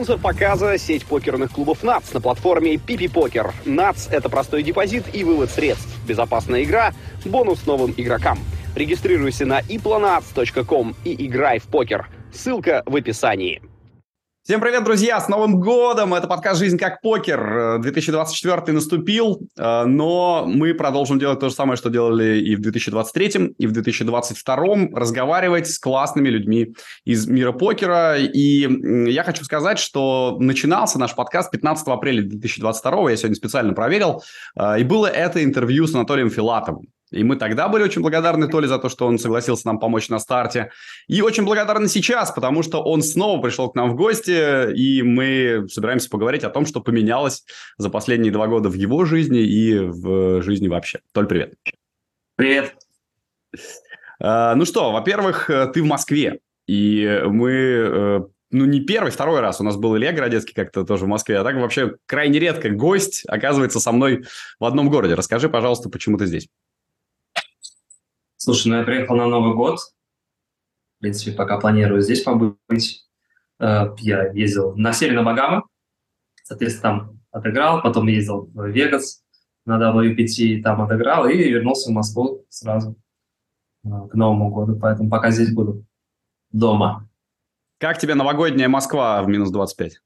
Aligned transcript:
Спонсор 0.00 0.18
показа– 0.18 0.78
сеть 0.78 1.04
покерных 1.04 1.52
клубов 1.52 1.82
НАЦ 1.82 2.14
на 2.14 2.22
платформе 2.22 2.78
Пипи 2.78 3.06
Покер. 3.06 3.52
НАЦ– 3.66 4.08
это 4.10 4.30
простой 4.30 4.62
депозит 4.62 5.04
и 5.14 5.24
вывод 5.24 5.50
средств, 5.50 5.94
безопасная 6.08 6.62
игра, 6.62 6.94
бонус 7.26 7.66
новым 7.66 7.92
игрокам. 7.94 8.38
Регистрируйся 8.74 9.44
на 9.44 9.60
iplonats.com 9.60 10.96
и 11.04 11.26
играй 11.26 11.58
в 11.58 11.64
покер. 11.64 12.08
Ссылка 12.32 12.82
в 12.86 12.96
описании. 12.96 13.60
Всем 14.50 14.60
привет, 14.60 14.82
друзья! 14.82 15.20
С 15.20 15.28
Новым 15.28 15.60
годом! 15.60 16.12
Это 16.12 16.26
подкаст 16.26 16.58
«Жизнь 16.58 16.76
как 16.76 17.02
покер». 17.02 17.78
2024 17.78 18.72
наступил, 18.72 19.48
э, 19.56 19.84
но 19.84 20.44
мы 20.44 20.74
продолжим 20.74 21.20
делать 21.20 21.38
то 21.38 21.50
же 21.50 21.54
самое, 21.54 21.76
что 21.76 21.88
делали 21.88 22.40
и 22.40 22.56
в 22.56 22.60
2023, 22.60 23.54
и 23.56 23.66
в 23.68 23.70
2022. 23.70 24.88
Разговаривать 24.92 25.70
с 25.70 25.78
классными 25.78 26.30
людьми 26.30 26.74
из 27.04 27.28
мира 27.28 27.52
покера. 27.52 28.18
И 28.18 28.68
я 29.08 29.22
хочу 29.22 29.44
сказать, 29.44 29.78
что 29.78 30.36
начинался 30.40 30.98
наш 30.98 31.14
подкаст 31.14 31.52
15 31.52 31.86
апреля 31.86 32.22
2022. 32.22 33.10
Я 33.10 33.16
сегодня 33.16 33.36
специально 33.36 33.72
проверил. 33.72 34.20
Э, 34.58 34.80
и 34.80 34.82
было 34.82 35.06
это 35.06 35.44
интервью 35.44 35.86
с 35.86 35.94
Анатолием 35.94 36.28
Филатовым. 36.28 36.88
И 37.10 37.24
мы 37.24 37.36
тогда 37.36 37.68
были 37.68 37.82
очень 37.82 38.02
благодарны 38.02 38.48
Толе 38.48 38.68
за 38.68 38.78
то, 38.78 38.88
что 38.88 39.06
он 39.06 39.18
согласился 39.18 39.66
нам 39.66 39.78
помочь 39.78 40.08
на 40.08 40.18
старте. 40.18 40.70
И 41.08 41.22
очень 41.22 41.44
благодарны 41.44 41.88
сейчас, 41.88 42.30
потому 42.30 42.62
что 42.62 42.82
он 42.82 43.02
снова 43.02 43.40
пришел 43.42 43.68
к 43.70 43.74
нам 43.74 43.90
в 43.90 43.96
гости, 43.96 44.72
и 44.72 45.02
мы 45.02 45.66
собираемся 45.68 46.08
поговорить 46.08 46.44
о 46.44 46.50
том, 46.50 46.66
что 46.66 46.80
поменялось 46.80 47.44
за 47.78 47.90
последние 47.90 48.32
два 48.32 48.46
года 48.46 48.68
в 48.68 48.74
его 48.74 49.04
жизни 49.04 49.40
и 49.40 49.78
в 49.78 50.42
жизни 50.42 50.68
вообще. 50.68 51.00
Толь, 51.12 51.26
привет. 51.26 51.54
Привет. 52.36 52.76
А, 54.20 54.54
ну 54.54 54.64
что, 54.64 54.92
во-первых, 54.92 55.50
ты 55.74 55.82
в 55.82 55.86
Москве, 55.86 56.40
и 56.66 57.22
мы 57.26 57.50
э, 57.50 58.20
ну, 58.52 58.64
не 58.64 58.80
первый, 58.80 59.10
второй 59.10 59.40
раз. 59.40 59.60
У 59.60 59.64
нас 59.64 59.76
был 59.76 59.96
Илья 59.96 60.12
Городецкий 60.12 60.54
как-то 60.54 60.84
тоже 60.84 61.04
в 61.04 61.08
Москве. 61.08 61.38
А 61.38 61.44
так 61.44 61.56
вообще 61.56 61.96
крайне 62.06 62.38
редко 62.38 62.70
гость 62.70 63.24
оказывается 63.26 63.80
со 63.80 63.92
мной 63.92 64.24
в 64.58 64.64
одном 64.64 64.90
городе. 64.90 65.14
Расскажи, 65.14 65.48
пожалуйста, 65.48 65.88
почему 65.88 66.18
ты 66.18 66.26
здесь. 66.26 66.48
Слушай, 68.42 68.68
ну 68.68 68.78
я 68.78 68.84
приехал 68.84 69.16
на 69.16 69.26
Новый 69.26 69.54
год. 69.54 69.80
В 70.96 71.00
принципе, 71.02 71.36
пока 71.36 71.60
планирую 71.60 72.00
здесь 72.00 72.22
побыть. 72.22 73.06
Э, 73.58 73.94
я 73.98 74.32
ездил 74.32 74.74
на 74.76 74.94
севере 74.94 75.18
на 75.18 75.24
Багамы. 75.24 75.62
Соответственно, 76.42 77.00
там 77.00 77.20
отыграл. 77.32 77.82
Потом 77.82 78.06
ездил 78.06 78.46
в 78.54 78.66
Вегас 78.68 79.22
на 79.66 79.78
WPT, 79.78 80.62
там 80.62 80.80
отыграл 80.80 81.28
и 81.28 81.36
вернулся 81.36 81.90
в 81.90 81.92
Москву 81.92 82.46
сразу 82.48 82.96
э, 83.84 83.88
к 84.10 84.14
Новому 84.14 84.48
году. 84.48 84.78
Поэтому 84.80 85.10
пока 85.10 85.30
здесь 85.30 85.52
буду 85.52 85.84
дома. 86.50 87.10
Как 87.78 87.98
тебе 87.98 88.14
новогодняя 88.14 88.70
Москва 88.70 89.22
в 89.22 89.28
минус 89.28 89.50
25? 89.50 90.00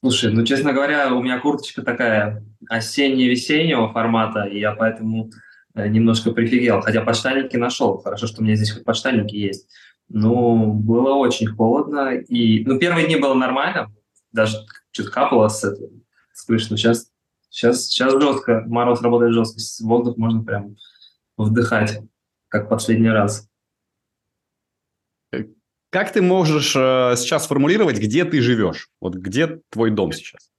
Слушай, 0.00 0.32
ну, 0.32 0.44
честно 0.44 0.72
говоря, 0.72 1.12
у 1.12 1.20
меня 1.20 1.40
курточка 1.40 1.82
такая 1.82 2.46
осенне-весеннего 2.68 3.92
формата, 3.92 4.44
и 4.44 4.60
я 4.60 4.76
поэтому 4.76 5.32
немножко 5.74 6.32
прифигел, 6.32 6.80
хотя 6.80 7.02
подштанники 7.02 7.56
нашел. 7.56 7.98
Хорошо, 7.98 8.26
что 8.26 8.40
у 8.40 8.44
меня 8.44 8.56
здесь 8.56 8.72
хоть 8.72 8.84
подштанники 8.84 9.34
есть. 9.34 9.68
Ну, 10.08 10.72
было 10.72 11.14
очень 11.14 11.46
холодно. 11.46 12.14
И, 12.14 12.64
ну, 12.64 12.78
первые 12.78 13.06
дни 13.06 13.16
было 13.16 13.34
нормально, 13.34 13.92
даже 14.32 14.58
чуть 14.90 15.08
капало 15.08 15.48
с, 15.48 15.64
этого, 15.64 15.90
с 16.32 16.44
крыши, 16.44 16.66
но 16.70 16.76
сейчас, 16.76 17.10
сейчас, 17.48 17.86
сейчас 17.86 18.12
жестко, 18.12 18.64
мороз 18.66 19.00
работает 19.00 19.32
жестко, 19.32 19.60
воздух 19.84 20.16
можно 20.18 20.44
прям 20.44 20.76
вдыхать, 21.36 22.00
как 22.48 22.68
последний 22.68 23.08
раз. 23.08 23.48
Как 25.90 26.10
ты 26.10 26.22
можешь 26.22 26.74
э, 26.74 27.16
сейчас 27.16 27.44
сформулировать, 27.44 27.98
где 27.98 28.24
ты 28.24 28.40
живешь? 28.40 28.88
Вот 28.98 29.14
где 29.14 29.60
твой 29.68 29.90
дом 29.90 30.12
сейчас? 30.12 30.50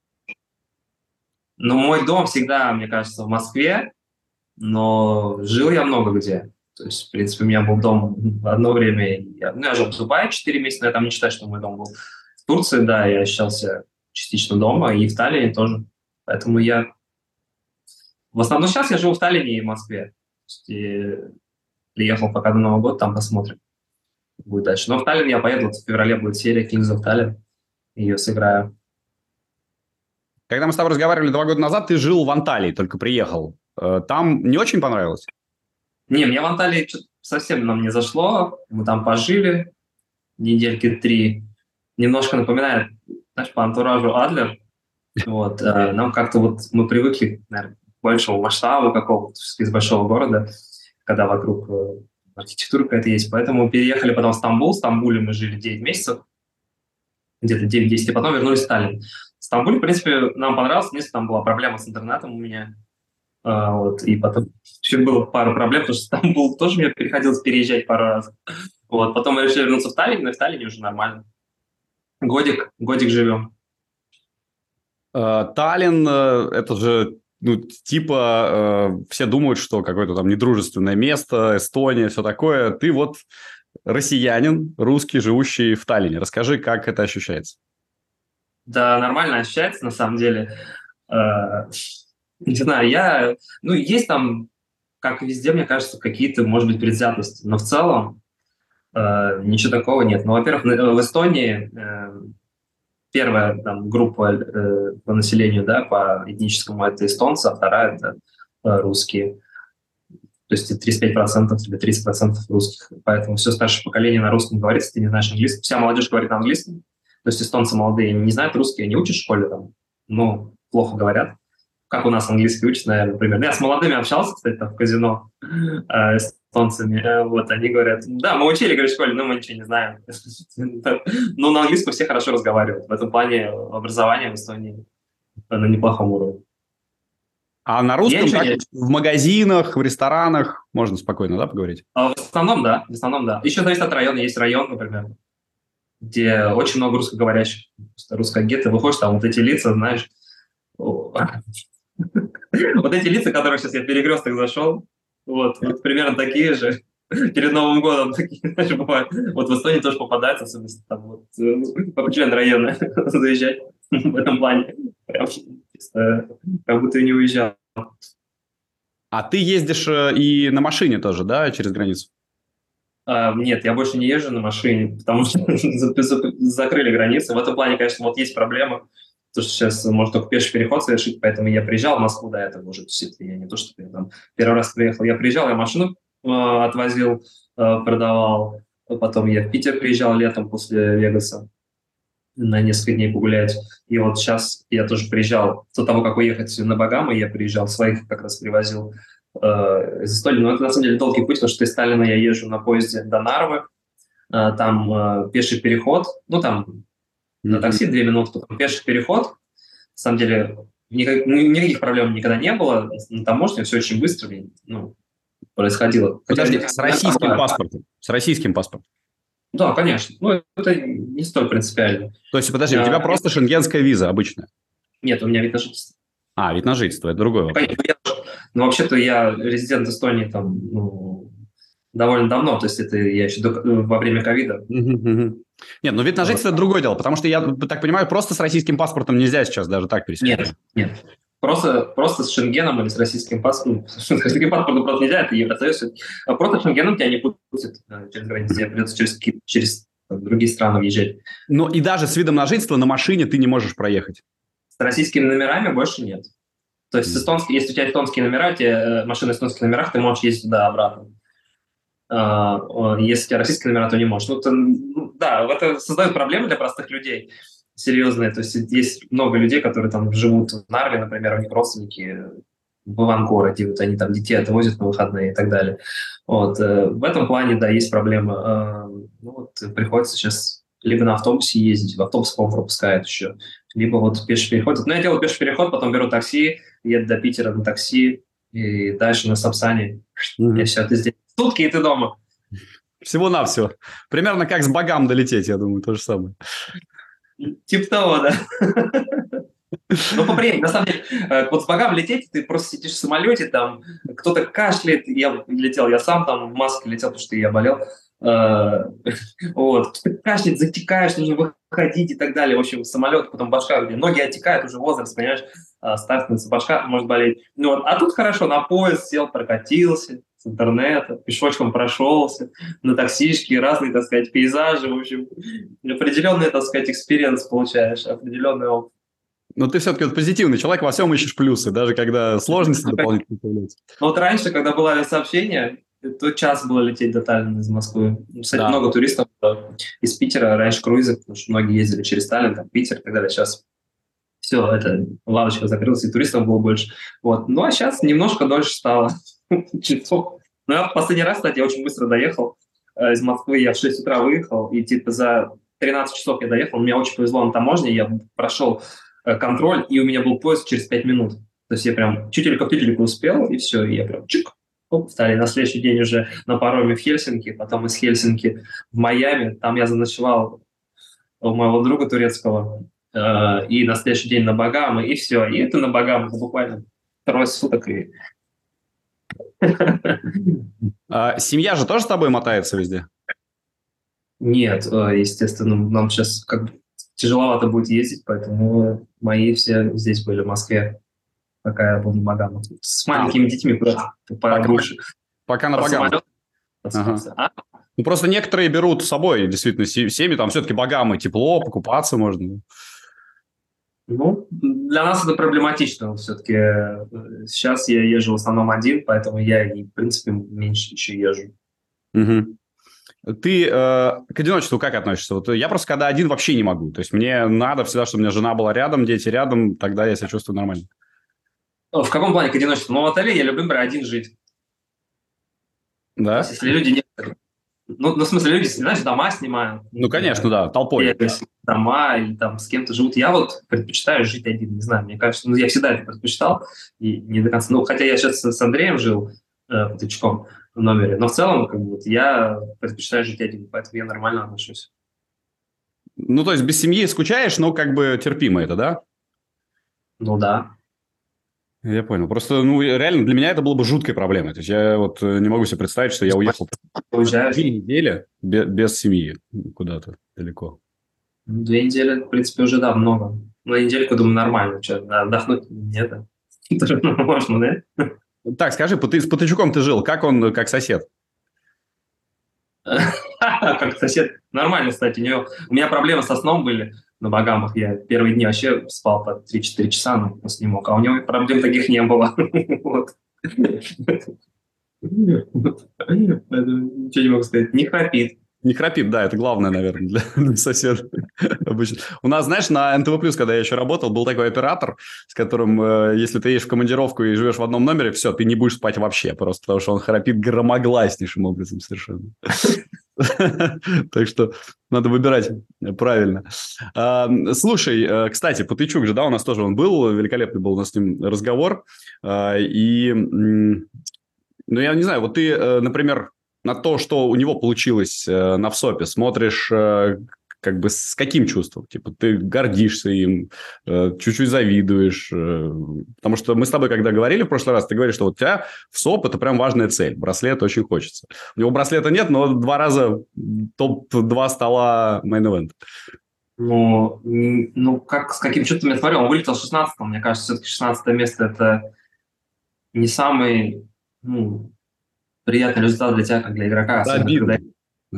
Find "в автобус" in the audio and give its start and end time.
281.96-282.32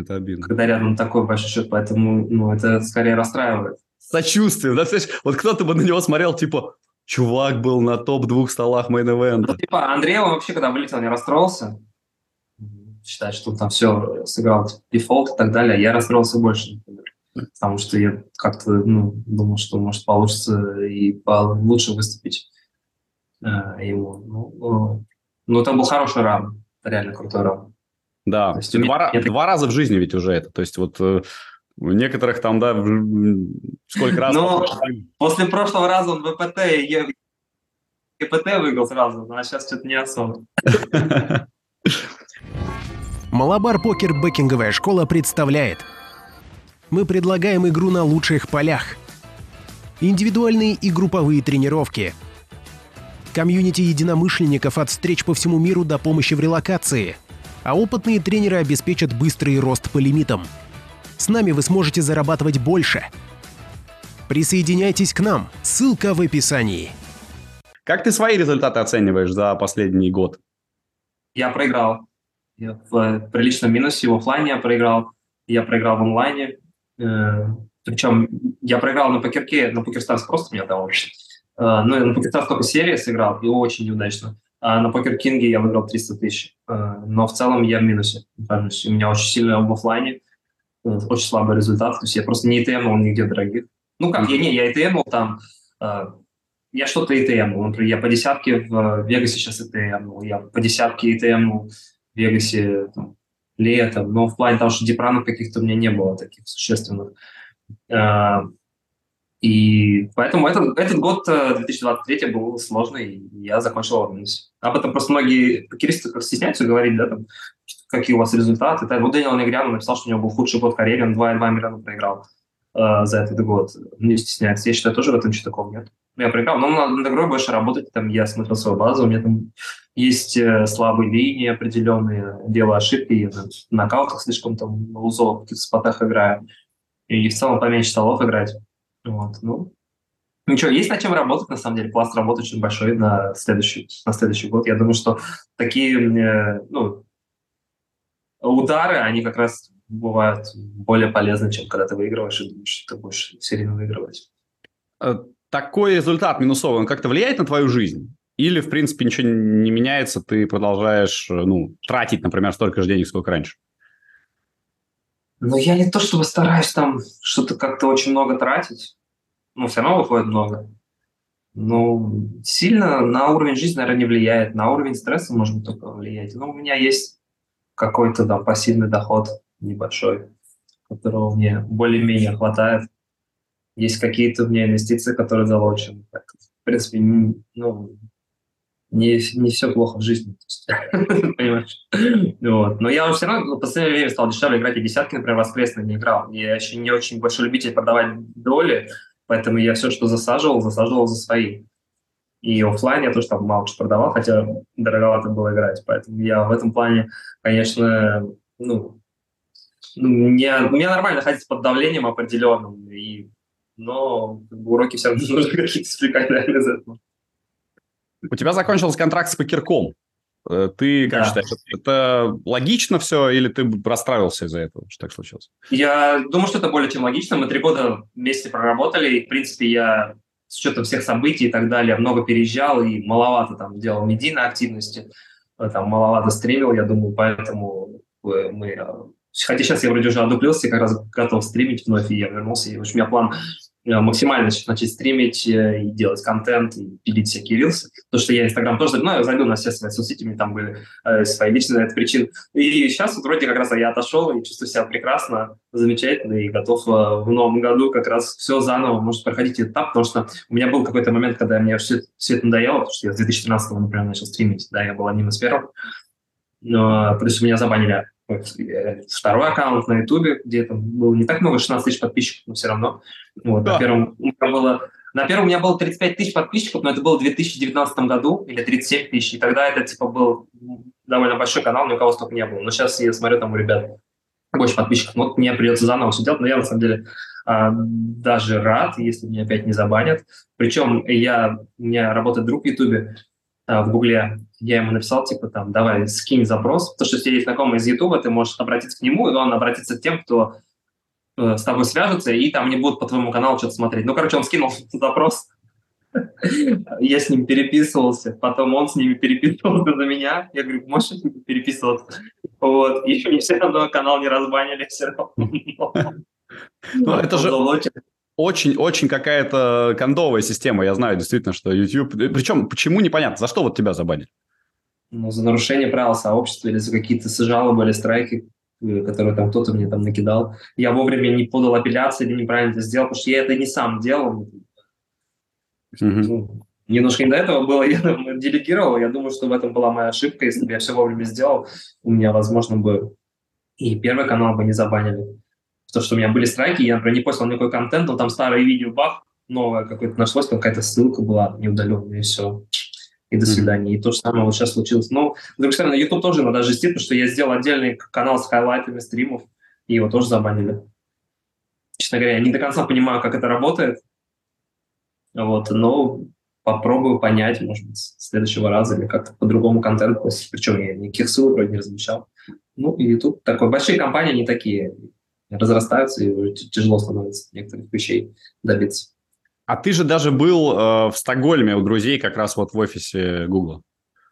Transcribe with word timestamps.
это 0.02 0.14
обидно. 0.14 0.46
Когда 0.46 0.66
рядом 0.66 0.96
такой 0.96 1.26
большой 1.26 1.48
счет, 1.48 1.70
поэтому 1.70 2.26
ну, 2.28 2.52
это 2.52 2.80
скорее 2.80 3.14
расстраивает. 3.14 3.78
Сочувствие, 3.98 4.74
да? 4.74 4.84
Вот 5.24 5.36
кто-то 5.36 5.64
бы 5.64 5.74
на 5.74 5.82
него 5.82 6.00
смотрел, 6.00 6.34
типа, 6.34 6.76
чувак 7.04 7.60
был 7.60 7.80
на 7.80 7.96
топ-двух 7.96 8.50
столах 8.50 8.90
main 8.90 9.13
event 9.13 9.41
а. 9.41 9.52
Ну, 9.52 9.56
типа, 9.56 9.92
Андрей, 9.92 10.18
он 10.18 10.30
вообще, 10.30 10.52
когда 10.52 10.70
вылетел, 10.70 11.00
не 11.00 11.08
расстроился. 11.08 11.80
Считает, 13.04 13.34
что 13.34 13.50
он 13.50 13.56
там 13.56 13.68
все 13.70 14.24
сыграл, 14.24 14.66
типа, 14.66 14.82
дефолт 14.92 15.30
и 15.30 15.36
так 15.36 15.52
далее. 15.52 15.80
Я 15.80 15.92
расстроился 15.92 16.38
больше, 16.38 16.80
Потому 17.34 17.78
что 17.78 17.98
я 17.98 18.22
как-то 18.38 18.70
ну, 18.70 19.12
думал, 19.26 19.58
что 19.58 19.78
может 19.78 20.04
получится 20.04 20.80
и 20.80 21.20
лучше 21.26 21.92
выступить 21.92 22.50
э, 23.42 23.46
ему. 23.46 24.16
Ну, 24.26 24.54
ну, 24.56 25.04
ну, 25.46 25.60
это 25.60 25.72
был 25.72 25.84
хороший 25.84 26.22
ран 26.22 26.64
реально 26.82 27.12
крутой 27.12 27.42
раунд. 27.42 27.75
Да, 28.26 28.52
То 28.52 28.58
есть, 28.58 28.78
два, 28.78 29.10
меня... 29.12 29.22
два 29.22 29.46
раза 29.46 29.66
в 29.66 29.70
жизни 29.70 29.96
ведь 29.96 30.14
уже 30.14 30.32
это. 30.32 30.50
То 30.50 30.60
есть 30.60 30.76
вот 30.76 31.00
э, 31.00 31.22
у 31.78 31.90
некоторых 31.92 32.40
там, 32.40 32.58
да, 32.58 32.74
сколько 33.86 34.20
раз... 34.20 34.34
Ну, 34.34 34.64
после 35.16 35.46
прошлого 35.46 35.88
раза 35.88 36.10
он 36.10 36.24
ВПТ 36.24 36.58
и 36.72 37.14
ГПТ 38.20 38.58
выиграл 38.58 38.86
сразу, 38.86 39.26
а 39.32 39.42
сейчас 39.44 39.66
что-то 39.66 39.86
не 39.86 39.94
особо. 39.94 40.44
Малабар 43.32 43.80
Покер 43.80 44.12
Бекинговая 44.20 44.72
школа 44.72 45.04
представляет. 45.04 45.84
Мы 46.90 47.04
предлагаем 47.04 47.66
игру 47.68 47.90
на 47.90 48.02
лучших 48.02 48.48
полях. 48.48 48.96
Индивидуальные 50.00 50.74
и 50.74 50.90
групповые 50.90 51.42
тренировки– 51.42 52.12
комьюнити 53.36 53.82
единомышленников 53.82 54.78
от 54.78 54.88
встреч 54.88 55.22
по 55.22 55.34
всему 55.34 55.58
миру 55.58 55.84
до 55.84 55.98
помощи 55.98 56.32
в 56.32 56.40
релокации. 56.40 57.18
А 57.66 57.74
опытные 57.74 58.20
тренеры 58.20 58.58
обеспечат 58.58 59.12
быстрый 59.12 59.58
рост 59.58 59.90
по 59.90 59.98
лимитам. 59.98 60.44
С 61.16 61.28
нами 61.28 61.50
вы 61.50 61.62
сможете 61.62 62.00
зарабатывать 62.00 62.60
больше. 62.60 63.02
Присоединяйтесь 64.28 65.12
к 65.12 65.18
нам. 65.18 65.48
Ссылка 65.62 66.14
в 66.14 66.20
описании. 66.20 66.90
Как 67.82 68.04
ты 68.04 68.12
свои 68.12 68.36
результаты 68.36 68.78
оцениваешь 68.78 69.32
за 69.32 69.52
последний 69.56 70.12
год? 70.12 70.38
Я 71.34 71.50
проиграл. 71.50 72.06
Я 72.56 72.78
в 72.88 73.30
приличном 73.32 73.72
минусе. 73.72 74.06
В 74.06 74.14
офлайне 74.14 74.50
я 74.50 74.58
проиграл. 74.58 75.10
Я 75.48 75.64
проиграл 75.64 75.96
в 75.96 76.02
онлайне. 76.02 76.58
Э, 77.00 77.46
Причем 77.84 78.28
я 78.60 78.78
проиграл 78.78 79.10
на 79.10 79.18
ПокерОКе, 79.18 79.72
на 79.72 79.82
PokerStars 79.82 80.22
просто 80.22 80.54
меня 80.54 80.66
дал 80.66 80.84
очень. 80.84 81.10
Э, 81.58 81.82
ну, 81.84 81.96
я 81.96 82.04
на 82.04 82.14
PokerStars 82.14 82.46
только 82.46 82.62
серии 82.62 82.94
сыграл, 82.94 83.40
и 83.40 83.48
очень 83.48 83.86
неудачно. 83.86 84.36
А 84.68 84.80
на 84.80 84.90
PokerKing 84.90 85.16
е 85.16 85.48
я 85.48 85.60
выиграл 85.60 85.86
300 85.86 86.16
тысяч. 86.16 86.56
Э, 86.68 86.96
но 87.06 87.28
в 87.28 87.32
целом 87.32 87.62
я 87.62 87.78
в 87.78 87.84
минусе. 87.84 88.24
У 88.36 88.42
меня 88.42 89.10
очень 89.10 89.28
сильно 89.28 89.60
в 89.60 89.72
офлайне, 89.72 90.14
э, 90.84 90.88
очень 91.08 91.28
слабый 91.28 91.54
результат. 91.54 92.00
То 92.00 92.00
есть 92.02 92.16
я 92.16 92.24
просто 92.24 92.48
не 92.48 92.60
ITM 92.60 92.82
ил 92.82 92.96
нигде 92.96 93.26
дорогих. 93.26 93.66
Ну 94.00 94.10
как, 94.10 94.28
я 94.28 94.38
не, 94.38 94.52
я 94.52 94.72
ITM 94.72 94.91
ил 94.91 95.04
там, 95.04 95.38
я 96.72 96.86
что-то 96.88 97.14
ITM 97.14 97.38
ил. 97.38 97.62
Например, 97.62 97.96
я 97.96 97.98
по 97.98 98.08
десятке 98.08 98.58
в 98.58 99.06
Вегасе 99.06 99.38
сейчас 99.38 99.60
ITM 99.60 99.91
ил, 99.91 100.22
я 100.22 100.38
по 100.38 100.60
десятке 100.60 101.16
ITM 101.16 101.49
ил 101.49 101.70
в 101.70 102.18
Вегасе 102.18 102.88
там, 102.92 103.14
летом. 103.56 104.12
Но 104.12 104.26
в 104.26 104.34
плане 104.34 104.58
того, 104.58 104.70
что 104.70 104.84
deep 104.84 105.03
run 105.03 105.17
ов 105.17 105.26
каких-то 105.26 105.60
у 105.60 105.62
меня 105.62 105.76
не 105.76 105.90
было 105.92 106.18
таких 106.18 106.48
существенных. 106.48 107.12
И 109.46 110.10
поэтому 110.16 110.48
этот, 110.48 110.76
этот 110.76 110.98
год 110.98 111.24
2023 111.24 112.16
э, 112.16 112.32
был 112.32 112.58
сложный, 112.58 113.28
я 113.32 113.60
закончил 113.60 114.12
минусе. 114.12 114.48
Об 114.60 114.76
этом 114.76 114.90
просто 114.90 115.12
многие 115.12 115.68
покеристы 115.68 116.10
как 116.10 116.24
стесняются 116.24 116.64
говорить, 116.64 116.96
да, 116.96 117.06
там, 117.06 117.26
какие 117.86 118.16
у 118.16 118.18
вас 118.18 118.34
результаты. 118.34 118.86
Вот 118.98 119.12
Дэниел 119.12 119.36
Негрян 119.36 119.70
написал, 119.70 119.96
что 119.96 120.08
у 120.08 120.10
него 120.10 120.22
был 120.22 120.30
худший 120.30 120.58
год 120.58 120.72
в 120.72 120.76
карьере, 120.76 121.04
он 121.04 121.14
2,2 121.14 121.50
миллиона 121.52 121.78
проиграл 121.78 122.26
э, 122.74 123.04
за 123.04 123.22
этот 123.22 123.38
год. 123.46 123.70
Не 124.00 124.16
стесняется. 124.16 124.68
Я 124.68 124.74
считаю, 124.74 124.96
тоже 124.96 125.12
в 125.12 125.14
этом 125.14 125.30
ничего 125.30 125.44
такого 125.44 125.70
нет. 125.70 125.92
Я 126.16 126.30
проиграл, 126.30 126.58
но 126.58 126.68
надо 126.68 127.08
над 127.08 127.28
больше 127.28 127.52
работать. 127.52 127.92
Там 127.92 128.08
я 128.08 128.26
смотрел 128.26 128.56
свою 128.56 128.76
базу, 128.76 129.04
у 129.04 129.06
меня 129.06 129.22
там 129.22 129.52
есть 129.94 130.36
э, 130.36 130.66
слабые 130.66 131.08
линии 131.08 131.46
определенные, 131.46 132.36
делаю 132.48 132.74
ошибки, 132.74 133.12
я 133.12 133.30
на 133.70 133.84
нокаутах 133.84 134.20
слишком 134.22 134.56
там 134.56 134.92
в 134.92 135.04
узлов, 135.04 135.38
в 135.38 135.40
каких-то 135.42 135.62
спотах 135.62 136.02
играю. 136.02 136.48
И 137.06 137.28
в 137.28 137.34
целом 137.34 137.60
поменьше 137.60 137.90
столов 137.90 138.20
играть. 138.20 138.52
Вот, 139.06 139.36
ну, 139.42 139.72
Ничего, 140.48 140.70
есть 140.70 140.90
над 140.90 141.00
чем 141.00 141.12
работать, 141.12 141.48
на 141.48 141.56
самом 141.56 141.76
деле. 141.76 141.90
Пласт 141.90 142.14
работы 142.14 142.42
очень 142.42 142.60
большой 142.60 142.96
на 142.96 143.34
следующий, 143.34 143.88
на 144.06 144.12
следующий 144.12 144.48
год. 144.48 144.66
Я 144.68 144.76
думаю, 144.76 144.94
что 144.94 145.18
такие 145.56 145.98
э, 145.98 146.60
ну, 146.70 147.04
удары, 148.40 148.96
они 148.96 149.22
как 149.22 149.36
раз 149.36 149.72
бывают 149.88 150.46
более 150.54 151.10
полезны, 151.10 151.50
чем 151.50 151.68
когда 151.68 151.88
ты 151.88 151.96
выигрываешь 151.96 152.40
и 152.40 152.48
думаешь, 152.48 152.68
что 152.68 152.94
ты 152.94 153.00
будешь 153.00 153.34
все 153.40 153.56
время 153.56 153.74
выигрывать. 153.74 154.30
Э, 155.02 155.16
такой 155.50 155.96
результат 155.96 156.38
минусовый, 156.38 156.78
он 156.78 156.86
как-то 156.86 157.08
влияет 157.08 157.38
на 157.38 157.44
твою 157.44 157.68
жизнь? 157.68 158.14
Или, 158.36 158.60
в 158.60 158.70
принципе, 158.70 159.04
ничего 159.04 159.28
не 159.28 159.70
меняется, 159.70 160.22
ты 160.22 160.46
продолжаешь 160.46 161.28
э, 161.28 161.34
ну, 161.34 161.74
тратить, 161.88 162.22
например, 162.22 162.52
столько 162.52 162.82
же 162.82 162.88
денег, 162.88 163.08
сколько 163.08 163.32
раньше? 163.32 163.56
Ну, 165.40 165.56
я 165.56 165.76
не 165.76 165.90
то 165.90 166.00
чтобы 166.00 166.24
стараюсь 166.24 166.72
там 166.72 166.98
что-то 167.20 167.56
как-то 167.56 167.88
очень 167.88 168.12
много 168.12 168.38
тратить, 168.38 168.96
но 169.54 169.66
все 169.66 169.82
равно 169.82 169.98
выходит 169.98 170.26
много. 170.26 170.70
Ну, 171.54 172.40
сильно 172.44 173.00
на 173.00 173.30
уровень 173.30 173.56
жизни, 173.56 173.78
наверное, 173.78 174.00
не 174.00 174.04
влияет. 174.04 174.54
На 174.54 174.70
уровень 174.70 174.94
стресса, 174.94 175.34
быть, 175.34 175.64
только 175.64 175.90
влиять. 175.90 176.34
Но 176.34 176.50
у 176.50 176.52
меня 176.52 176.74
есть 176.74 177.18
какой-то 177.74 178.26
там 178.26 178.44
пассивный 178.44 178.88
доход 178.88 179.28
небольшой, 179.60 180.28
которого 180.88 181.34
мне 181.34 181.60
более-менее 181.60 182.36
хватает. 182.36 182.90
Есть 183.74 183.98
какие-то 183.98 184.44
у 184.44 184.48
меня 184.48 184.66
инвестиции, 184.66 185.14
которые 185.14 185.46
залочены. 185.46 186.04
В 186.12 186.64
принципе, 186.64 186.98
ну, 187.54 187.98
не, 188.90 189.20
не 189.34 189.50
все 189.50 189.72
плохо 189.72 189.98
в 189.98 190.02
жизни. 190.02 190.36
Понимаешь? 191.36 191.86
Вот. 192.40 192.80
Но 192.80 192.88
я 192.88 193.06
уже 193.06 193.16
все 193.16 193.26
равно 193.26 193.56
в 193.56 193.60
последнее 193.60 193.94
время 193.94 194.10
стал 194.10 194.28
дешевле 194.28 194.58
играть, 194.58 194.76
и 194.76 194.82
десятки, 194.82 195.16
например, 195.16 195.38
воскресные 195.38 195.86
не 195.86 195.96
играл. 195.96 196.30
Я 196.30 196.54
еще 196.54 196.76
не 196.76 196.90
очень 196.90 197.20
большой 197.20 197.46
любитель 197.46 197.72
продавать 197.72 198.14
доли, 198.34 198.88
поэтому 199.26 199.58
я 199.58 199.74
все, 199.74 199.90
что 199.90 200.06
засаживал, 200.06 200.60
засаживал 200.60 201.06
за 201.06 201.16
свои. 201.16 201.64
И 202.42 202.62
офлайн 202.62 203.02
я 203.02 203.12
тоже 203.12 203.28
там 203.28 203.44
мало 203.44 203.66
что 203.66 203.78
продавал, 203.78 204.12
хотя 204.12 204.46
дороговато 204.76 205.30
было 205.30 205.52
играть. 205.52 205.82
Поэтому 205.86 206.20
я 206.20 206.44
в 206.44 206.52
этом 206.52 206.72
плане, 206.72 207.08
конечно, 207.42 208.24
ну, 208.58 209.00
ну 209.96 210.08
мне, 210.08 210.58
мне 210.58 210.88
нормально 210.88 211.22
ходить 211.22 211.46
под 211.48 211.62
давлением 211.62 212.06
определенным, 212.06 212.88
и, 212.90 213.30
но 213.76 214.42
уроки 214.50 214.96
все 214.96 215.08
равно 215.08 215.24
нужно 215.28 215.50
какие-то 215.50 215.88
извлекать, 215.88 216.30
наверное, 216.30 216.60
из 216.60 216.68
этого. 216.68 216.98
У 218.30 218.36
тебя 218.36 218.52
закончился 218.52 218.98
контракт 218.98 219.30
с 219.30 219.36
Покерком. 219.36 219.94
Э, 220.48 220.68
ты 220.76 221.08
как 221.10 221.20
да. 221.20 221.26
считаешь, 221.26 221.48
это 221.74 222.38
логично 222.44 222.98
все 222.98 223.30
или 223.30 223.48
ты 223.48 223.68
расстраивался 223.84 224.46
из-за 224.46 224.60
этого, 224.60 224.86
что 224.88 225.06
так 225.06 225.12
случилось? 225.12 225.50
Я 225.70 226.22
думаю, 226.30 226.48
что 226.48 226.58
это 226.58 226.68
более 226.68 226.90
чем 226.90 227.04
логично. 227.04 227.36
Мы 227.36 227.48
три 227.48 227.58
года 227.58 228.02
вместе 228.14 228.48
проработали, 228.48 229.16
и, 229.16 229.26
в 229.26 229.28
принципе, 229.28 229.70
я 229.70 230.14
с 230.46 230.58
учетом 230.60 230.84
всех 230.84 231.02
событий 231.02 231.46
и 231.46 231.50
так 231.50 231.68
далее 231.68 231.96
много 231.96 232.24
переезжал 232.24 232.82
и 232.82 233.04
маловато 233.04 233.56
там 233.56 233.80
делал 233.80 234.06
медийной 234.06 234.42
активности, 234.42 235.10
э, 235.58 235.70
там 235.70 235.88
маловато 235.88 236.30
стримил, 236.30 236.72
я 236.72 236.84
думаю, 236.84 237.12
поэтому 237.14 238.00
мы 238.22 238.76
Хотя 239.46 239.62
сейчас 239.62 239.84
я 239.84 239.90
вроде 239.90 240.08
уже 240.08 240.20
одуплился, 240.20 240.70
как 240.70 240.80
раз 240.80 240.98
готов 241.10 241.44
стримить 241.44 241.86
вновь, 241.86 242.10
и 242.10 242.16
я 242.16 242.28
вернулся. 242.28 242.70
И, 242.70 242.76
в 242.78 242.80
общем, 242.80 242.94
у 242.94 242.96
меня 242.98 243.06
план 243.06 243.34
Э, 243.34 243.65
максимально 243.86 244.50
начать 244.66 244.90
стримить 244.90 245.46
э, 245.46 245.84
и 245.84 245.90
делать 245.90 246.22
контент, 246.22 246.76
и 246.76 246.98
пилить 247.04 247.28
всякие 247.28 247.58
рилсы. 247.58 247.88
Потому 248.10 248.22
что 248.24 248.32
я 248.32 248.44
Инстаграм 248.44 248.78
тоже, 248.78 248.98
ну, 248.98 249.12
я 249.12 249.22
зайду 249.22 249.44
на 249.44 249.54
все 249.54 249.70
свои 249.70 249.90
соцсети, 249.90 250.24
у 250.24 250.26
меня 250.26 250.36
там 250.36 250.54
были 250.54 250.78
э, 251.04 251.24
свои 251.24 251.52
личные 251.52 251.84
это 251.84 251.94
причин. 251.94 252.28
И 252.52 252.88
сейчас 252.88 253.16
вот 253.16 253.24
вроде 253.24 253.46
как 253.46 253.56
раз 253.56 253.72
я 253.72 253.90
отошел 253.90 254.36
и 254.36 254.44
чувствую 254.44 254.68
себя 254.68 254.84
прекрасно, 254.84 255.58
замечательно, 255.72 256.34
и 256.34 256.48
готов 256.48 256.86
э, 256.88 256.90
в 256.90 257.30
новом 257.30 257.60
году 257.60 257.90
как 257.90 258.08
раз 258.08 258.36
все 258.36 258.60
заново, 258.60 259.00
может, 259.00 259.22
проходить 259.24 259.60
этап, 259.60 259.92
потому 259.92 260.04
что 260.04 260.26
у 260.48 260.54
меня 260.54 260.68
был 260.68 260.84
какой-то 260.84 261.12
момент, 261.12 261.38
когда 261.38 261.60
мне 261.60 261.78
все, 261.78 262.00
все 262.16 262.36
это 262.36 262.46
надоело, 262.46 262.78
потому 262.78 262.92
что 262.92 263.06
я 263.06 263.12
с 263.12 263.16
2013 263.16 263.70
например, 263.78 264.06
начал 264.06 264.26
стримить, 264.26 264.66
да, 264.70 264.82
я 264.82 264.94
был 264.94 265.06
одним 265.06 265.28
из 265.28 265.38
первых. 265.38 265.70
Но, 266.60 267.16
плюс 267.20 267.40
меня 267.40 267.56
забанили 267.56 268.06
второй 269.08 269.48
аккаунт 269.48 269.86
на 269.88 270.00
Ютубе, 270.00 270.40
где 270.44 270.64
там 270.64 270.80
было 270.80 271.14
не 271.14 271.24
так 271.24 271.40
много, 271.40 271.58
16 271.58 271.84
тысяч 271.84 272.00
подписчиков, 272.00 272.42
но 272.46 272.54
все 272.54 272.68
равно. 272.68 273.02
Вот, 273.44 273.62
да. 273.62 273.74
на, 273.74 273.78
первом, 273.78 274.16
было, 274.40 274.88
на 275.14 275.26
первом 275.26 275.44
у 275.44 275.46
меня 275.46 275.60
было 275.60 275.78
35 275.78 276.16
тысяч 276.16 276.32
подписчиков, 276.32 276.82
но 276.82 276.90
это 276.90 277.02
было 277.02 277.16
в 277.16 277.22
2019 277.22 277.98
году, 278.00 278.44
или 278.48 278.62
37 278.62 279.10
тысяч, 279.10 279.34
и 279.34 279.38
тогда 279.38 279.68
это 279.68 279.84
типа 279.84 280.08
был 280.08 280.48
довольно 281.06 281.36
большой 281.36 281.62
канал, 281.62 281.86
ни 281.86 281.92
у 281.92 281.98
кого 281.98 282.12
столько 282.12 282.34
не 282.34 282.44
было. 282.44 282.60
Но 282.60 282.70
сейчас 282.70 283.00
я 283.00 283.12
смотрю, 283.12 283.38
там 283.38 283.52
у 283.52 283.56
ребят 283.56 283.90
больше 284.52 284.74
подписчиков, 284.74 285.14
вот 285.14 285.38
мне 285.38 285.52
придется 285.52 285.86
заново 285.86 286.10
все 286.10 286.24
делать, 286.24 286.40
но 286.40 286.46
я 286.46 286.56
на 286.56 286.64
самом 286.64 286.80
деле 286.80 287.04
а, 287.44 287.70
даже 287.72 288.60
рад, 288.60 288.98
если 288.98 289.26
меня 289.26 289.44
опять 289.44 289.66
не 289.66 289.72
забанят. 289.72 290.24
Причем 290.56 291.04
я, 291.06 291.58
у 291.78 291.82
меня 291.82 292.12
работает 292.12 292.46
друг 292.46 292.64
в 292.64 292.66
Ютубе, 292.66 293.16
в 293.66 293.90
Гугле, 293.90 294.38
я 294.60 294.76
ему 294.76 294.92
написал, 294.92 295.24
типа, 295.24 295.48
там, 295.48 295.72
давай, 295.72 296.06
скинь 296.06 296.46
запрос, 296.46 296.92
потому 296.92 297.06
что 297.06 297.16
если 297.16 297.30
есть 297.30 297.44
знакомый 297.44 297.78
из 297.78 297.86
Ютуба, 297.86 298.18
ты 298.18 298.30
можешь 298.30 298.58
обратиться 298.60 298.98
к 298.98 299.02
нему, 299.02 299.28
и 299.28 299.34
он 299.34 299.52
обратится 299.52 299.96
к 299.96 300.00
тем, 300.00 300.22
кто 300.22 300.56
э, 301.36 301.56
с 301.56 301.64
тобой 301.64 301.84
свяжется, 301.84 302.32
и 302.32 302.50
там 302.50 302.70
не 302.70 302.76
будут 302.76 303.00
по 303.00 303.06
твоему 303.06 303.32
каналу 303.32 303.58
что-то 303.58 303.74
смотреть. 303.74 304.06
Ну, 304.06 304.14
короче, 304.14 304.36
он 304.36 304.44
скинул 304.44 304.70
запрос, 304.92 305.48
я 307.00 307.20
с 307.20 307.30
ним 307.30 307.46
переписывался, 307.46 308.32
потом 308.32 308.74
он 308.74 308.88
с 308.88 308.96
ними 308.96 309.14
переписывался 309.14 309.96
за 309.96 310.04
меня. 310.04 310.50
Я 310.52 310.62
говорю, 310.62 310.86
можешь 310.86 311.08
с 311.08 311.24
ними 311.24 311.40
переписываться? 311.40 312.20
Вот, 312.60 313.06
и 313.06 313.28
мне 313.28 313.38
все 313.40 313.58
равно 313.58 313.88
канал 313.88 314.20
не 314.20 314.28
разбанили 314.28 314.86
все 314.88 315.06
равно. 315.06 315.32
Ну, 316.94 317.12
это 317.12 317.38
же 317.38 317.50
очень-очень 318.36 319.08
какая-то 319.08 319.94
кондовая 319.98 320.42
система. 320.42 320.84
Я 320.84 320.94
знаю 320.94 321.16
действительно, 321.16 321.52
что 321.52 321.72
YouTube... 321.72 322.12
Причем, 322.12 322.68
почему 322.68 323.00
непонятно, 323.00 323.38
за 323.38 323.46
что 323.46 323.62
вот 323.62 323.76
тебя 323.76 323.94
забанили? 323.94 324.28
Ну, 325.10 325.30
за 325.30 325.44
нарушение 325.44 325.88
правил 325.88 326.14
сообщества 326.14 326.68
или 326.68 326.78
за 326.78 326.92
какие-то 326.92 327.28
жалобы 327.28 327.84
или 327.84 327.92
страйки, 327.92 328.48
э, 328.82 329.02
которые 329.02 329.34
там 329.34 329.50
кто-то 329.50 329.72
мне 329.72 329.88
там 329.88 330.02
накидал. 330.02 330.54
Я 330.76 330.92
вовремя 330.92 331.34
не 331.34 331.44
подал 331.44 331.74
апелляции 331.74 332.26
или 332.26 332.42
неправильно 332.42 332.72
это 332.72 332.82
сделал, 332.82 333.06
потому 333.06 333.20
что 333.20 333.30
я 333.30 333.42
это 333.42 333.54
не 333.54 333.66
сам 333.66 334.00
делал. 334.00 334.50
Mm-hmm. 336.02 336.60
немножко 336.88 337.24
не 337.24 337.30
до 337.30 337.36
этого 337.36 337.66
было, 337.66 337.82
я 337.88 337.98
делегировал. 338.36 338.98
Я 338.98 339.08
думаю, 339.08 339.30
что 339.30 339.46
в 339.46 339.52
этом 339.52 339.72
была 339.72 339.92
моя 339.92 340.08
ошибка. 340.08 340.44
Если 340.44 340.66
бы 340.66 340.72
я 340.72 340.78
все 340.78 340.92
вовремя 340.92 341.24
сделал, 341.24 341.68
у 342.02 342.10
меня, 342.10 342.32
возможно, 342.32 342.76
бы 342.76 343.14
и 343.78 343.98
первый 343.98 344.26
канал 344.26 344.56
бы 344.56 344.64
не 344.64 344.72
забанили 344.72 345.38
то, 345.92 346.00
что 346.00 346.14
у 346.14 346.18
меня 346.18 346.28
были 346.28 346.44
страйки, 346.44 346.82
я, 346.82 346.96
например, 346.96 347.18
не 347.18 347.22
постил 347.22 347.46
никакой 347.46 347.70
контент, 347.70 348.06
но 348.06 348.16
там 348.16 348.30
старое 348.30 348.62
видео, 348.62 348.92
бах, 348.92 349.22
новое 349.48 349.84
какое-то 349.84 350.18
нашлось, 350.18 350.48
там 350.48 350.58
какая-то 350.58 350.82
ссылка 350.82 351.22
была 351.22 351.56
неудаленная, 351.58 352.18
и 352.18 352.22
все. 352.22 352.64
И 353.30 353.36
до 353.36 353.46
свидания. 353.46 353.94
Mm-hmm. 353.94 353.98
И 353.98 354.02
то 354.02 354.12
же 354.12 354.18
самое 354.18 354.44
вот 354.44 354.54
сейчас 354.54 354.74
случилось. 354.74 355.10
Но, 355.10 355.34
с 355.34 355.58
другой 355.58 355.72
стороны, 355.72 355.94
YouTube 355.94 356.22
тоже 356.22 356.42
иногда 356.42 356.62
жестит, 356.62 356.90
потому 356.90 357.04
что 357.04 357.14
я 357.14 357.26
сделал 357.26 357.52
отдельный 357.52 357.96
канал 357.96 358.38
с 358.38 358.46
хайлайтами 358.46 359.00
стримов, 359.00 359.42
и 359.88 359.94
его 359.94 360.08
тоже 360.08 360.28
забанили. 360.28 360.82
Честно 361.98 362.18
говоря, 362.18 362.36
я 362.36 362.40
не 362.44 362.52
до 362.52 362.58
конца 362.58 362.84
понимаю, 362.86 363.20
как 363.20 363.34
это 363.34 363.48
работает. 363.48 363.98
Вот, 365.34 365.70
но 365.70 366.20
попробую 366.62 367.18
понять, 367.18 367.60
может 367.60 367.86
быть, 367.86 367.96
с 367.96 368.28
следующего 368.28 368.70
раза 368.70 368.96
или 368.96 369.06
как-то 369.06 369.34
по-другому 369.34 369.80
контент. 369.80 370.18
Причем 370.50 370.80
я 370.80 370.94
никаких 370.94 371.28
ссылок 371.28 371.54
вроде 371.54 371.70
не 371.70 371.78
размещал. 371.78 372.28
Ну, 372.76 372.94
и 372.96 373.04
YouTube 373.04 373.42
такой. 373.42 373.70
Большие 373.70 373.98
компании, 373.98 374.34
не 374.34 374.46
такие 374.46 374.94
разрастаются, 375.50 376.24
и 376.24 376.30
уже 376.30 376.52
тяжело 376.52 376.98
становится 376.98 377.48
некоторых 377.52 377.92
вещей 377.92 378.34
добиться. 378.62 379.10
А 379.66 379.76
ты 379.76 379.92
же 379.92 380.04
даже 380.04 380.30
был 380.30 380.72
э, 380.72 381.10
в 381.10 381.16
Стокгольме 381.16 381.74
у 381.74 381.82
друзей 381.82 382.18
как 382.18 382.36
раз 382.36 382.56
вот 382.56 382.72
в 382.72 382.78
офисе 382.78 383.46
Гугла. 383.46 383.82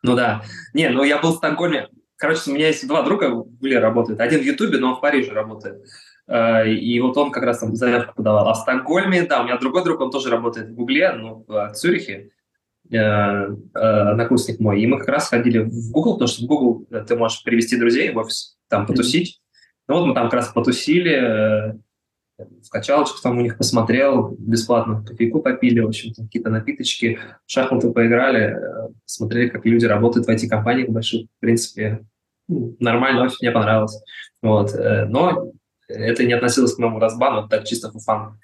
Ну 0.03 0.15
да. 0.15 0.43
Не, 0.75 0.91
ну 0.91 1.03
я 1.03 1.21
был 1.21 1.33
в 1.33 1.37
Стокгольме. 1.37 1.89
Короче, 2.17 2.51
у 2.51 2.55
меня 2.55 2.69
есть 2.69 2.87
два 2.87 3.03
друга 3.03 3.31
в 3.31 3.45
Гугле 3.45 3.81
работают. 3.81 4.21
Один 4.21 4.41
в 4.41 4.45
Ютубе, 4.45 4.79
но 4.79 4.91
он 4.91 4.97
в 4.97 5.01
Париже 5.01 5.33
работает. 5.33 5.83
Э, 6.29 6.69
и 6.69 7.01
вот 7.01 7.17
он 7.17 7.33
как 7.33 7.43
раз 7.43 7.59
там 7.59 7.75
заявку 7.75 8.15
подавал. 8.15 8.49
А 8.49 8.55
в 8.55 8.59
Стокгольме, 8.59 9.23
да, 9.23 9.41
у 9.41 9.45
меня 9.45 9.59
другой 9.59 9.83
друг, 9.83 10.01
он 10.01 10.13
тоже 10.13 10.31
работает 10.31 10.69
в 10.69 10.75
Гугле, 10.75 11.13
ну, 11.13 11.45
в 11.49 11.73
Цюрихе, 11.75 12.31
э, 12.93 13.47
однокурсник 13.75 14.61
мой. 14.61 14.81
И 14.81 14.87
мы 14.87 14.99
как 14.99 15.09
раз 15.09 15.31
ходили 15.31 15.59
в 15.59 15.91
Google, 15.91 16.15
потому 16.15 16.29
что 16.29 16.45
в 16.45 16.47
Google 16.47 16.87
ты 17.09 17.17
можешь 17.17 17.43
привести 17.43 17.77
друзей 17.77 18.13
в 18.13 18.19
офис, 18.19 18.57
там 18.69 18.87
потусить. 18.87 19.41
Ну 19.89 19.95
вот 19.95 20.07
мы 20.07 20.15
там 20.15 20.25
как 20.25 20.35
раз 20.35 20.49
потусили, 20.49 21.13
э, 21.13 21.75
в 22.39 22.69
качалочку 22.71 23.19
там 23.23 23.39
у 23.39 23.43
них 23.43 23.57
посмотрел, 23.57 24.35
бесплатно 24.39 25.05
кофейку 25.05 25.41
попили, 25.41 25.81
в 25.81 25.89
общем 25.89 26.13
какие-то 26.15 26.51
напиточки, 26.51 27.19
в 27.47 27.51
шахматы 27.51 27.91
поиграли, 27.91 28.57
э, 28.57 28.89
смотрели, 29.05 29.49
как 29.49 29.65
люди 29.67 29.85
работают 29.87 30.27
в 30.27 30.31
IT-компаниях 30.31 30.89
больших. 30.89 31.27
В 31.37 31.41
принципе, 31.41 32.05
ну, 32.49 32.77
нормально, 32.81 33.25
очень 33.25 33.39
мне 33.41 33.51
понравилось. 33.51 34.03
Вот. 34.43 34.75
Э, 34.75 35.07
но 35.07 35.53
это 35.89 36.25
не 36.25 36.33
относилось 36.33 36.75
к 36.75 36.79
моему 36.79 36.99
разбану, 36.99 37.49
так 37.49 37.65
чисто 37.65 37.91
фан. 37.91 38.41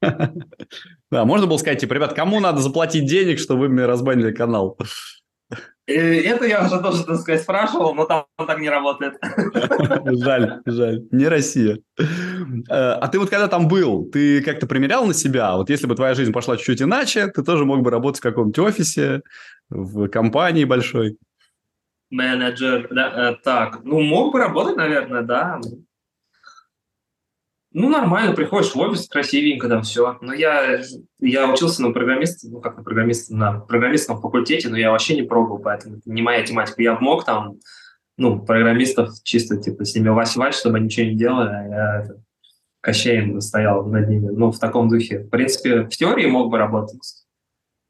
Да, 1.10 1.24
можно 1.24 1.46
было 1.46 1.56
сказать, 1.56 1.80
типа, 1.80 1.94
ребят, 1.94 2.12
кому 2.12 2.38
надо 2.38 2.60
заплатить 2.60 3.06
денег, 3.06 3.38
чтобы 3.38 3.62
вы 3.62 3.68
мне 3.70 3.86
разбанили 3.86 4.30
канал? 4.30 4.78
Это 5.88 6.46
я 6.46 6.66
уже 6.66 6.80
тоже, 6.82 7.04
так 7.04 7.16
сказать, 7.16 7.42
спрашивал, 7.42 7.94
но 7.94 8.04
там 8.04 8.26
так 8.36 8.60
не 8.60 8.68
работает. 8.68 9.14
Жаль, 10.22 10.60
жаль. 10.66 11.02
Не 11.10 11.28
Россия. 11.28 11.78
Э, 11.98 12.04
а 12.68 13.08
ты 13.08 13.18
вот 13.18 13.30
когда 13.30 13.48
там 13.48 13.68
был, 13.68 14.04
ты 14.10 14.42
как-то 14.42 14.66
примерял 14.66 15.06
на 15.06 15.14
себя? 15.14 15.56
Вот 15.56 15.70
если 15.70 15.86
бы 15.86 15.94
твоя 15.94 16.14
жизнь 16.14 16.32
пошла 16.32 16.56
чуть-чуть 16.56 16.82
иначе, 16.82 17.28
ты 17.28 17.42
тоже 17.42 17.64
мог 17.64 17.80
бы 17.80 17.90
работать 17.90 18.20
в 18.20 18.22
каком-нибудь 18.22 18.58
офисе, 18.58 19.22
в 19.70 20.08
компании 20.08 20.64
большой? 20.64 21.16
Менеджер, 22.10 22.88
да, 22.90 23.30
э, 23.30 23.36
так, 23.42 23.80
ну, 23.84 24.00
мог 24.00 24.32
бы 24.32 24.38
работать, 24.38 24.76
наверное, 24.76 25.22
да. 25.22 25.60
Ну, 27.72 27.90
нормально, 27.90 28.34
приходишь 28.34 28.74
в 28.74 28.78
офис, 28.78 29.08
красивенько 29.08 29.68
там 29.68 29.82
все. 29.82 30.16
Но 30.22 30.32
я, 30.32 30.80
я 31.20 31.52
учился 31.52 31.82
на 31.82 31.92
программиста, 31.92 32.48
ну, 32.48 32.60
как 32.60 32.78
на 32.78 32.82
программиста, 32.82 33.36
на 33.36 33.60
программистском 33.60 34.20
факультете, 34.20 34.70
но 34.70 34.78
я 34.78 34.90
вообще 34.90 35.14
не 35.14 35.22
пробовал, 35.22 35.58
поэтому 35.58 35.96
это 35.96 36.10
не 36.10 36.22
моя 36.22 36.42
тематика. 36.42 36.82
Я 36.82 36.98
мог 36.98 37.26
там, 37.26 37.58
ну, 38.16 38.40
программистов 38.40 39.10
чисто, 39.22 39.58
типа, 39.58 39.84
с 39.84 39.94
ними 39.94 40.08
вась-вась, 40.08 40.58
чтобы 40.58 40.78
они 40.78 40.86
ничего 40.86 41.06
не 41.06 41.14
делали, 41.14 41.50
а 41.50 41.68
я 41.68 42.02
это, 42.04 42.22
кощеем 42.80 43.38
стоял 43.42 43.84
над 43.84 44.08
ними. 44.08 44.28
Ну, 44.28 44.50
в 44.50 44.58
таком 44.58 44.88
духе. 44.88 45.20
В 45.20 45.28
принципе, 45.28 45.82
в 45.82 45.90
теории 45.90 46.26
мог 46.26 46.50
бы 46.50 46.56
работать. 46.56 47.26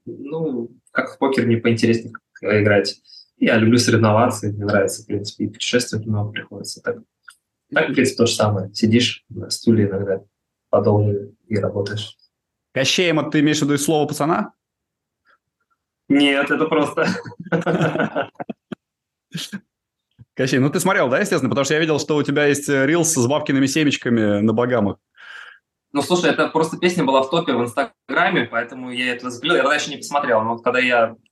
Ну, 0.06 0.70
как 0.90 1.14
в 1.14 1.18
покер 1.18 1.46
не 1.46 1.56
поинтереснее 1.56 2.14
играть. 2.42 3.00
Я 3.36 3.56
люблю 3.56 3.78
соревноваться, 3.78 4.48
мне 4.48 4.64
нравится, 4.64 5.04
в 5.04 5.06
принципе, 5.06 5.44
и 5.44 5.48
путешествовать 5.48 6.06
много 6.06 6.32
приходится. 6.32 6.82
Так 6.82 6.98
так, 7.72 7.90
в 7.90 7.92
принципе, 7.92 8.16
то 8.16 8.26
же 8.26 8.34
самое. 8.34 8.72
Сидишь 8.74 9.24
на 9.28 9.50
стуле 9.50 9.86
иногда 9.86 10.22
подолгу 10.70 11.34
и 11.46 11.56
работаешь. 11.56 12.16
Кощеем, 12.72 13.30
ты 13.30 13.40
имеешь 13.40 13.58
в 13.58 13.62
виду 13.62 13.78
слово 13.78 14.06
пацана? 14.06 14.52
Нет, 16.08 16.50
это 16.50 16.66
просто... 16.66 17.06
Кощей, 20.34 20.58
ну 20.60 20.70
ты 20.70 20.78
смотрел, 20.78 21.08
да, 21.08 21.18
естественно? 21.18 21.50
Потому 21.50 21.64
что 21.64 21.74
я 21.74 21.80
видел, 21.80 21.98
что 21.98 22.16
у 22.16 22.22
тебя 22.22 22.46
есть 22.46 22.68
рилс 22.68 23.12
с 23.12 23.26
бабкиными 23.26 23.66
семечками 23.66 24.40
на 24.40 24.52
Багамах. 24.52 24.98
Ну, 25.92 26.02
слушай, 26.02 26.30
это 26.30 26.48
просто 26.48 26.76
песня 26.78 27.04
была 27.04 27.22
в 27.22 27.30
топе 27.30 27.54
в 27.54 27.62
Инстаграме, 27.62 28.44
поэтому 28.44 28.92
я 28.92 29.12
это 29.14 29.26
взглянул. 29.28 29.56
Я 29.56 29.62
тогда 29.62 29.76
еще 29.76 29.90
не 29.90 29.96
посмотрел. 29.96 30.42
Но 30.42 30.52
вот 30.52 30.62
когда 30.62 30.78
я 30.78 31.16
Э, 31.16 31.27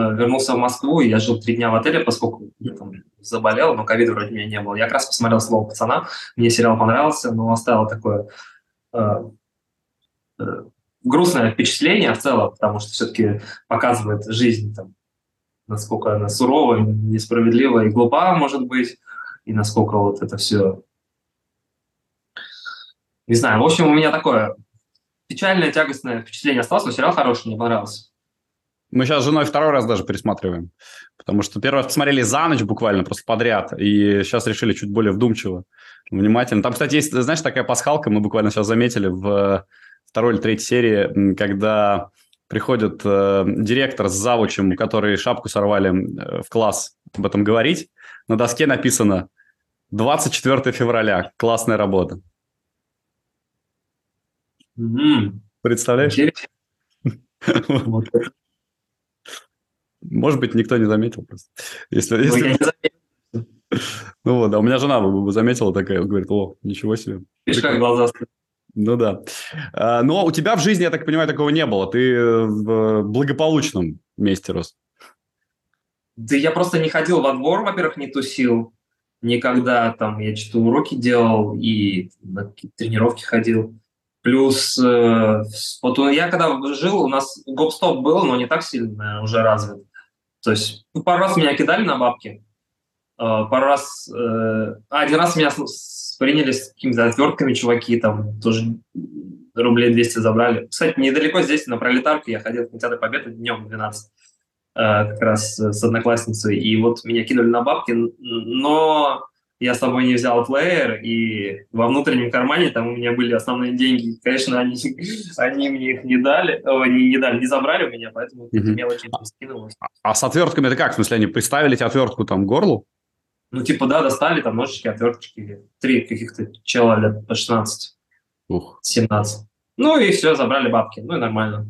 вернулся 0.00 0.54
в 0.54 0.58
Москву, 0.58 1.00
и 1.00 1.08
я 1.08 1.18
жил 1.18 1.40
три 1.40 1.56
дня 1.56 1.70
в 1.70 1.74
отеле, 1.74 2.00
поскольку 2.00 2.50
я 2.58 2.74
там 2.74 2.92
заболел, 3.20 3.74
но 3.74 3.84
ковида 3.84 4.12
вроде 4.12 4.32
меня 4.32 4.46
не 4.46 4.60
было. 4.60 4.74
Я 4.74 4.84
как 4.84 4.94
раз 4.94 5.06
посмотрел 5.06 5.40
«Слово 5.40 5.68
пацана», 5.68 6.08
мне 6.36 6.50
сериал 6.50 6.78
понравился, 6.78 7.32
но 7.32 7.50
оставил 7.50 7.86
такое 7.86 8.28
э, 8.92 9.24
э, 10.40 10.64
грустное 11.02 11.52
впечатление 11.52 12.12
в 12.12 12.18
целом, 12.18 12.50
потому 12.50 12.78
что 12.78 12.90
все-таки 12.90 13.40
показывает 13.68 14.24
жизнь 14.26 14.74
там, 14.74 14.94
насколько 15.66 16.14
она 16.14 16.28
сурова, 16.28 16.76
несправедлива 16.78 17.84
и 17.84 17.90
глупа, 17.90 18.34
может 18.34 18.66
быть, 18.66 18.98
и 19.44 19.52
насколько 19.52 19.96
вот 19.96 20.22
это 20.22 20.36
все... 20.36 20.82
Не 23.26 23.34
знаю, 23.34 23.60
в 23.60 23.64
общем, 23.64 23.88
у 23.88 23.94
меня 23.94 24.12
такое 24.12 24.54
печальное, 25.26 25.72
тягостное 25.72 26.22
впечатление 26.22 26.60
осталось, 26.60 26.84
но 26.84 26.92
сериал 26.92 27.12
хороший, 27.12 27.48
мне 27.48 27.56
понравился. 27.56 28.05
Мы 28.90 29.04
сейчас 29.04 29.22
с 29.22 29.26
женой 29.26 29.44
второй 29.44 29.70
раз 29.70 29.84
даже 29.84 30.04
пересматриваем, 30.04 30.70
потому 31.16 31.42
что 31.42 31.60
первый 31.60 31.78
раз 31.78 31.86
посмотрели 31.86 32.22
за 32.22 32.46
ночь 32.48 32.62
буквально, 32.62 33.02
просто 33.02 33.24
подряд, 33.26 33.72
и 33.78 34.22
сейчас 34.22 34.46
решили 34.46 34.72
чуть 34.72 34.90
более 34.90 35.12
вдумчиво, 35.12 35.64
внимательно. 36.10 36.62
Там, 36.62 36.72
кстати, 36.72 36.94
есть, 36.94 37.12
знаешь, 37.12 37.40
такая 37.40 37.64
пасхалка, 37.64 38.10
мы 38.10 38.20
буквально 38.20 38.50
сейчас 38.50 38.66
заметили 38.66 39.08
в 39.08 39.66
второй 40.06 40.34
или 40.34 40.40
третьей 40.40 40.66
серии, 40.66 41.34
когда 41.34 42.10
приходит 42.48 43.00
э, 43.04 43.44
директор 43.46 44.08
с 44.08 44.12
завучем, 44.12 44.76
которые 44.76 45.16
шапку 45.16 45.48
сорвали 45.48 45.90
э, 45.90 46.42
в 46.42 46.48
класс 46.48 46.96
об 47.16 47.26
этом 47.26 47.42
говорить, 47.42 47.90
на 48.28 48.36
доске 48.38 48.66
написано 48.66 49.28
24 49.90 50.72
февраля, 50.72 51.32
классная 51.36 51.76
работа. 51.76 52.20
Mm-hmm. 54.78 55.32
Представляешь? 55.62 56.16
Может 60.02 60.40
быть, 60.40 60.54
никто 60.54 60.76
не 60.76 60.86
заметил 60.86 61.24
просто. 61.24 61.50
Если, 61.90 62.16
если... 62.22 62.48
Ну, 62.52 62.56
заметил. 62.58 62.72
ну 64.24 64.36
вот, 64.38 64.54
а 64.54 64.58
у 64.58 64.62
меня 64.62 64.78
жена 64.78 65.00
заметила 65.30 65.72
такая, 65.72 66.02
говорит, 66.02 66.30
о, 66.30 66.56
ничего 66.62 66.96
себе. 66.96 67.22
Видишь, 67.46 67.62
как 67.62 67.78
глаза 67.78 68.10
ну 68.76 68.96
да. 68.96 69.22
А, 69.72 70.02
но 70.02 70.24
у 70.24 70.30
тебя 70.30 70.54
в 70.54 70.60
жизни, 70.60 70.82
я 70.82 70.90
так 70.90 71.06
понимаю, 71.06 71.26
такого 71.26 71.48
не 71.48 71.64
было. 71.64 71.90
Ты 71.90 72.44
в 72.44 73.02
благополучном 73.04 74.00
месте 74.18 74.52
рос. 74.52 74.76
Да 76.16 76.36
я 76.36 76.50
просто 76.50 76.78
не 76.78 76.90
ходил 76.90 77.22
во 77.22 77.32
двор, 77.32 77.62
во-первых, 77.62 77.96
не 77.96 78.06
тусил 78.06 78.74
никогда. 79.22 79.92
Там 79.92 80.18
я 80.18 80.36
что-то 80.36 80.58
уроки 80.58 80.94
делал 80.94 81.56
и 81.58 82.10
на 82.20 82.52
тренировки 82.76 83.24
ходил. 83.24 83.74
Плюс, 84.26 84.76
э, 84.76 85.42
вот 85.82 85.98
я 86.10 86.28
когда 86.28 86.48
жил, 86.74 87.00
у 87.00 87.06
нас 87.06 87.40
гоп-стоп 87.46 88.00
был, 88.00 88.24
но 88.24 88.34
не 88.34 88.48
так 88.48 88.64
сильно 88.64 89.22
уже 89.22 89.40
развит. 89.40 89.84
То 90.42 90.50
есть 90.50 90.84
ну, 90.94 91.04
пару 91.04 91.20
раз 91.20 91.36
меня 91.36 91.56
кидали 91.56 91.84
на 91.84 91.96
бабки, 91.96 92.42
э, 93.20 93.22
пару 93.22 93.66
раз... 93.66 94.08
Э, 94.12 94.78
один 94.88 95.20
раз 95.20 95.36
меня 95.36 95.50
приняли 96.18 96.50
с 96.50 96.72
какими-то 96.72 97.06
отвертками 97.06 97.54
чуваки, 97.54 98.00
там 98.00 98.40
тоже 98.40 98.64
рублей 99.54 99.92
200 99.92 100.18
забрали. 100.18 100.66
Кстати, 100.66 100.98
недалеко 100.98 101.42
здесь, 101.42 101.68
на 101.68 101.76
пролетарке, 101.76 102.32
я 102.32 102.40
ходил 102.40 102.64
в 102.64 102.70
кинотеатр 102.70 102.98
Победы 102.98 103.30
днем 103.30 103.68
12, 103.68 104.10
э, 104.10 104.80
как 104.80 105.20
раз 105.20 105.56
с 105.56 105.84
одноклассницей, 105.84 106.58
и 106.58 106.74
вот 106.82 107.04
меня 107.04 107.22
кинули 107.22 107.46
на 107.46 107.62
бабки, 107.62 107.92
но 107.92 109.24
я 109.58 109.74
с 109.74 109.78
собой 109.78 110.04
не 110.04 110.14
взял 110.14 110.44
плеер, 110.44 111.00
и 111.02 111.66
во 111.72 111.88
внутреннем 111.88 112.30
кармане 112.30 112.70
там 112.70 112.88
у 112.88 112.96
меня 112.96 113.12
были 113.12 113.32
основные 113.32 113.76
деньги. 113.76 114.18
Конечно, 114.22 114.60
они, 114.60 114.76
они 115.38 115.70
мне 115.70 115.92
их 115.92 116.04
не 116.04 116.18
дали, 116.18 116.60
они 116.64 117.08
не 117.08 117.18
дали, 117.18 117.40
не 117.40 117.46
забрали 117.46 117.86
у 117.86 117.90
меня, 117.90 118.10
поэтому 118.12 118.48
mm-hmm. 118.48 118.74
мелочи 118.74 119.06
не 119.06 119.24
скинулось. 119.24 119.74
А, 119.80 119.86
а 120.02 120.14
с 120.14 120.22
отвертками 120.22 120.66
это 120.66 120.76
как? 120.76 120.92
В 120.92 120.94
смысле, 120.96 121.16
они 121.16 121.26
приставили 121.26 121.76
тебе 121.76 121.86
отвертку 121.86 122.24
там 122.24 122.44
к 122.44 122.46
горлу? 122.46 122.84
Ну, 123.52 123.62
типа, 123.62 123.86
да, 123.86 124.02
достали 124.02 124.42
там 124.42 124.56
ножички, 124.56 124.88
отверточки, 124.88 125.60
три 125.80 126.02
каких-то 126.02 126.52
чела 126.64 126.98
лет 127.00 127.26
по 127.26 127.34
16, 127.34 127.96
Ух. 128.48 128.78
17. 128.82 129.46
Ну, 129.76 129.98
и 129.98 130.10
все, 130.12 130.34
забрали 130.34 130.70
бабки. 130.70 131.00
Ну, 131.00 131.16
и 131.16 131.20
нормально. 131.20 131.66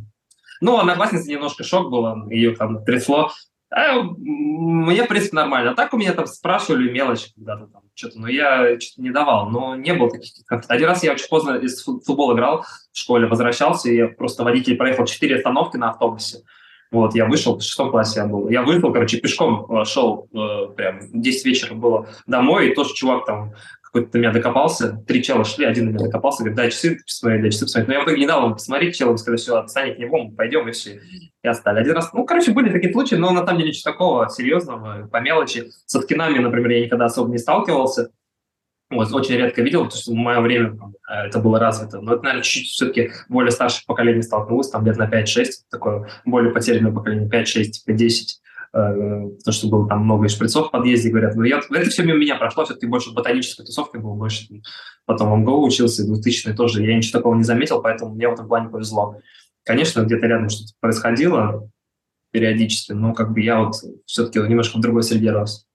Ну, 0.61 0.79
одноклассница 0.79 1.31
немножко 1.31 1.65
шок 1.65 1.91
было, 1.91 2.27
ее 2.31 2.55
там 2.55 2.85
трясло. 2.85 3.31
А 3.71 4.01
мне, 4.03 5.05
в 5.05 5.09
принципе, 5.09 5.37
нормально. 5.37 5.73
А 5.73 5.75
так 5.75 5.93
у 5.93 5.97
меня 5.97 6.13
там 6.13 6.27
спрашивали 6.27 6.91
мелочь 6.91 7.33
когда-то 7.35 7.67
там 7.67 7.83
что-то, 7.95 8.21
но 8.21 8.29
я 8.29 8.79
что-то 8.79 9.03
не 9.03 9.11
давал. 9.11 9.51
Но 9.51 9.75
не 9.75 9.93
было 9.93 10.11
таких 10.11 10.33
конфликтов. 10.47 10.71
Один 10.71 10.89
раз 10.89 11.03
я 11.03 11.13
очень 11.13 11.29
поздно 11.29 11.57
из 11.57 11.83
футбола 11.83 12.35
играл 12.35 12.63
в 12.93 12.99
школе, 12.99 13.27
возвращался, 13.27 13.91
и 13.91 13.97
я 13.97 14.09
просто 14.09 14.45
водитель 14.45 14.77
проехал 14.77 15.05
четыре 15.05 15.37
остановки 15.37 15.77
на 15.77 15.91
автобусе. 15.91 16.43
Вот, 16.93 17.17
я 17.17 17.27
вышел, 17.27 17.59
в 17.59 17.63
шестом 17.63 17.91
классе 17.91 18.21
я 18.21 18.27
был. 18.27 18.49
Я 18.49 18.63
вышел, 18.63 18.93
короче, 18.93 19.19
пешком 19.19 19.67
э, 19.71 19.85
шел, 19.85 20.29
э, 20.33 20.69
прям 20.77 21.01
10 21.13 21.45
вечера 21.45 21.75
было 21.75 22.09
домой, 22.27 22.69
и 22.69 22.75
тот 22.75 22.95
чувак 22.95 23.27
там 23.27 23.55
какой-то 23.97 24.13
до 24.13 24.19
меня 24.19 24.33
докопался, 24.33 25.03
три 25.07 25.23
чела 25.23 25.45
шли, 25.45 25.65
один 25.65 25.87
до 25.87 25.93
меня 25.93 26.05
докопался, 26.07 26.43
говорит, 26.43 26.57
дай 26.57 26.71
часы 26.71 26.99
посмотреть, 27.03 27.43
дай 27.43 27.51
часы 27.51 27.65
посмотреть. 27.65 27.89
Но 27.89 27.95
я 27.95 28.01
в 28.01 28.05
итоге 28.05 28.21
не 28.21 28.27
дал 28.27 28.45
ему 28.45 28.55
посмотреть, 28.55 28.97
челом 28.97 29.17
сказал, 29.17 29.37
все, 29.37 29.57
отстань 29.57 29.95
к 29.95 29.99
нему, 29.99 30.33
пойдем, 30.33 30.69
и 30.69 30.73
все. 30.73 31.01
И 31.43 31.49
остали. 31.49 31.81
Один 31.81 31.95
раз, 31.95 32.13
ну, 32.13 32.25
короче, 32.25 32.53
были 32.53 32.71
такие 32.71 32.93
случаи, 32.93 33.15
но 33.15 33.31
на 33.31 33.45
самом 33.45 33.59
деле 33.59 33.71
ничего 33.71 33.93
такого 33.93 34.29
серьезного, 34.29 35.09
по 35.09 35.21
мелочи. 35.21 35.71
С 35.87 35.95
откинами, 35.95 36.39
например, 36.39 36.71
я 36.71 36.85
никогда 36.85 37.07
особо 37.07 37.31
не 37.31 37.39
сталкивался. 37.39 38.11
Вот, 38.91 39.13
очень 39.13 39.35
редко 39.35 39.63
видел, 39.63 39.85
потому 39.85 40.01
что 40.01 40.13
в 40.13 40.15
мое 40.15 40.41
время 40.41 40.77
там, 40.77 40.95
э, 41.11 41.27
это 41.27 41.41
было 41.41 41.59
развито. 41.59 42.01
Но 42.01 42.15
это, 42.15 42.23
наверное, 42.23 42.45
чуть-чуть 42.45 42.71
все-таки 42.71 43.11
более 43.29 43.51
старшее 43.51 43.83
поколение 43.87 44.23
столкнулось, 44.23 44.69
там 44.69 44.87
лет 44.87 44.97
на 44.97 45.09
5-6, 45.09 45.47
такое 45.71 46.09
более 46.25 46.53
потерянное 46.53 46.93
поколение, 46.93 47.29
5-6, 47.29 47.65
10 47.89 48.41
потому 48.77 49.53
что 49.53 49.69
было 49.69 49.89
там 49.89 50.05
много 50.05 50.29
шприцов 50.29 50.69
в 50.69 50.71
подъезде, 50.71 51.11
говорят. 51.11 51.35
Но 51.35 51.45
я, 51.45 51.61
это 51.71 51.91
все 51.91 52.03
мимо 52.03 52.19
меня 52.19 52.37
прошло, 52.37 52.65
все-таки 52.65 52.87
больше 52.87 53.13
ботанической 53.13 53.65
тусовкой 53.65 54.01
был, 54.01 54.15
больше 54.15 54.47
потом 55.07 55.33
в 55.33 55.37
МГУ 55.39 55.67
учился, 55.67 56.05
2000 56.05 56.55
тоже. 56.55 56.85
Я 56.85 56.97
ничего 56.97 57.19
такого 57.19 57.35
не 57.35 57.45
заметил, 57.45 57.81
поэтому 57.81 58.15
мне 58.15 58.29
в 58.29 58.35
этом 58.35 58.49
плане 58.49 58.69
повезло. 58.69 59.17
Конечно, 59.65 60.03
где-то 60.03 60.27
рядом 60.27 60.49
что-то 60.49 60.73
происходило 60.81 61.69
периодически, 62.33 62.93
но 62.93 63.15
как 63.15 63.33
бы 63.33 63.41
я 63.41 63.61
вот 63.61 63.77
все-таки 64.05 64.39
немножко 64.41 64.77
в 64.77 64.81
другой 64.81 65.03
среде 65.03 65.31
рос. 65.31 65.67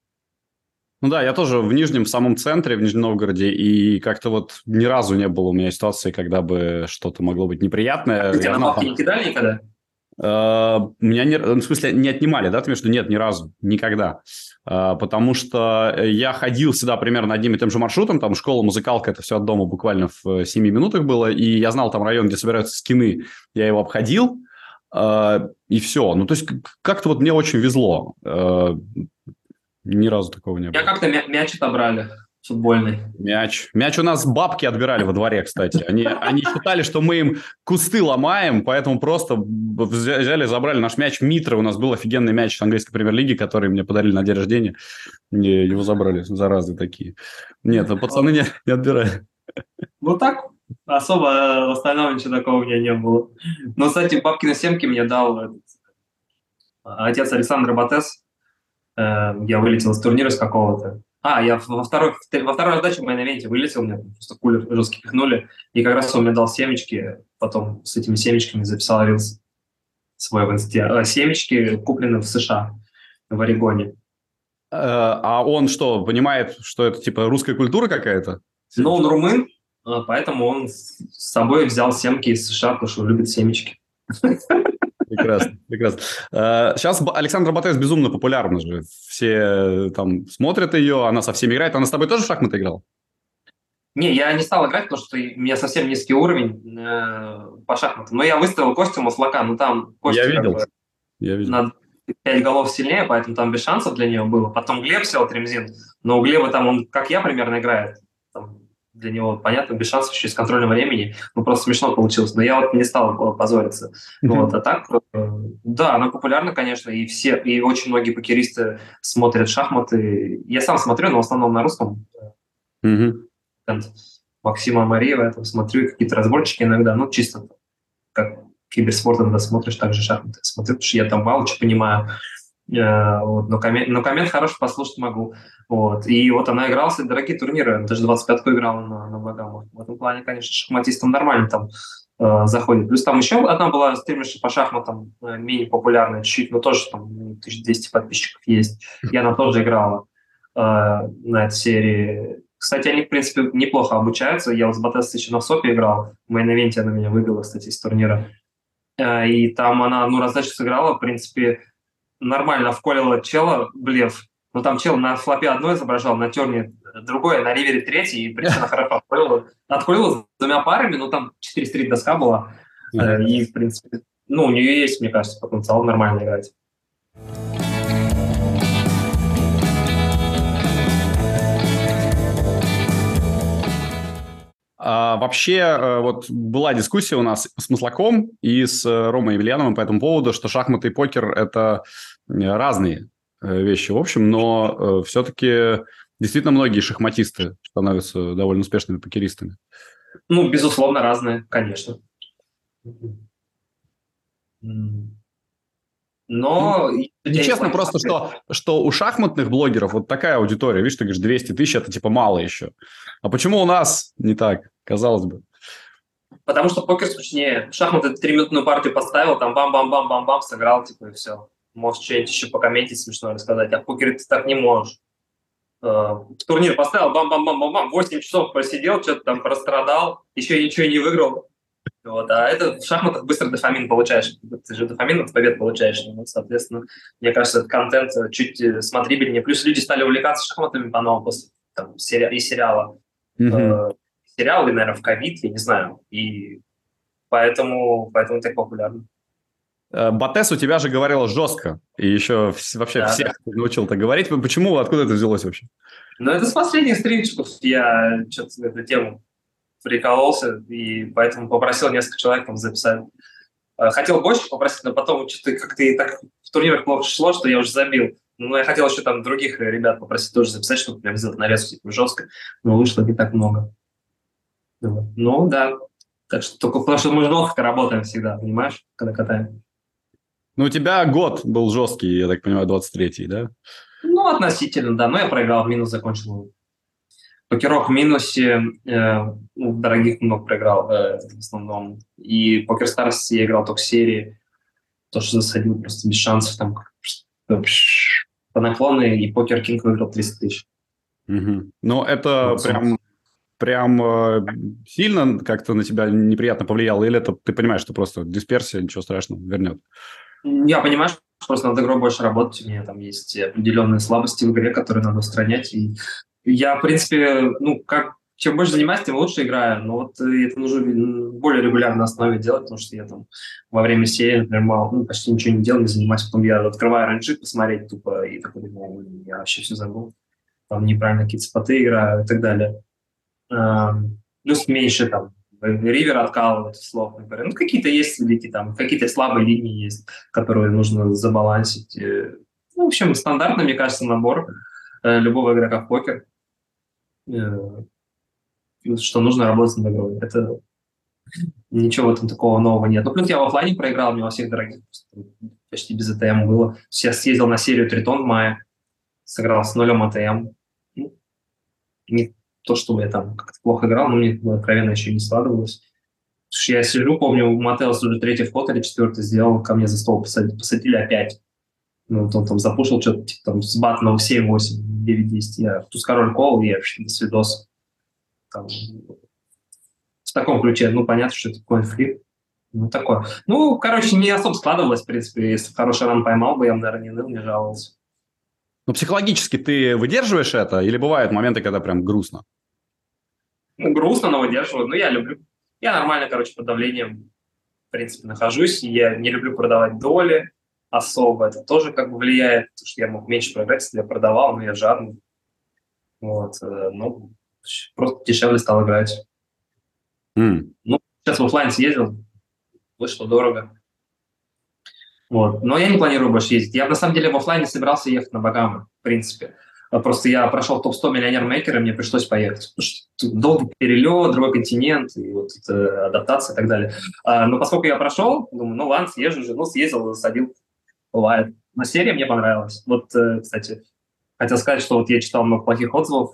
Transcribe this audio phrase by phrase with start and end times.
[1.02, 4.62] Ну да, я тоже в Нижнем, в самом центре, в Нижнем Новгороде, и как-то вот
[4.68, 8.30] ни разу не было у меня ситуации, когда бы что-то могло быть неприятное.
[8.30, 9.62] А тебя на бабки не кидали никогда?
[10.22, 14.22] Uh, меня не, ну, в смысле не отнимали, да, ты между нет, ни разу, никогда.
[14.70, 19.10] Uh, потому что я ходил всегда примерно одним и тем же маршрутом, там школа, музыкалка,
[19.10, 22.38] это все от дома буквально в 7 минутах было, и я знал там район, где
[22.38, 23.24] собираются скины,
[23.56, 24.38] я его обходил,
[24.94, 26.14] и все.
[26.16, 26.48] Ну, то есть
[26.82, 28.14] как-то вот мне очень везло.
[29.84, 30.82] Ни разу такого не было.
[30.82, 32.10] Я как-то мяч отобрали
[32.44, 33.00] футбольный.
[33.18, 33.70] Мяч.
[33.74, 35.84] Мяч у нас бабки отбирали во дворе, кстати.
[35.88, 41.22] Они, они считали, что мы им кусты ломаем, поэтому просто взяли, забрали наш мяч.
[41.22, 44.76] Митра у нас был офигенный мяч английской премьер-лиги, который мне подарили на день рождения.
[45.30, 47.16] Мне его забрали, заразы такие.
[47.64, 49.26] Нет, а пацаны не, не отбирали.
[50.02, 50.48] Ну так,
[50.86, 53.30] особо в остальном ничего такого у меня не было.
[53.76, 55.62] Но, кстати, бабки на семки мне дал этот,
[56.84, 58.24] отец Александр Батес.
[58.98, 61.02] Э, я вылетел из турнира с какого-то.
[61.24, 65.50] А, я во второй, во второй раздаче в мейн вылетел, мне просто кулер жесткий пихнули,
[65.74, 69.40] и как раз он мне дал семечки, потом с этими семечками записал рилс
[70.18, 70.84] свой в инсте.
[70.84, 72.72] А, семечки куплены в США,
[73.30, 73.96] в Орегоне.
[74.72, 74.78] Э,
[75.22, 78.40] а он что, понимает, что это типа русская культура какая-то?
[78.78, 79.48] Ну, он румын,
[79.84, 83.78] а, поэтому он с собой взял семки из США, потому что он любит семечки.
[85.16, 86.00] Прекрасно, прекрасно.
[86.78, 88.82] Сейчас э, Александра Батес безумно популярна же.
[89.10, 91.76] Все э, там смотрят ее, она со всеми играет.
[91.76, 92.84] Она с тобой тоже в шахматы играл?
[93.94, 98.16] Не, я не стал играть, потому что у меня совсем низкий уровень э, по шахматам.
[98.18, 100.54] Но я выставил Костю Маслака, ну там Костя я видел.
[100.54, 100.66] Бы,
[101.20, 101.52] я видел.
[101.52, 101.72] на
[102.24, 104.50] 5 голов сильнее, поэтому там без шансов для нее было.
[104.50, 107.98] Потом Глеб сел Тремзин, но у Глеба там, он, как я примерно играет,
[108.34, 108.61] там,
[109.02, 111.16] для него, понятно, без шансов еще с контролем времени.
[111.36, 112.34] Ну, просто смешно получилось.
[112.36, 113.92] Но я вот не стал позориться.
[114.24, 114.28] Mm-hmm.
[114.30, 115.30] Вот, а так, э,
[115.64, 120.42] да, она популярна, конечно, и все, и очень многие покеристы смотрят шахматы.
[120.46, 122.06] Я сам смотрю, но в основном на русском.
[122.86, 123.82] Mm-hmm.
[124.44, 127.48] Максима Мариева, я там смотрю какие-то разборчики иногда, ну, чисто
[128.14, 132.10] как киберспорт, когда смотришь, также шахматы смотрю, потому что я там мало что понимаю.
[132.72, 135.34] Э, вот, но, коммент, но коммент хороший послушать могу.
[135.68, 136.08] Вот.
[136.08, 139.66] И вот она играла в дорогие турниры, даже 25-ку играла на, на Багамах.
[139.74, 141.70] В этом плане, конечно, шахматистам нормально там
[142.20, 142.88] э, заходит.
[142.88, 147.04] Плюс там еще одна была стримерша по шахматам, э, менее популярная чуть-чуть, но тоже там
[147.04, 148.86] 1200 подписчиков есть.
[149.12, 150.06] И она тоже играла
[150.56, 152.38] э, на этой серии.
[152.58, 154.52] Кстати, они, в принципе, неплохо обучаются.
[154.52, 156.14] Я вот с Ботез-то еще на WSOP е играл.
[156.30, 158.30] В main event е она меня выбила, кстати, из турнира.
[158.98, 161.60] Э, и там она одну раздачу сыграла, в принципе,
[162.22, 164.24] нормально вколила чела блеф.
[164.54, 168.62] Ну, там чел на флопе одно изображал, на терне другое, на ривере третий, и причем
[168.62, 169.48] хорошо отколила.
[169.68, 172.54] Отколила двумя парами, ну, там 4 стрит доска была.
[172.94, 176.52] Э, и, в принципе, ну, у нее есть, мне кажется, потенциал нормально играть.
[184.84, 189.76] А, вообще, э, вот была дискуссия у нас с Маслаком и с э, Ромой Емельяновым
[189.76, 191.84] по этому поводу, что шахматы и покер– это
[192.28, 193.10] разные
[193.42, 195.84] э, вещи, в общем, но все-таки
[196.20, 199.58] действительно многие шахматисты становятся довольно успешными покеристами.
[200.30, 202.00] Ну, безусловно, разные, конечно.
[206.34, 206.92] Но...
[206.92, 211.52] Ну, честно, просто, что, что у шахматных блогеров вот такая аудитория, видишь, ты говоришь, 200
[211.54, 212.72] тысяч– это типа мало еще.
[213.22, 215.42] А почему у нас не так, казалось бы?
[216.46, 217.70] Потому что покер скучнее.
[217.74, 221.50] Шахматы три-минутную партию поставил, там бам-бам-бам-бам-бам, сыграл, типа, и все.
[221.74, 223.72] Можешь что-нибудь еще покомментить смешно рассказать.
[223.74, 224.98] А в покере ты так не можешь.
[225.84, 226.16] Э,
[226.48, 231.48] турнир поставил, бам-бам-бам-бам-бам, 8 часов просидел, что-то там прострадал, еще ничего не выиграл.
[232.04, 234.36] Вот, а это в шахматах быстро дофамин получаешь.
[234.66, 236.02] Ты же дофамин от побед получаешь.
[236.06, 236.84] Ну, соответственно,
[237.20, 239.42] мне кажется, этот контент чуть э, смотрибельнее.
[239.42, 242.98] Плюс люди стали увлекаться шахматами по-новому после там, сери- и сериала.
[243.40, 243.90] Mm-hmm.
[243.90, 243.94] Э,
[244.36, 246.02] сериал, или, наверное, в ковид, я не знаю.
[246.10, 246.62] И
[247.30, 249.06] поэтому, поэтому так популярно.
[249.92, 253.52] Э, Батес у тебя же говорил жестко, и еще вообще да, всех да.
[253.54, 254.30] научил так говорить.
[254.30, 255.68] Почему, откуда это взялось вообще?
[256.20, 259.24] Ну, это с последних стримчиков я что-то эту тему
[259.84, 263.02] прикололся, и поэтому попросил несколько человек там записать.
[263.78, 267.50] Э, хотел больше попросить, но потом что-то как-то и так в турнирах плохо шло, что
[267.50, 268.18] я уже забил.
[268.38, 271.92] Ну, я хотел еще там других ребят попросить тоже записать, чтобы прям сделать нарезку типа,
[271.92, 272.28] жестко,
[272.64, 273.74] но вышло не так много.
[274.80, 275.74] Ну, да.
[276.28, 279.64] Так что только потому что мы жестко работаем всегда, понимаешь, когда катаем.
[280.58, 283.50] Ну, у тебя год был жесткий, я так понимаю, 23-й, да?
[284.04, 285.08] Ну, относительно, да.
[285.08, 286.52] Но я проиграл, минус закончил
[287.52, 289.18] Покерок в минусе, э,
[289.56, 292.00] ну, дорогих много проиграл э, в основном.
[292.18, 294.40] И Покер Старс я играл только в серии.
[295.12, 296.56] То, что засадил просто без шансов.
[296.58, 296.76] Там
[298.54, 300.66] по наклоны, и Покер Кинг выиграл 300 тысяч.
[301.28, 301.72] Угу.
[301.82, 302.98] Ну, это вот, прям,
[303.58, 304.46] прям э,
[304.88, 307.04] сильно как-то на тебя неприятно повлияло?
[307.04, 309.82] Или это ты понимаешь, что просто дисперсия, ничего страшного, вернет?
[310.44, 312.66] Я понимаю, что просто над игрой больше работать.
[312.66, 315.74] У меня там есть определенные слабости в игре, которые надо устранять.
[315.74, 315.96] И
[316.44, 319.84] я, в принципе, ну, как чем больше занимаюсь, тем лучше играю.
[319.84, 320.82] Но вот э, это нужно
[321.32, 323.28] более регулярно основе делать, потому что я там
[323.70, 326.24] во время серии, например, мало, ну, почти ничего не делал, не занимаюсь.
[326.24, 330.16] Потом я открываю ранжи посмотреть тупо, и такой думаю, я вообще все забыл.
[330.70, 332.82] Там неправильно какие-то споты играю и так далее.
[334.44, 337.48] Плюс меньше там ривер откалывать слов, например.
[337.48, 341.98] Ну, какие-то есть велики там, какие-то слабые линии есть, которые нужно забалансить.
[341.98, 342.36] Э,
[342.76, 344.48] ну, в общем, стандартный, мне кажется, набор
[345.04, 346.26] э, любого игрока в покер.
[347.30, 347.84] Э,
[348.98, 350.18] что нужно работать над игрой.
[350.20, 350.60] Это
[351.70, 353.06] ничего в этом такого нового нет.
[353.06, 354.82] Ну, плюс я в офлайне проиграл, мне во всех дорогих
[355.70, 356.78] почти без АТМ было.
[356.92, 358.64] Я съездил на серию Тритон в мае,
[359.24, 360.50] сыграл с нулем АТМ.
[360.96, 361.16] Ну,
[362.64, 365.82] то, чтобы я там как-то плохо играл, но мне откровенно еще не складывалось.
[366.68, 370.58] Я сижу, помню, Матеус уже третий вход или четвертый сделал, ко мне за стол посадили,
[370.58, 371.42] посадили опять.
[372.10, 374.58] Ну, вот он там запушил что-то, типа, там, с батного 7-8,
[375.08, 375.42] 9-10.
[375.58, 377.70] Я туз король кол, и вообще до свидос.
[378.52, 380.90] Там, в таком ключе.
[380.90, 382.22] Ну, понятно, что это коин-флип.
[382.74, 383.26] Ну, такое.
[383.48, 385.52] Ну, короче, не особо складывалось, в принципе.
[385.52, 387.94] Если хороший ран поймал бы, я бы, наверное, не ныл, не жаловался.
[388.92, 390.82] Ну, психологически ты выдерживаешь это?
[390.82, 392.44] Или бывают моменты, когда прям грустно?
[393.78, 394.90] Ну, грустно, но выдерживаю.
[394.90, 395.38] Ну, я люблю.
[395.80, 397.32] Я нормально, короче, под давлением,
[397.88, 398.84] в принципе, нахожусь.
[398.84, 400.52] Я не люблю продавать доли
[400.90, 401.48] особо.
[401.48, 404.64] Это тоже как бы влияет, потому что я мог меньше проиграть, если я продавал, но
[404.64, 405.22] я жадный.
[406.20, 407.32] Вот, э, ну,
[407.96, 409.26] просто дешевле стал играть.
[410.38, 410.74] Mm.
[410.84, 412.22] Ну, сейчас в офлайн съездил,
[412.98, 413.72] вышло дорого.
[415.32, 415.64] Вот.
[415.64, 416.76] Но я не планирую больше ездить.
[416.76, 419.56] Я на самом деле в офлайне собирался ехать на Багамы, в принципе.
[419.90, 422.74] А просто я прошел топ-100 миллионер мейкера, мне пришлось поехать.
[423.24, 426.94] Долгий перелет, другой континент, и вот это, адаптация и так далее.
[427.24, 429.56] А, но поскольку я прошел, думаю, ну ладно, съезжу уже.
[429.56, 430.54] Ну, съездил, засадил.
[431.14, 431.56] Бывает.
[431.76, 432.84] Но серия мне понравилась.
[432.86, 433.84] Вот, э, кстати,
[434.38, 436.32] хотел сказать, что вот я читал много плохих отзывов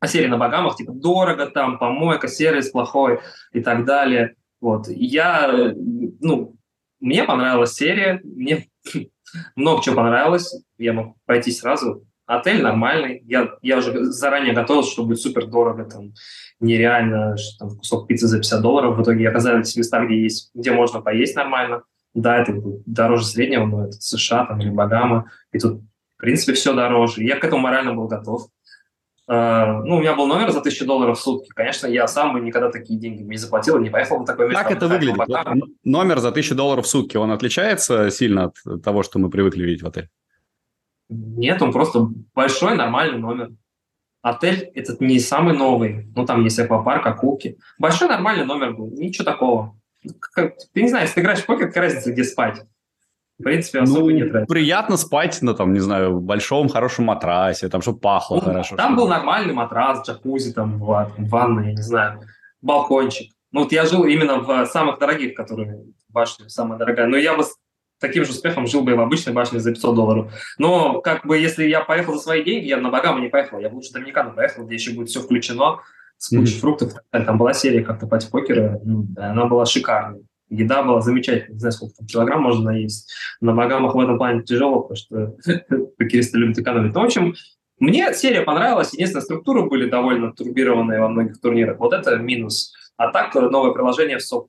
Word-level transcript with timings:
о 0.00 0.08
серии 0.08 0.26
на 0.26 0.36
Багамах, 0.36 0.74
типа 0.74 0.90
дорого 0.90 1.46
там, 1.46 1.78
помойка, 1.78 2.26
сервис 2.26 2.70
плохой 2.70 3.20
и 3.52 3.60
так 3.60 3.84
далее. 3.84 4.34
Вот. 4.60 4.88
Я, 4.88 5.72
ну, 6.20 6.56
мне 7.02 7.24
понравилась 7.24 7.74
серия, 7.74 8.20
мне 8.22 8.68
много 9.56 9.82
чего 9.82 9.96
понравилось, 9.96 10.64
я 10.78 10.92
мог 10.92 11.16
пойти 11.26 11.50
сразу. 11.50 12.06
Отель 12.24 12.62
нормальный, 12.62 13.20
я, 13.26 13.50
я 13.60 13.78
уже 13.78 14.04
заранее 14.04 14.54
готовился, 14.54 14.92
что 14.92 15.04
будет 15.04 15.20
супер 15.20 15.46
дорого, 15.46 15.84
там, 15.84 16.12
нереально, 16.60 17.36
что 17.36 17.58
там 17.66 17.76
кусок 17.76 18.06
пиццы 18.06 18.28
за 18.28 18.38
50 18.38 18.62
долларов. 18.62 18.96
В 18.96 19.02
итоге 19.02 19.28
оказались 19.28 19.76
места, 19.76 20.04
где 20.06 20.22
есть, 20.22 20.50
где 20.54 20.70
можно 20.70 21.02
поесть 21.02 21.34
нормально. 21.34 21.82
Да, 22.14 22.38
это 22.38 22.54
дороже 22.86 23.24
среднего, 23.24 23.66
но 23.66 23.86
это 23.86 23.92
США 23.92 24.46
там, 24.46 24.60
или 24.60 24.70
Багама, 24.70 25.30
и 25.50 25.58
тут, 25.58 25.82
в 26.16 26.16
принципе, 26.18 26.52
все 26.52 26.72
дороже. 26.72 27.24
Я 27.24 27.36
к 27.36 27.44
этому 27.44 27.62
морально 27.62 27.94
был 27.94 28.06
готов. 28.06 28.46
Uh, 29.30 29.82
ну, 29.84 29.96
у 29.96 30.00
меня 30.00 30.16
был 30.16 30.26
номер 30.26 30.50
за 30.50 30.60
тысячу 30.60 30.84
долларов 30.84 31.16
в 31.16 31.22
сутки. 31.22 31.48
Конечно, 31.50 31.86
я 31.86 32.08
сам 32.08 32.32
бы 32.32 32.40
никогда 32.40 32.70
такие 32.70 32.98
деньги 32.98 33.22
не 33.22 33.36
заплатил 33.36 33.78
не 33.78 33.88
поехал 33.88 34.18
на 34.18 34.26
такое 34.26 34.48
место. 34.48 34.64
Как 34.64 34.72
это 34.72 34.88
выглядит? 34.88 35.16
Вот 35.16 35.68
номер 35.84 36.18
за 36.18 36.32
тысячу 36.32 36.56
долларов 36.56 36.86
в 36.86 36.88
сутки, 36.88 37.16
он 37.16 37.30
отличается 37.30 38.10
сильно 38.10 38.46
от 38.46 38.82
того, 38.82 39.04
что 39.04 39.20
мы 39.20 39.30
привыкли 39.30 39.62
видеть 39.62 39.82
в 39.82 39.86
отеле? 39.86 40.10
Нет, 41.08 41.62
он 41.62 41.72
просто 41.72 42.08
большой, 42.34 42.74
нормальный 42.74 43.18
номер. 43.18 43.50
Отель 44.22 44.70
этот 44.74 45.00
не 45.00 45.18
самый 45.20 45.56
новый. 45.56 46.06
Ну, 46.16 46.24
там 46.26 46.42
есть 46.44 46.58
аквапарк, 46.58 47.06
акулки. 47.06 47.58
Большой, 47.78 48.08
нормальный 48.08 48.44
номер 48.44 48.72
был. 48.72 48.90
Ничего 48.90 49.24
такого. 49.24 49.78
Как, 50.20 50.54
ты 50.72 50.82
не 50.82 50.88
знаешь, 50.88 51.08
если 51.08 51.16
ты 51.16 51.20
играешь 51.22 51.40
в 51.40 51.46
покер, 51.46 51.68
какая 51.68 51.84
разница, 51.84 52.12
где 52.12 52.24
спать? 52.24 52.62
В 53.42 53.44
принципе, 53.44 53.80
особо 53.80 53.98
ну, 53.98 54.10
нет 54.10 54.32
разницы. 54.32 54.46
Приятно 54.46 54.96
спать 54.96 55.42
на, 55.42 55.52
там, 55.52 55.72
не 55.72 55.80
знаю, 55.80 56.20
большом 56.20 56.68
хорошем 56.68 57.06
матрасе, 57.06 57.68
там, 57.68 57.82
чтобы 57.82 57.98
пахло 57.98 58.36
ну, 58.36 58.40
хорошо. 58.40 58.76
Там 58.76 58.94
был 58.94 59.08
нормальный 59.08 59.52
матрас, 59.52 60.06
джакузи, 60.06 60.52
там, 60.52 60.78
ванна, 60.78 61.60
я 61.62 61.72
не 61.72 61.82
знаю, 61.82 62.20
балкончик. 62.60 63.32
Ну, 63.50 63.64
вот 63.64 63.72
я 63.72 63.84
жил 63.84 64.04
именно 64.04 64.38
в 64.38 64.66
самых 64.66 65.00
дорогих, 65.00 65.34
которые 65.34 65.82
башня 66.08 66.48
самая 66.48 66.78
дорогая. 66.78 67.08
Но 67.08 67.16
я 67.16 67.36
бы 67.36 67.42
с 67.42 67.56
таким 67.98 68.24
же 68.24 68.30
успехом 68.30 68.68
жил 68.68 68.82
бы 68.82 68.92
и 68.92 68.94
в 68.94 69.00
обычной 69.00 69.32
башне 69.32 69.58
за 69.58 69.72
500 69.72 69.94
долларов. 69.96 70.32
Но, 70.58 71.00
как 71.00 71.26
бы, 71.26 71.36
если 71.36 71.66
я 71.66 71.80
поехал 71.80 72.14
за 72.14 72.20
свои 72.20 72.44
деньги, 72.44 72.68
я 72.68 72.76
на 72.76 72.90
Багаму 72.90 73.18
не 73.18 73.28
поехал, 73.28 73.58
я 73.58 73.70
бы 73.70 73.74
лучше 73.74 73.92
Доминикану 73.92 74.34
поехал, 74.34 74.64
где 74.64 74.76
еще 74.76 74.92
будет 74.92 75.08
все 75.08 75.20
включено, 75.20 75.80
с 76.16 76.28
кучей 76.28 76.54
mm-hmm. 76.54 76.60
фруктов. 76.60 76.92
Там 77.10 77.38
была 77.38 77.52
серия 77.54 77.82
как-то 77.82 78.06
пати 78.06 78.30
покера, 78.30 78.80
ну, 78.84 79.08
она 79.16 79.46
была 79.46 79.66
шикарной. 79.66 80.24
Еда 80.52 80.82
была 80.82 81.00
замечательная, 81.00 81.54
не 81.54 81.58
знаю, 81.60 81.72
сколько 81.72 81.94
там 81.96 82.06
килограмм 82.06 82.42
можно 82.42 82.72
наесть. 82.72 83.10
На 83.40 83.54
Багамах 83.54 83.94
в 83.94 84.00
этом 84.00 84.18
плане 84.18 84.42
тяжело, 84.42 84.82
потому 84.82 84.96
что 84.96 85.34
покеристы 85.98 86.36
любят 86.36 86.58
экономить. 86.58 86.94
Ну, 86.94 87.00
в 87.00 87.04
общем, 87.04 87.34
мне 87.78 88.12
серия 88.12 88.42
понравилась. 88.42 88.92
Единственное, 88.92 89.22
структуры 89.24 89.62
были 89.62 89.88
довольно 89.88 90.32
турбированные 90.32 91.00
во 91.00 91.08
многих 91.08 91.40
турнирах. 91.40 91.78
Вот 91.78 91.94
это 91.94 92.16
минус. 92.16 92.74
А 92.98 93.10
так, 93.10 93.34
новое 93.34 93.72
приложение 93.72 94.18
в 94.18 94.22
СО+, 94.22 94.46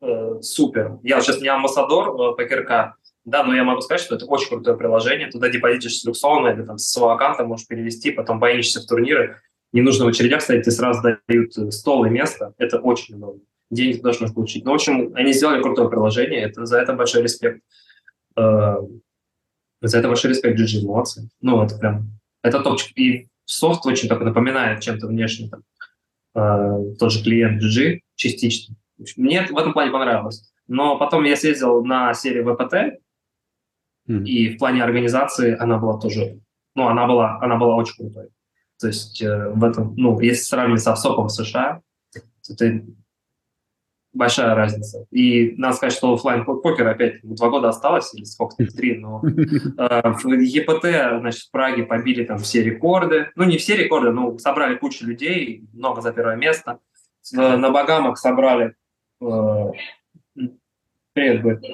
э, 0.00 0.40
супер. 0.40 0.98
Я 1.02 1.20
сейчас 1.20 1.42
не 1.42 1.48
амбассадор 1.48 2.18
э, 2.18 2.36
ПКРК, 2.36 2.96
да, 3.26 3.44
но 3.44 3.54
я 3.54 3.62
могу 3.62 3.82
сказать, 3.82 4.00
что 4.00 4.14
это 4.14 4.24
очень 4.24 4.48
крутое 4.48 4.78
приложение. 4.78 5.30
Туда 5.30 5.50
депозитишь 5.50 6.02
люксовно 6.02 6.48
или 6.48 6.62
там 6.62 6.78
с 6.78 6.90
своего 6.90 7.10
аккаунта 7.10 7.44
можешь 7.44 7.66
перевести, 7.66 8.10
потом 8.10 8.40
боишься 8.40 8.80
в 8.80 8.86
турниры. 8.86 9.36
Не 9.72 9.82
нужно 9.82 10.06
в 10.06 10.08
очередях 10.08 10.40
стоять, 10.40 10.64
тебе 10.64 10.72
сразу 10.72 11.02
дают 11.02 11.52
стол 11.74 12.06
и 12.06 12.08
место. 12.08 12.54
Это 12.56 12.78
очень 12.78 13.16
удобно 13.16 13.42
деньги 13.70 13.96
ты 13.96 14.02
должен 14.02 14.32
получить. 14.32 14.64
Ну, 14.64 14.72
в 14.72 14.74
общем, 14.74 15.12
они 15.14 15.32
сделали 15.32 15.62
крутое 15.62 15.88
приложение, 15.88 16.42
это, 16.42 16.66
за 16.66 16.78
это 16.80 16.92
большой 16.92 17.22
респект. 17.22 17.62
Э, 18.36 18.76
за 19.80 19.98
это 19.98 20.08
большой 20.08 20.30
респект 20.30 20.58
GG, 20.58 20.84
молодцы. 20.84 21.28
Ну, 21.40 21.62
это 21.62 21.78
прям, 21.78 22.10
это 22.42 22.60
топчик. 22.60 22.96
И 22.98 23.28
софт 23.44 23.86
очень 23.86 24.08
только 24.08 24.24
напоминает 24.24 24.80
чем-то 24.80 25.06
внешне. 25.06 25.48
Там, 25.48 25.62
э, 26.34 26.94
тот 26.98 27.12
же 27.12 27.22
клиент 27.22 27.62
GG 27.62 28.00
частично. 28.16 28.74
Мне 29.16 29.46
в 29.46 29.56
этом 29.56 29.72
плане 29.72 29.90
понравилось. 29.90 30.52
Но 30.68 30.98
потом 30.98 31.24
я 31.24 31.36
съездил 31.36 31.84
на 31.84 32.14
серию 32.14 32.44
ВПТ, 32.44 33.00
mm. 34.08 34.24
и 34.24 34.54
в 34.54 34.58
плане 34.58 34.84
организации 34.84 35.56
она 35.58 35.78
была 35.78 35.98
тоже, 35.98 36.38
ну, 36.76 36.86
она 36.86 37.06
была, 37.06 37.38
она 37.40 37.56
была 37.56 37.74
очень 37.76 37.96
крутой. 37.96 38.28
То 38.78 38.86
есть 38.86 39.20
э, 39.20 39.48
в 39.48 39.64
этом, 39.64 39.94
ну, 39.96 40.20
если 40.20 40.42
сравнивать 40.42 40.82
с 40.82 40.86
Авсопом 40.86 41.26
в 41.26 41.32
США, 41.32 41.80
то 42.12 42.56
ты 42.56 42.86
большая 44.12 44.54
разница. 44.54 45.06
И 45.10 45.54
надо 45.56 45.76
сказать, 45.76 45.94
что 45.94 46.12
офлайн 46.12 46.44
покер 46.44 46.86
опять 46.86 47.20
два 47.22 47.48
года 47.48 47.68
осталось, 47.68 48.12
или 48.14 48.24
сколько 48.24 48.56
три, 48.66 48.98
но 48.98 49.22
э, 49.24 50.12
в 50.12 50.26
ЕПТ, 50.26 51.20
значит, 51.20 51.42
в 51.42 51.50
Праге 51.50 51.84
побили 51.84 52.24
там 52.24 52.38
все 52.38 52.62
рекорды. 52.62 53.30
Ну, 53.36 53.44
не 53.44 53.58
все 53.58 53.76
рекорды, 53.76 54.10
но 54.10 54.36
собрали 54.38 54.76
кучу 54.76 55.06
людей, 55.06 55.64
много 55.72 56.00
за 56.00 56.12
первое 56.12 56.36
место. 56.36 56.80
На 57.32 57.70
Багамах 57.70 58.18
собрали... 58.18 58.74
Э, 59.22 59.70
привет, 61.12 61.42
будет. 61.42 61.64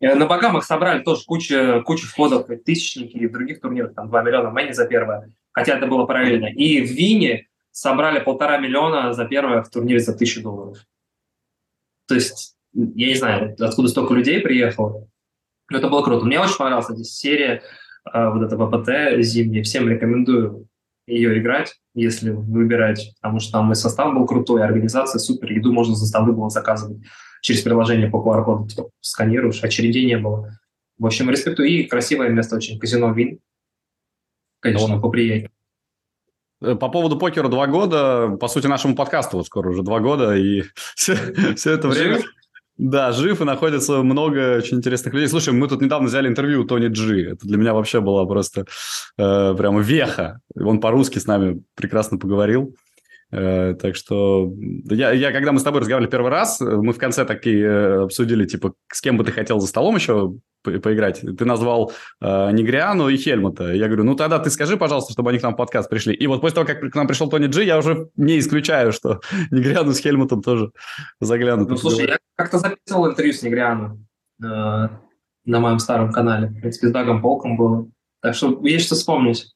Э, 0.00 0.14
на 0.14 0.26
Багамах 0.26 0.64
собрали 0.64 1.02
тоже 1.02 1.24
кучу, 1.26 1.82
кучу 1.84 2.06
входов, 2.06 2.46
тысячники 2.64 3.16
и 3.16 3.26
в 3.26 3.32
других 3.32 3.60
турнирах, 3.60 3.94
там 3.94 4.08
2 4.08 4.22
миллиона 4.22 4.50
мэни 4.50 4.72
за 4.72 4.86
первое, 4.86 5.32
хотя 5.52 5.76
это 5.76 5.86
было 5.86 6.06
параллельно. 6.06 6.46
И 6.46 6.80
в 6.80 6.90
Вине 6.90 7.48
собрали 7.70 8.20
полтора 8.20 8.58
миллиона 8.58 9.12
за 9.12 9.24
первое 9.24 9.62
в 9.62 9.70
турнире 9.70 10.00
за 10.00 10.16
тысячу 10.16 10.42
долларов. 10.42 10.78
То 12.06 12.14
есть, 12.14 12.56
я 12.72 13.08
не 13.08 13.14
знаю, 13.14 13.54
откуда 13.58 13.88
столько 13.88 14.14
людей 14.14 14.40
приехало, 14.40 15.08
но 15.70 15.78
это 15.78 15.88
было 15.88 16.02
круто. 16.02 16.24
Мне 16.24 16.40
очень 16.40 16.56
понравилась 16.56 16.90
эта 16.90 17.04
серия, 17.04 17.62
э, 18.12 18.28
вот 18.30 18.42
эта 18.42 18.56
ППТ 18.56 19.22
зимняя. 19.24 19.62
Всем 19.62 19.88
рекомендую 19.88 20.68
ее 21.06 21.38
играть, 21.38 21.74
если 21.94 22.30
выбирать, 22.30 23.14
потому 23.20 23.40
что 23.40 23.52
там 23.52 23.72
и 23.72 23.74
состав 23.74 24.14
был 24.14 24.26
крутой, 24.26 24.64
организация 24.64 25.18
супер, 25.18 25.52
еду 25.52 25.72
можно 25.72 25.94
за 25.94 26.06
столы 26.06 26.32
было 26.32 26.48
заказывать 26.48 27.02
через 27.42 27.62
приложение 27.62 28.08
по 28.08 28.18
QR-коду, 28.18 28.68
типа, 28.68 28.90
сканируешь, 29.00 29.62
очередей 29.62 30.06
не 30.06 30.16
было. 30.16 30.58
В 30.98 31.06
общем, 31.06 31.28
респектую. 31.28 31.68
И 31.68 31.84
красивое 31.84 32.28
место 32.28 32.56
очень, 32.56 32.78
казино 32.78 33.12
Вин. 33.12 33.40
Конечно, 34.60 34.96
ну, 34.96 35.00
поприятнее. 35.02 35.50
Э, 36.62 36.74
по 36.74 36.88
поводу 36.88 37.18
покера 37.18 37.48
два 37.48 37.66
года, 37.66 38.36
по 38.40 38.48
сути, 38.48 38.66
нашему 38.66 38.94
подкасту 38.94 39.38
вот 39.38 39.46
скоро 39.46 39.70
уже 39.70 39.82
два 39.82 40.00
года, 40.00 40.36
и 40.36 40.62
все, 40.94 41.16
все 41.56 41.72
это 41.72 41.88
время... 41.88 42.16
Жив? 42.16 42.26
Да, 42.78 43.12
жив 43.12 43.40
и 43.40 43.44
находится 43.44 44.02
много 44.02 44.56
очень 44.56 44.78
интересных 44.78 45.12
людей. 45.12 45.28
Слушай, 45.28 45.52
мы 45.52 45.68
тут 45.68 45.82
недавно 45.82 46.08
взяли 46.08 46.26
интервью 46.26 46.62
у 46.62 46.64
Тони 46.64 46.88
Джи. 46.88 47.32
Это 47.32 47.46
для 47.46 47.58
меня 47.58 47.74
вообще 47.74 48.00
была 48.00 48.24
просто 48.24 48.64
э, 49.18 49.54
прямо 49.56 49.80
веха. 49.80 50.40
Он 50.56 50.80
по-русски 50.80 51.18
с 51.18 51.26
нами 51.26 51.62
прекрасно 51.76 52.18
поговорил. 52.18 52.74
Э, 53.32 53.74
так 53.74 53.96
что 53.96 54.52
я, 54.90 55.10
я, 55.12 55.32
когда 55.32 55.52
мы 55.52 55.58
с 55.58 55.62
тобой 55.62 55.80
разговаривали 55.80 56.10
первый 56.10 56.30
раз, 56.30 56.60
мы 56.60 56.92
в 56.92 56.98
конце 56.98 57.24
такие 57.24 57.64
э, 57.64 58.02
обсудили, 58.02 58.44
типа, 58.44 58.74
с 58.92 59.00
кем 59.00 59.16
бы 59.16 59.24
ты 59.24 59.32
хотел 59.32 59.58
за 59.58 59.66
столом 59.66 59.96
еще 59.96 60.34
по 60.62 60.70
поиграть. 60.78 61.20
Ты 61.20 61.44
назвал 61.44 61.92
э, 62.20 62.52
Негриану 62.52 63.08
и 63.08 63.16
Хельмута. 63.16 63.72
Я 63.72 63.86
говорю, 63.86 64.04
ну 64.04 64.14
тогда 64.14 64.38
ты 64.38 64.50
скажи, 64.50 64.76
пожалуйста, 64.76 65.12
чтобы 65.12 65.30
они 65.30 65.38
к 65.38 65.42
нам 65.42 65.54
в 65.54 65.56
подкаст 65.56 65.88
пришли. 65.88 66.14
И 66.14 66.26
вот 66.26 66.40
после 66.40 66.56
того, 66.56 66.66
как 66.66 66.80
к 66.80 66.94
нам 66.94 67.06
пришел 67.06 67.28
Тони 67.28 67.46
Джи, 67.46 67.64
я 67.64 67.78
уже 67.78 68.10
не 68.16 68.38
исключаю, 68.38 68.92
что 68.92 69.20
Негриану 69.50 69.92
с 69.92 69.98
Хельмутом 69.98 70.42
тоже 70.42 70.70
заглянут. 71.20 71.70
Ну, 71.70 71.76
слушай, 71.76 72.06
я 72.06 72.18
как-то 72.36 72.58
записывал 72.58 73.08
интервью 73.08 73.32
с 73.32 73.42
Негриану 73.42 73.98
э, 74.42 74.46
на 74.46 75.60
моем 75.60 75.78
старом 75.78 76.12
канале. 76.12 76.48
В 76.48 76.60
принципе, 76.60 76.88
с 76.88 76.92
Дагом 76.92 77.22
Полком 77.22 77.56
было. 77.56 77.88
Так 78.20 78.34
что 78.34 78.60
есть 78.62 78.86
что 78.86 78.94
вспомнить. 78.94 79.54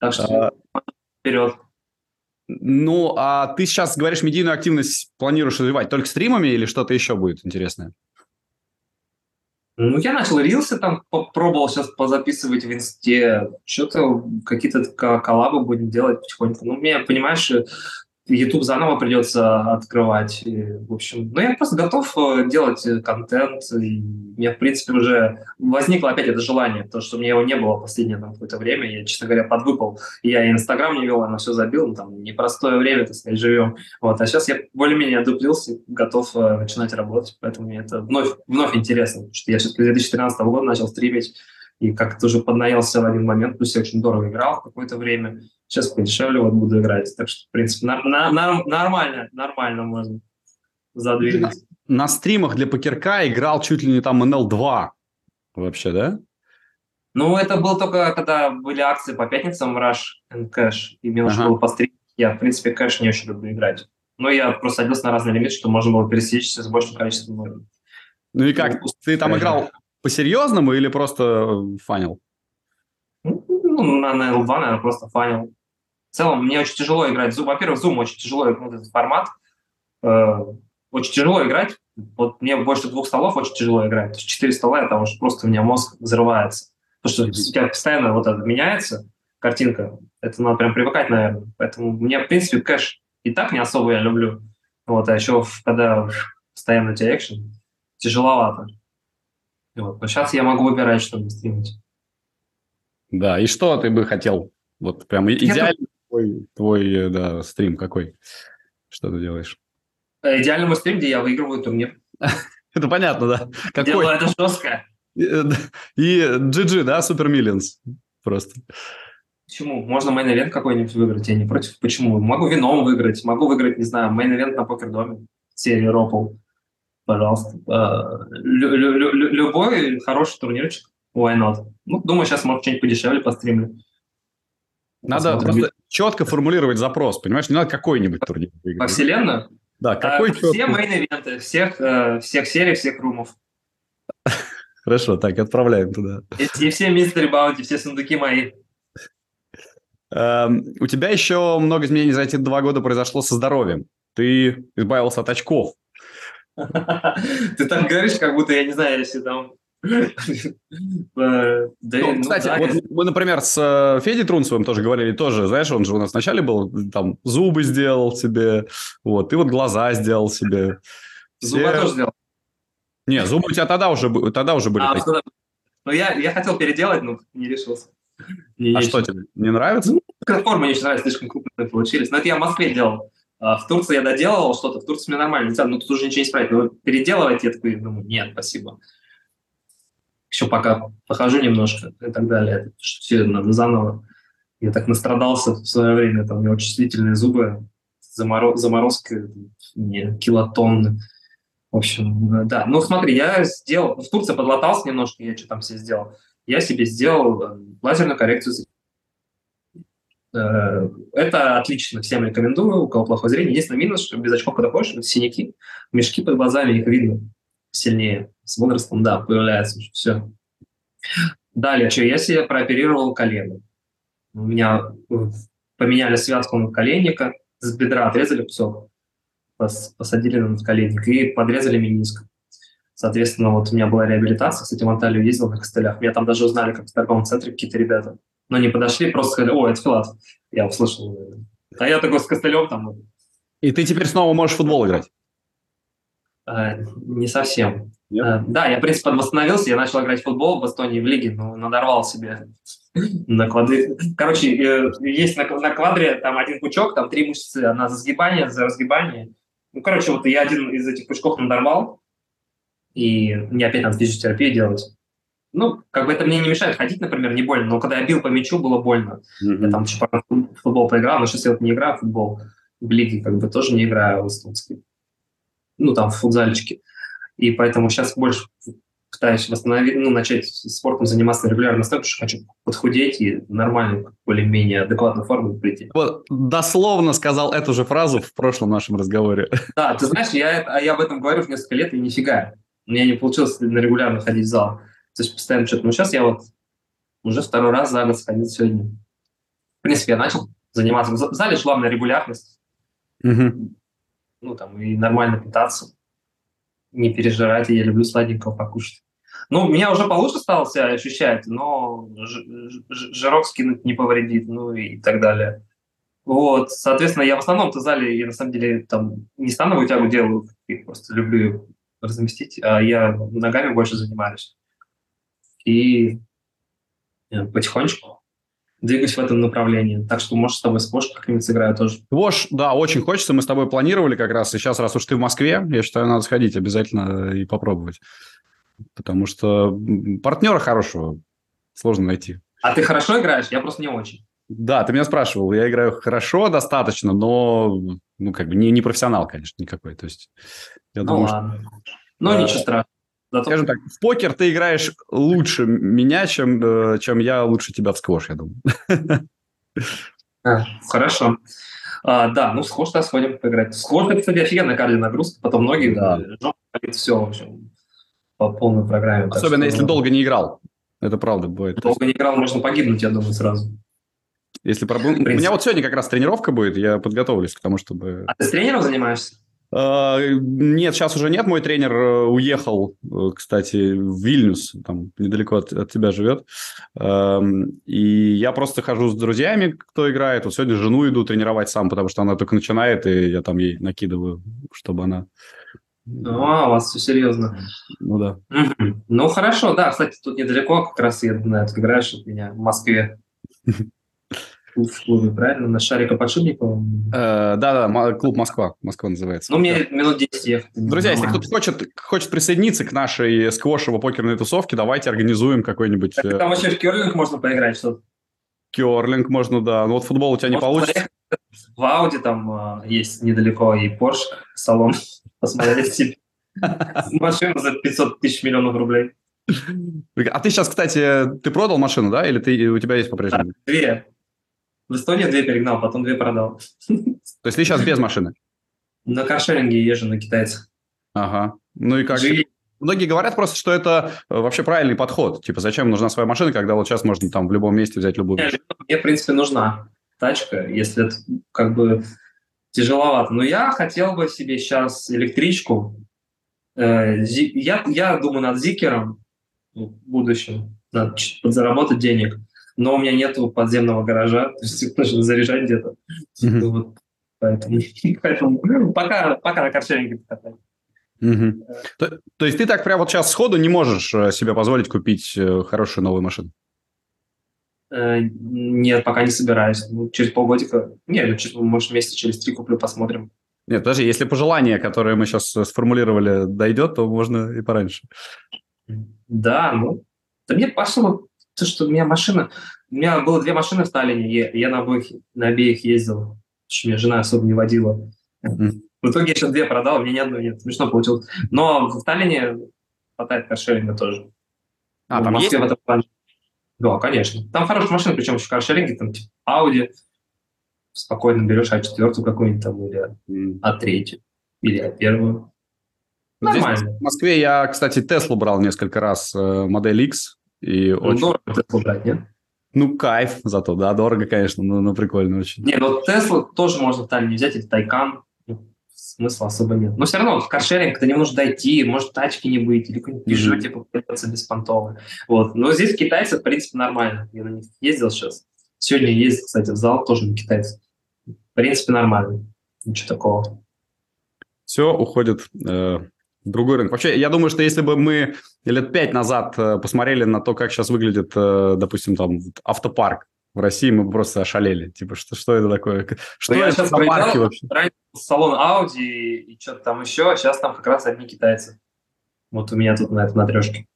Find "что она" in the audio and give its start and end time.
392.08-392.36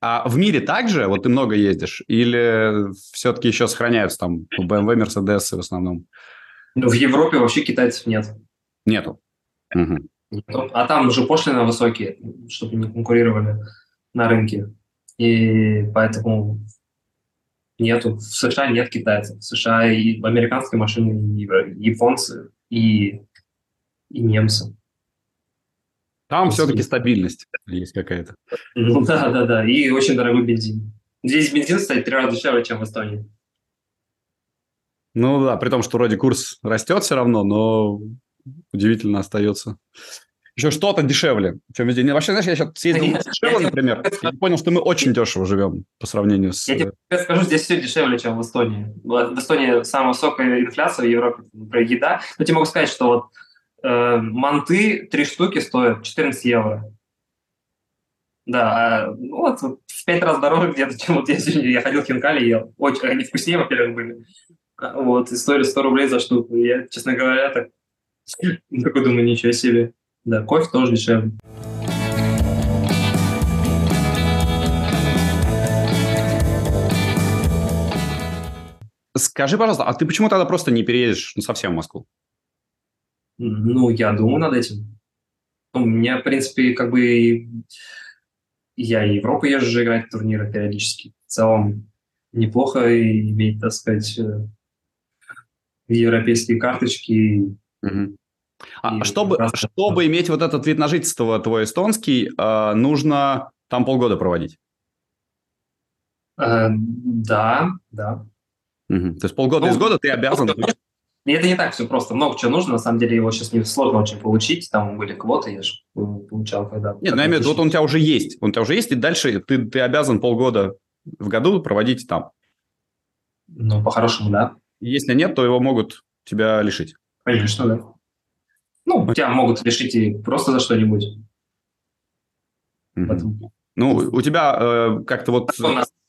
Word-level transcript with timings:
А 0.00 0.28
в 0.28 0.36
мире 0.36 0.60
также, 0.60 1.06
вот 1.06 1.22
ты 1.22 1.28
много 1.28 1.54
ездишь, 1.54 2.02
или 2.06 2.92
все-таки 3.12 3.48
еще 3.48 3.66
сохраняются 3.66 4.18
там 4.18 4.46
BMW, 4.60 4.94
Mercedes 4.94 5.56
в 5.56 5.58
основном? 5.58 6.06
Ну, 6.74 6.88
в 6.88 6.92
Европе 6.92 7.38
вообще 7.38 7.62
китайцев 7.62 8.06
нет. 8.06 8.26
Нету. 8.84 9.20
Угу. 9.74 10.08
А 10.48 10.86
там 10.86 11.08
уже 11.08 11.26
пошлины 11.26 11.64
высокие, 11.64 12.18
чтобы 12.48 12.76
не 12.76 12.92
конкурировали 12.92 13.58
на 14.12 14.28
рынке. 14.28 14.72
И 15.18 15.84
поэтому 15.94 16.60
нету. 17.78 18.16
В 18.16 18.22
США 18.22 18.70
нет 18.70 18.90
китайцев. 18.90 19.38
В 19.38 19.44
США 19.44 19.90
и 19.90 20.20
американские 20.22 20.78
машины, 20.78 21.40
и 21.40 21.44
японцы, 21.86 22.50
и, 22.70 23.20
и 24.10 24.20
немцы. 24.20 24.76
Там 26.28 26.50
все-таки 26.50 26.82
стабильность 26.82 27.46
есть 27.66 27.92
какая-то. 27.92 28.34
Ну 28.74 29.00
да, 29.06 29.30
да, 29.30 29.46
да. 29.46 29.64
И 29.64 29.90
очень 29.90 30.16
дорогой 30.16 30.44
бензин. 30.44 30.92
Здесь 31.22 31.52
бензин 31.52 31.78
стоит 31.78 32.04
три 32.04 32.14
раза 32.14 32.36
дешевле, 32.36 32.64
чем 32.64 32.78
в 32.78 32.84
Эстонии. 32.84 33.28
Ну 35.14 35.44
да, 35.44 35.56
при 35.56 35.70
том, 35.70 35.82
что 35.82 35.96
вроде 35.96 36.16
курс 36.16 36.58
растет 36.62 37.02
все 37.02 37.14
равно, 37.14 37.42
но 37.42 38.00
удивительно 38.72 39.20
остается 39.20 39.78
еще 40.56 40.70
что-то 40.70 41.02
дешевле, 41.02 41.58
чем 41.74 41.86
везде. 41.86 42.12
Вообще, 42.12 42.32
знаешь, 42.32 42.46
я 42.46 42.56
сейчас 42.56 42.70
съездил 42.74 43.18
в 43.18 43.34
Шева, 43.34 43.58
например, 43.60 44.02
и 44.02 44.36
понял, 44.36 44.56
что 44.56 44.70
мы 44.70 44.80
очень 44.80 45.12
дешево 45.12 45.44
живем 45.44 45.84
по 46.00 46.06
сравнению 46.06 46.52
с... 46.52 46.66
Я 46.66 46.78
тебе 46.78 46.92
скажу, 47.18 47.42
здесь 47.42 47.62
все 47.62 47.80
дешевле, 47.80 48.18
чем 48.18 48.38
в 48.38 48.42
Эстонии. 48.42 48.92
В 49.04 49.38
Эстонии 49.38 49.82
самая 49.84 50.08
высокая 50.08 50.60
инфляция 50.60 51.06
в 51.06 51.10
Европе, 51.10 51.42
например, 51.52 51.86
еда. 51.86 52.20
Но 52.38 52.44
тебе 52.44 52.54
могу 52.54 52.66
сказать, 52.66 52.88
что 52.88 53.06
вот 53.06 53.24
э, 53.82 54.16
манты, 54.16 55.06
три 55.10 55.26
штуки 55.26 55.58
стоят 55.58 56.02
14 56.02 56.44
евро. 56.46 56.90
Да, 58.46 59.08
а, 59.08 59.14
ну, 59.18 59.38
вот 59.38 59.60
в 59.60 60.04
пять 60.06 60.22
раз 60.22 60.38
дороже 60.40 60.72
где-то, 60.72 60.96
чем 60.98 61.16
вот 61.16 61.28
я 61.28 61.38
сегодня, 61.38 61.68
я 61.70 61.82
ходил 61.82 62.02
в 62.02 62.06
хинкали 62.06 62.44
и 62.44 62.48
ел. 62.48 62.72
Очень, 62.78 63.08
они 63.08 63.24
вкуснее, 63.24 63.58
во-первых, 63.58 63.94
были. 63.94 64.24
А, 64.78 65.02
вот, 65.02 65.30
и 65.32 65.36
стоили 65.36 65.64
100 65.64 65.82
рублей 65.82 66.06
за 66.06 66.18
штуку. 66.18 66.56
Я, 66.56 66.86
честно 66.88 67.12
говоря, 67.12 67.50
так 67.50 67.68
такой 68.82 69.04
думаю, 69.04 69.24
ничего 69.24 69.52
себе. 69.52 69.92
Да, 70.24 70.42
кофе 70.42 70.68
тоже 70.70 70.92
дешевле. 70.92 71.32
Скажи, 79.16 79.56
пожалуйста, 79.56 79.84
а 79.84 79.94
ты 79.94 80.04
почему 80.04 80.28
тогда 80.28 80.44
просто 80.44 80.70
не 80.70 80.82
переедешь 80.82 81.32
ну, 81.36 81.42
совсем 81.42 81.72
в 81.72 81.76
Москву? 81.76 82.06
Ну, 83.38 83.88
я 83.90 84.12
думаю 84.12 84.38
над 84.38 84.54
этим. 84.54 84.98
Ну, 85.72 85.82
у 85.82 85.86
меня, 85.86 86.18
в 86.18 86.22
принципе, 86.22 86.74
как 86.74 86.90
бы... 86.90 87.48
Я 88.78 89.06
и 89.06 89.10
в 89.10 89.14
Европу 89.14 89.46
езжу 89.46 89.82
играть 89.82 90.06
в 90.06 90.10
турниры 90.10 90.52
периодически. 90.52 91.14
В 91.26 91.30
целом 91.30 91.90
неплохо 92.32 93.00
иметь, 93.00 93.58
так 93.58 93.72
сказать, 93.72 94.18
э, 94.18 94.46
европейские 95.88 96.58
карточки. 96.58 97.56
Угу. 97.86 98.16
А, 98.82 99.04
чтобы, 99.04 99.38
чтобы 99.54 100.06
иметь 100.06 100.28
вот 100.28 100.42
этот 100.42 100.66
вид 100.66 100.78
на 100.78 100.88
жительство 100.88 101.38
твой 101.38 101.64
эстонский, 101.64 102.30
э, 102.36 102.74
нужно 102.74 103.50
там 103.68 103.84
полгода 103.84 104.16
проводить? 104.16 104.56
Э, 106.38 106.68
да, 106.70 107.70
да. 107.90 108.26
Угу. 108.88 109.14
То 109.16 109.24
есть 109.24 109.36
полгода 109.36 109.66
ну, 109.66 109.72
из 109.72 109.78
года 109.78 109.98
ты 109.98 110.10
обязан... 110.10 110.48
Это 111.26 111.46
не 111.48 111.56
так 111.56 111.74
все 111.74 111.88
просто. 111.88 112.14
Много 112.14 112.38
чего 112.38 112.52
нужно. 112.52 112.74
На 112.74 112.78
самом 112.78 113.00
деле 113.00 113.16
его 113.16 113.32
сейчас 113.32 113.52
не 113.52 113.64
сложно 113.64 113.98
очень 113.98 114.18
получить. 114.18 114.70
Там 114.70 114.96
были 114.96 115.12
квоты, 115.12 115.54
я 115.54 115.62
же 115.62 115.72
получал 115.94 116.70
когда... 116.70 116.96
Нет, 117.00 117.14
ну 117.14 117.20
я 117.20 117.26
имею 117.26 117.38
в 117.38 117.40
виду, 117.40 117.48
вот 117.48 117.58
он 117.58 117.66
у 117.66 117.70
тебя 117.70 117.82
уже 117.82 117.98
есть. 117.98 118.38
Он 118.40 118.50
у 118.50 118.52
тебя 118.52 118.62
уже 118.62 118.74
есть, 118.74 118.92
и 118.92 118.94
дальше 118.94 119.40
ты, 119.40 119.66
ты 119.66 119.80
обязан 119.80 120.20
полгода 120.20 120.76
в 121.18 121.26
году 121.26 121.60
проводить 121.60 122.06
там. 122.06 122.30
Ну, 123.48 123.82
по-хорошему, 123.82 124.30
да. 124.30 124.54
Если 124.80 125.14
нет, 125.14 125.34
то 125.34 125.44
его 125.44 125.58
могут 125.58 126.04
тебя 126.24 126.62
лишить. 126.62 126.94
Конечно, 127.26 127.66
да. 127.66 127.80
Ну, 128.84 129.12
тебя 129.12 129.30
могут 129.30 129.62
лишить 129.64 129.96
и 129.96 130.14
просто 130.14 130.52
за 130.52 130.60
что-нибудь. 130.60 131.04
Mm-hmm. 132.96 133.50
Ну, 133.74 133.96
у 133.96 134.22
тебя 134.22 134.56
э, 134.58 135.04
как-то 135.04 135.32
вот 135.32 135.50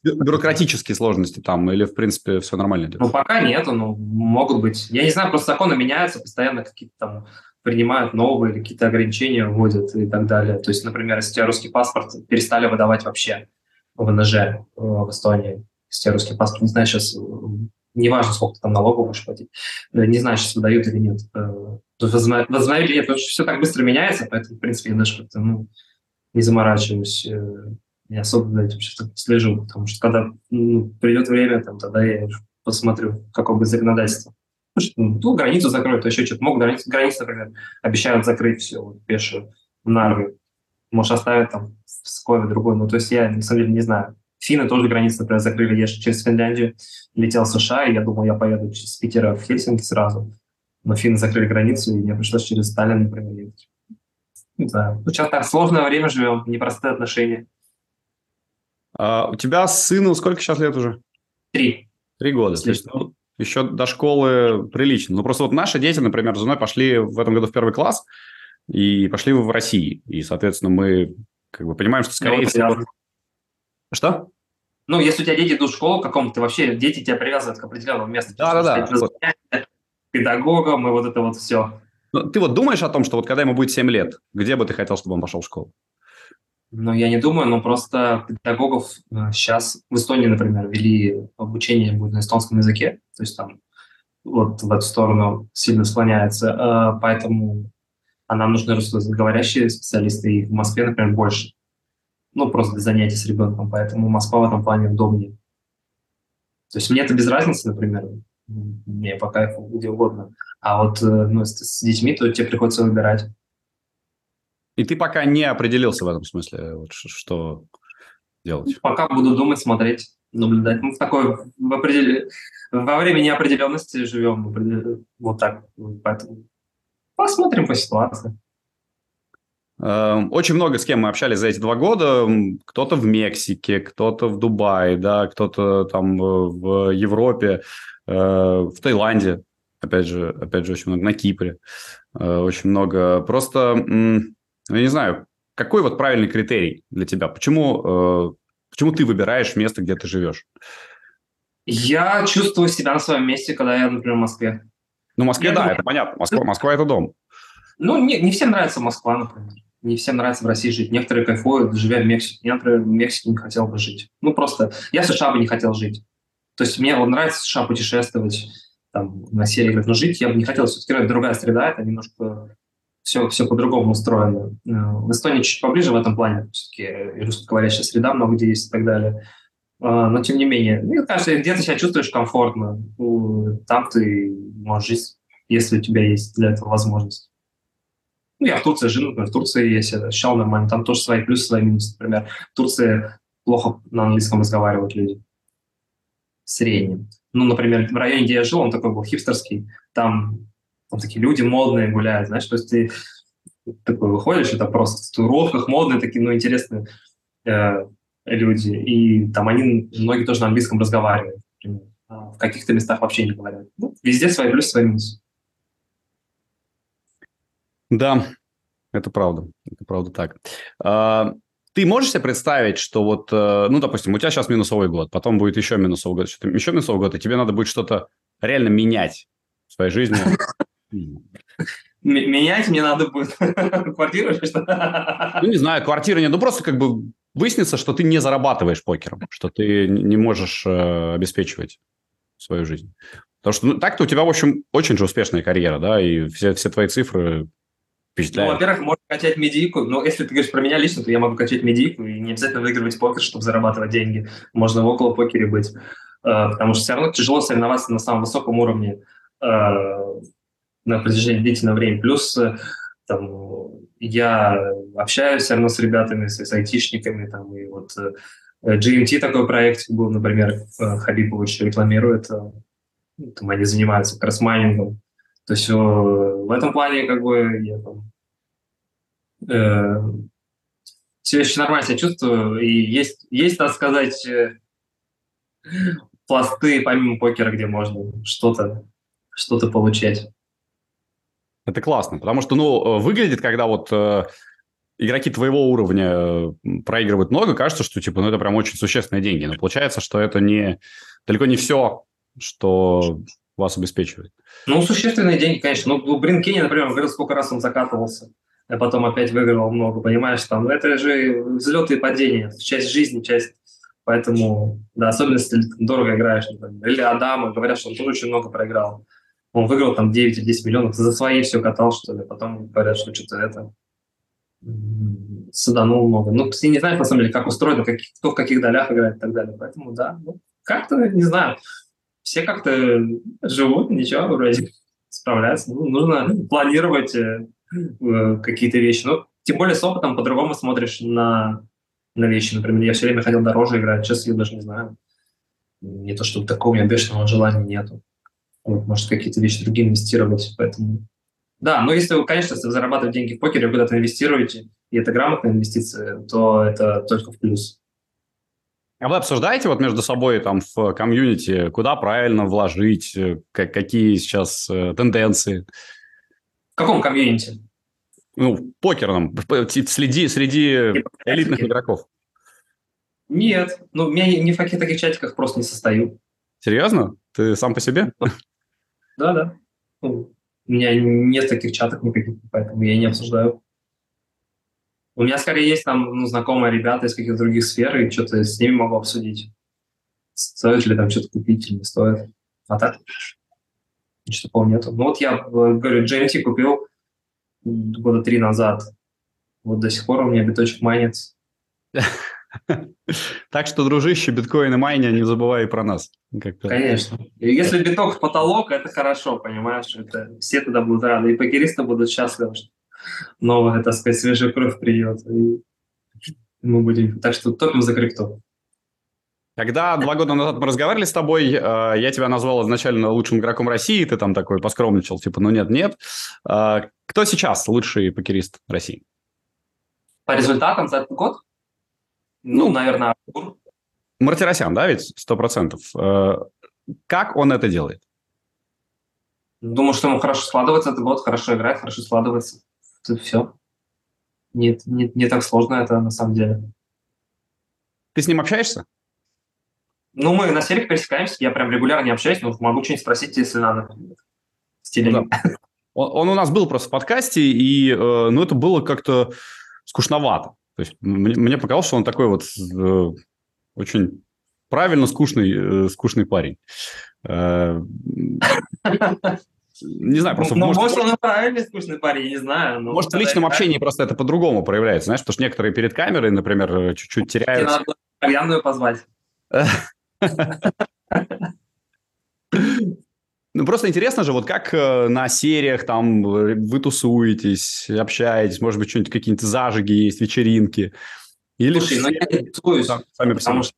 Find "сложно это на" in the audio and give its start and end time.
445.43-446.11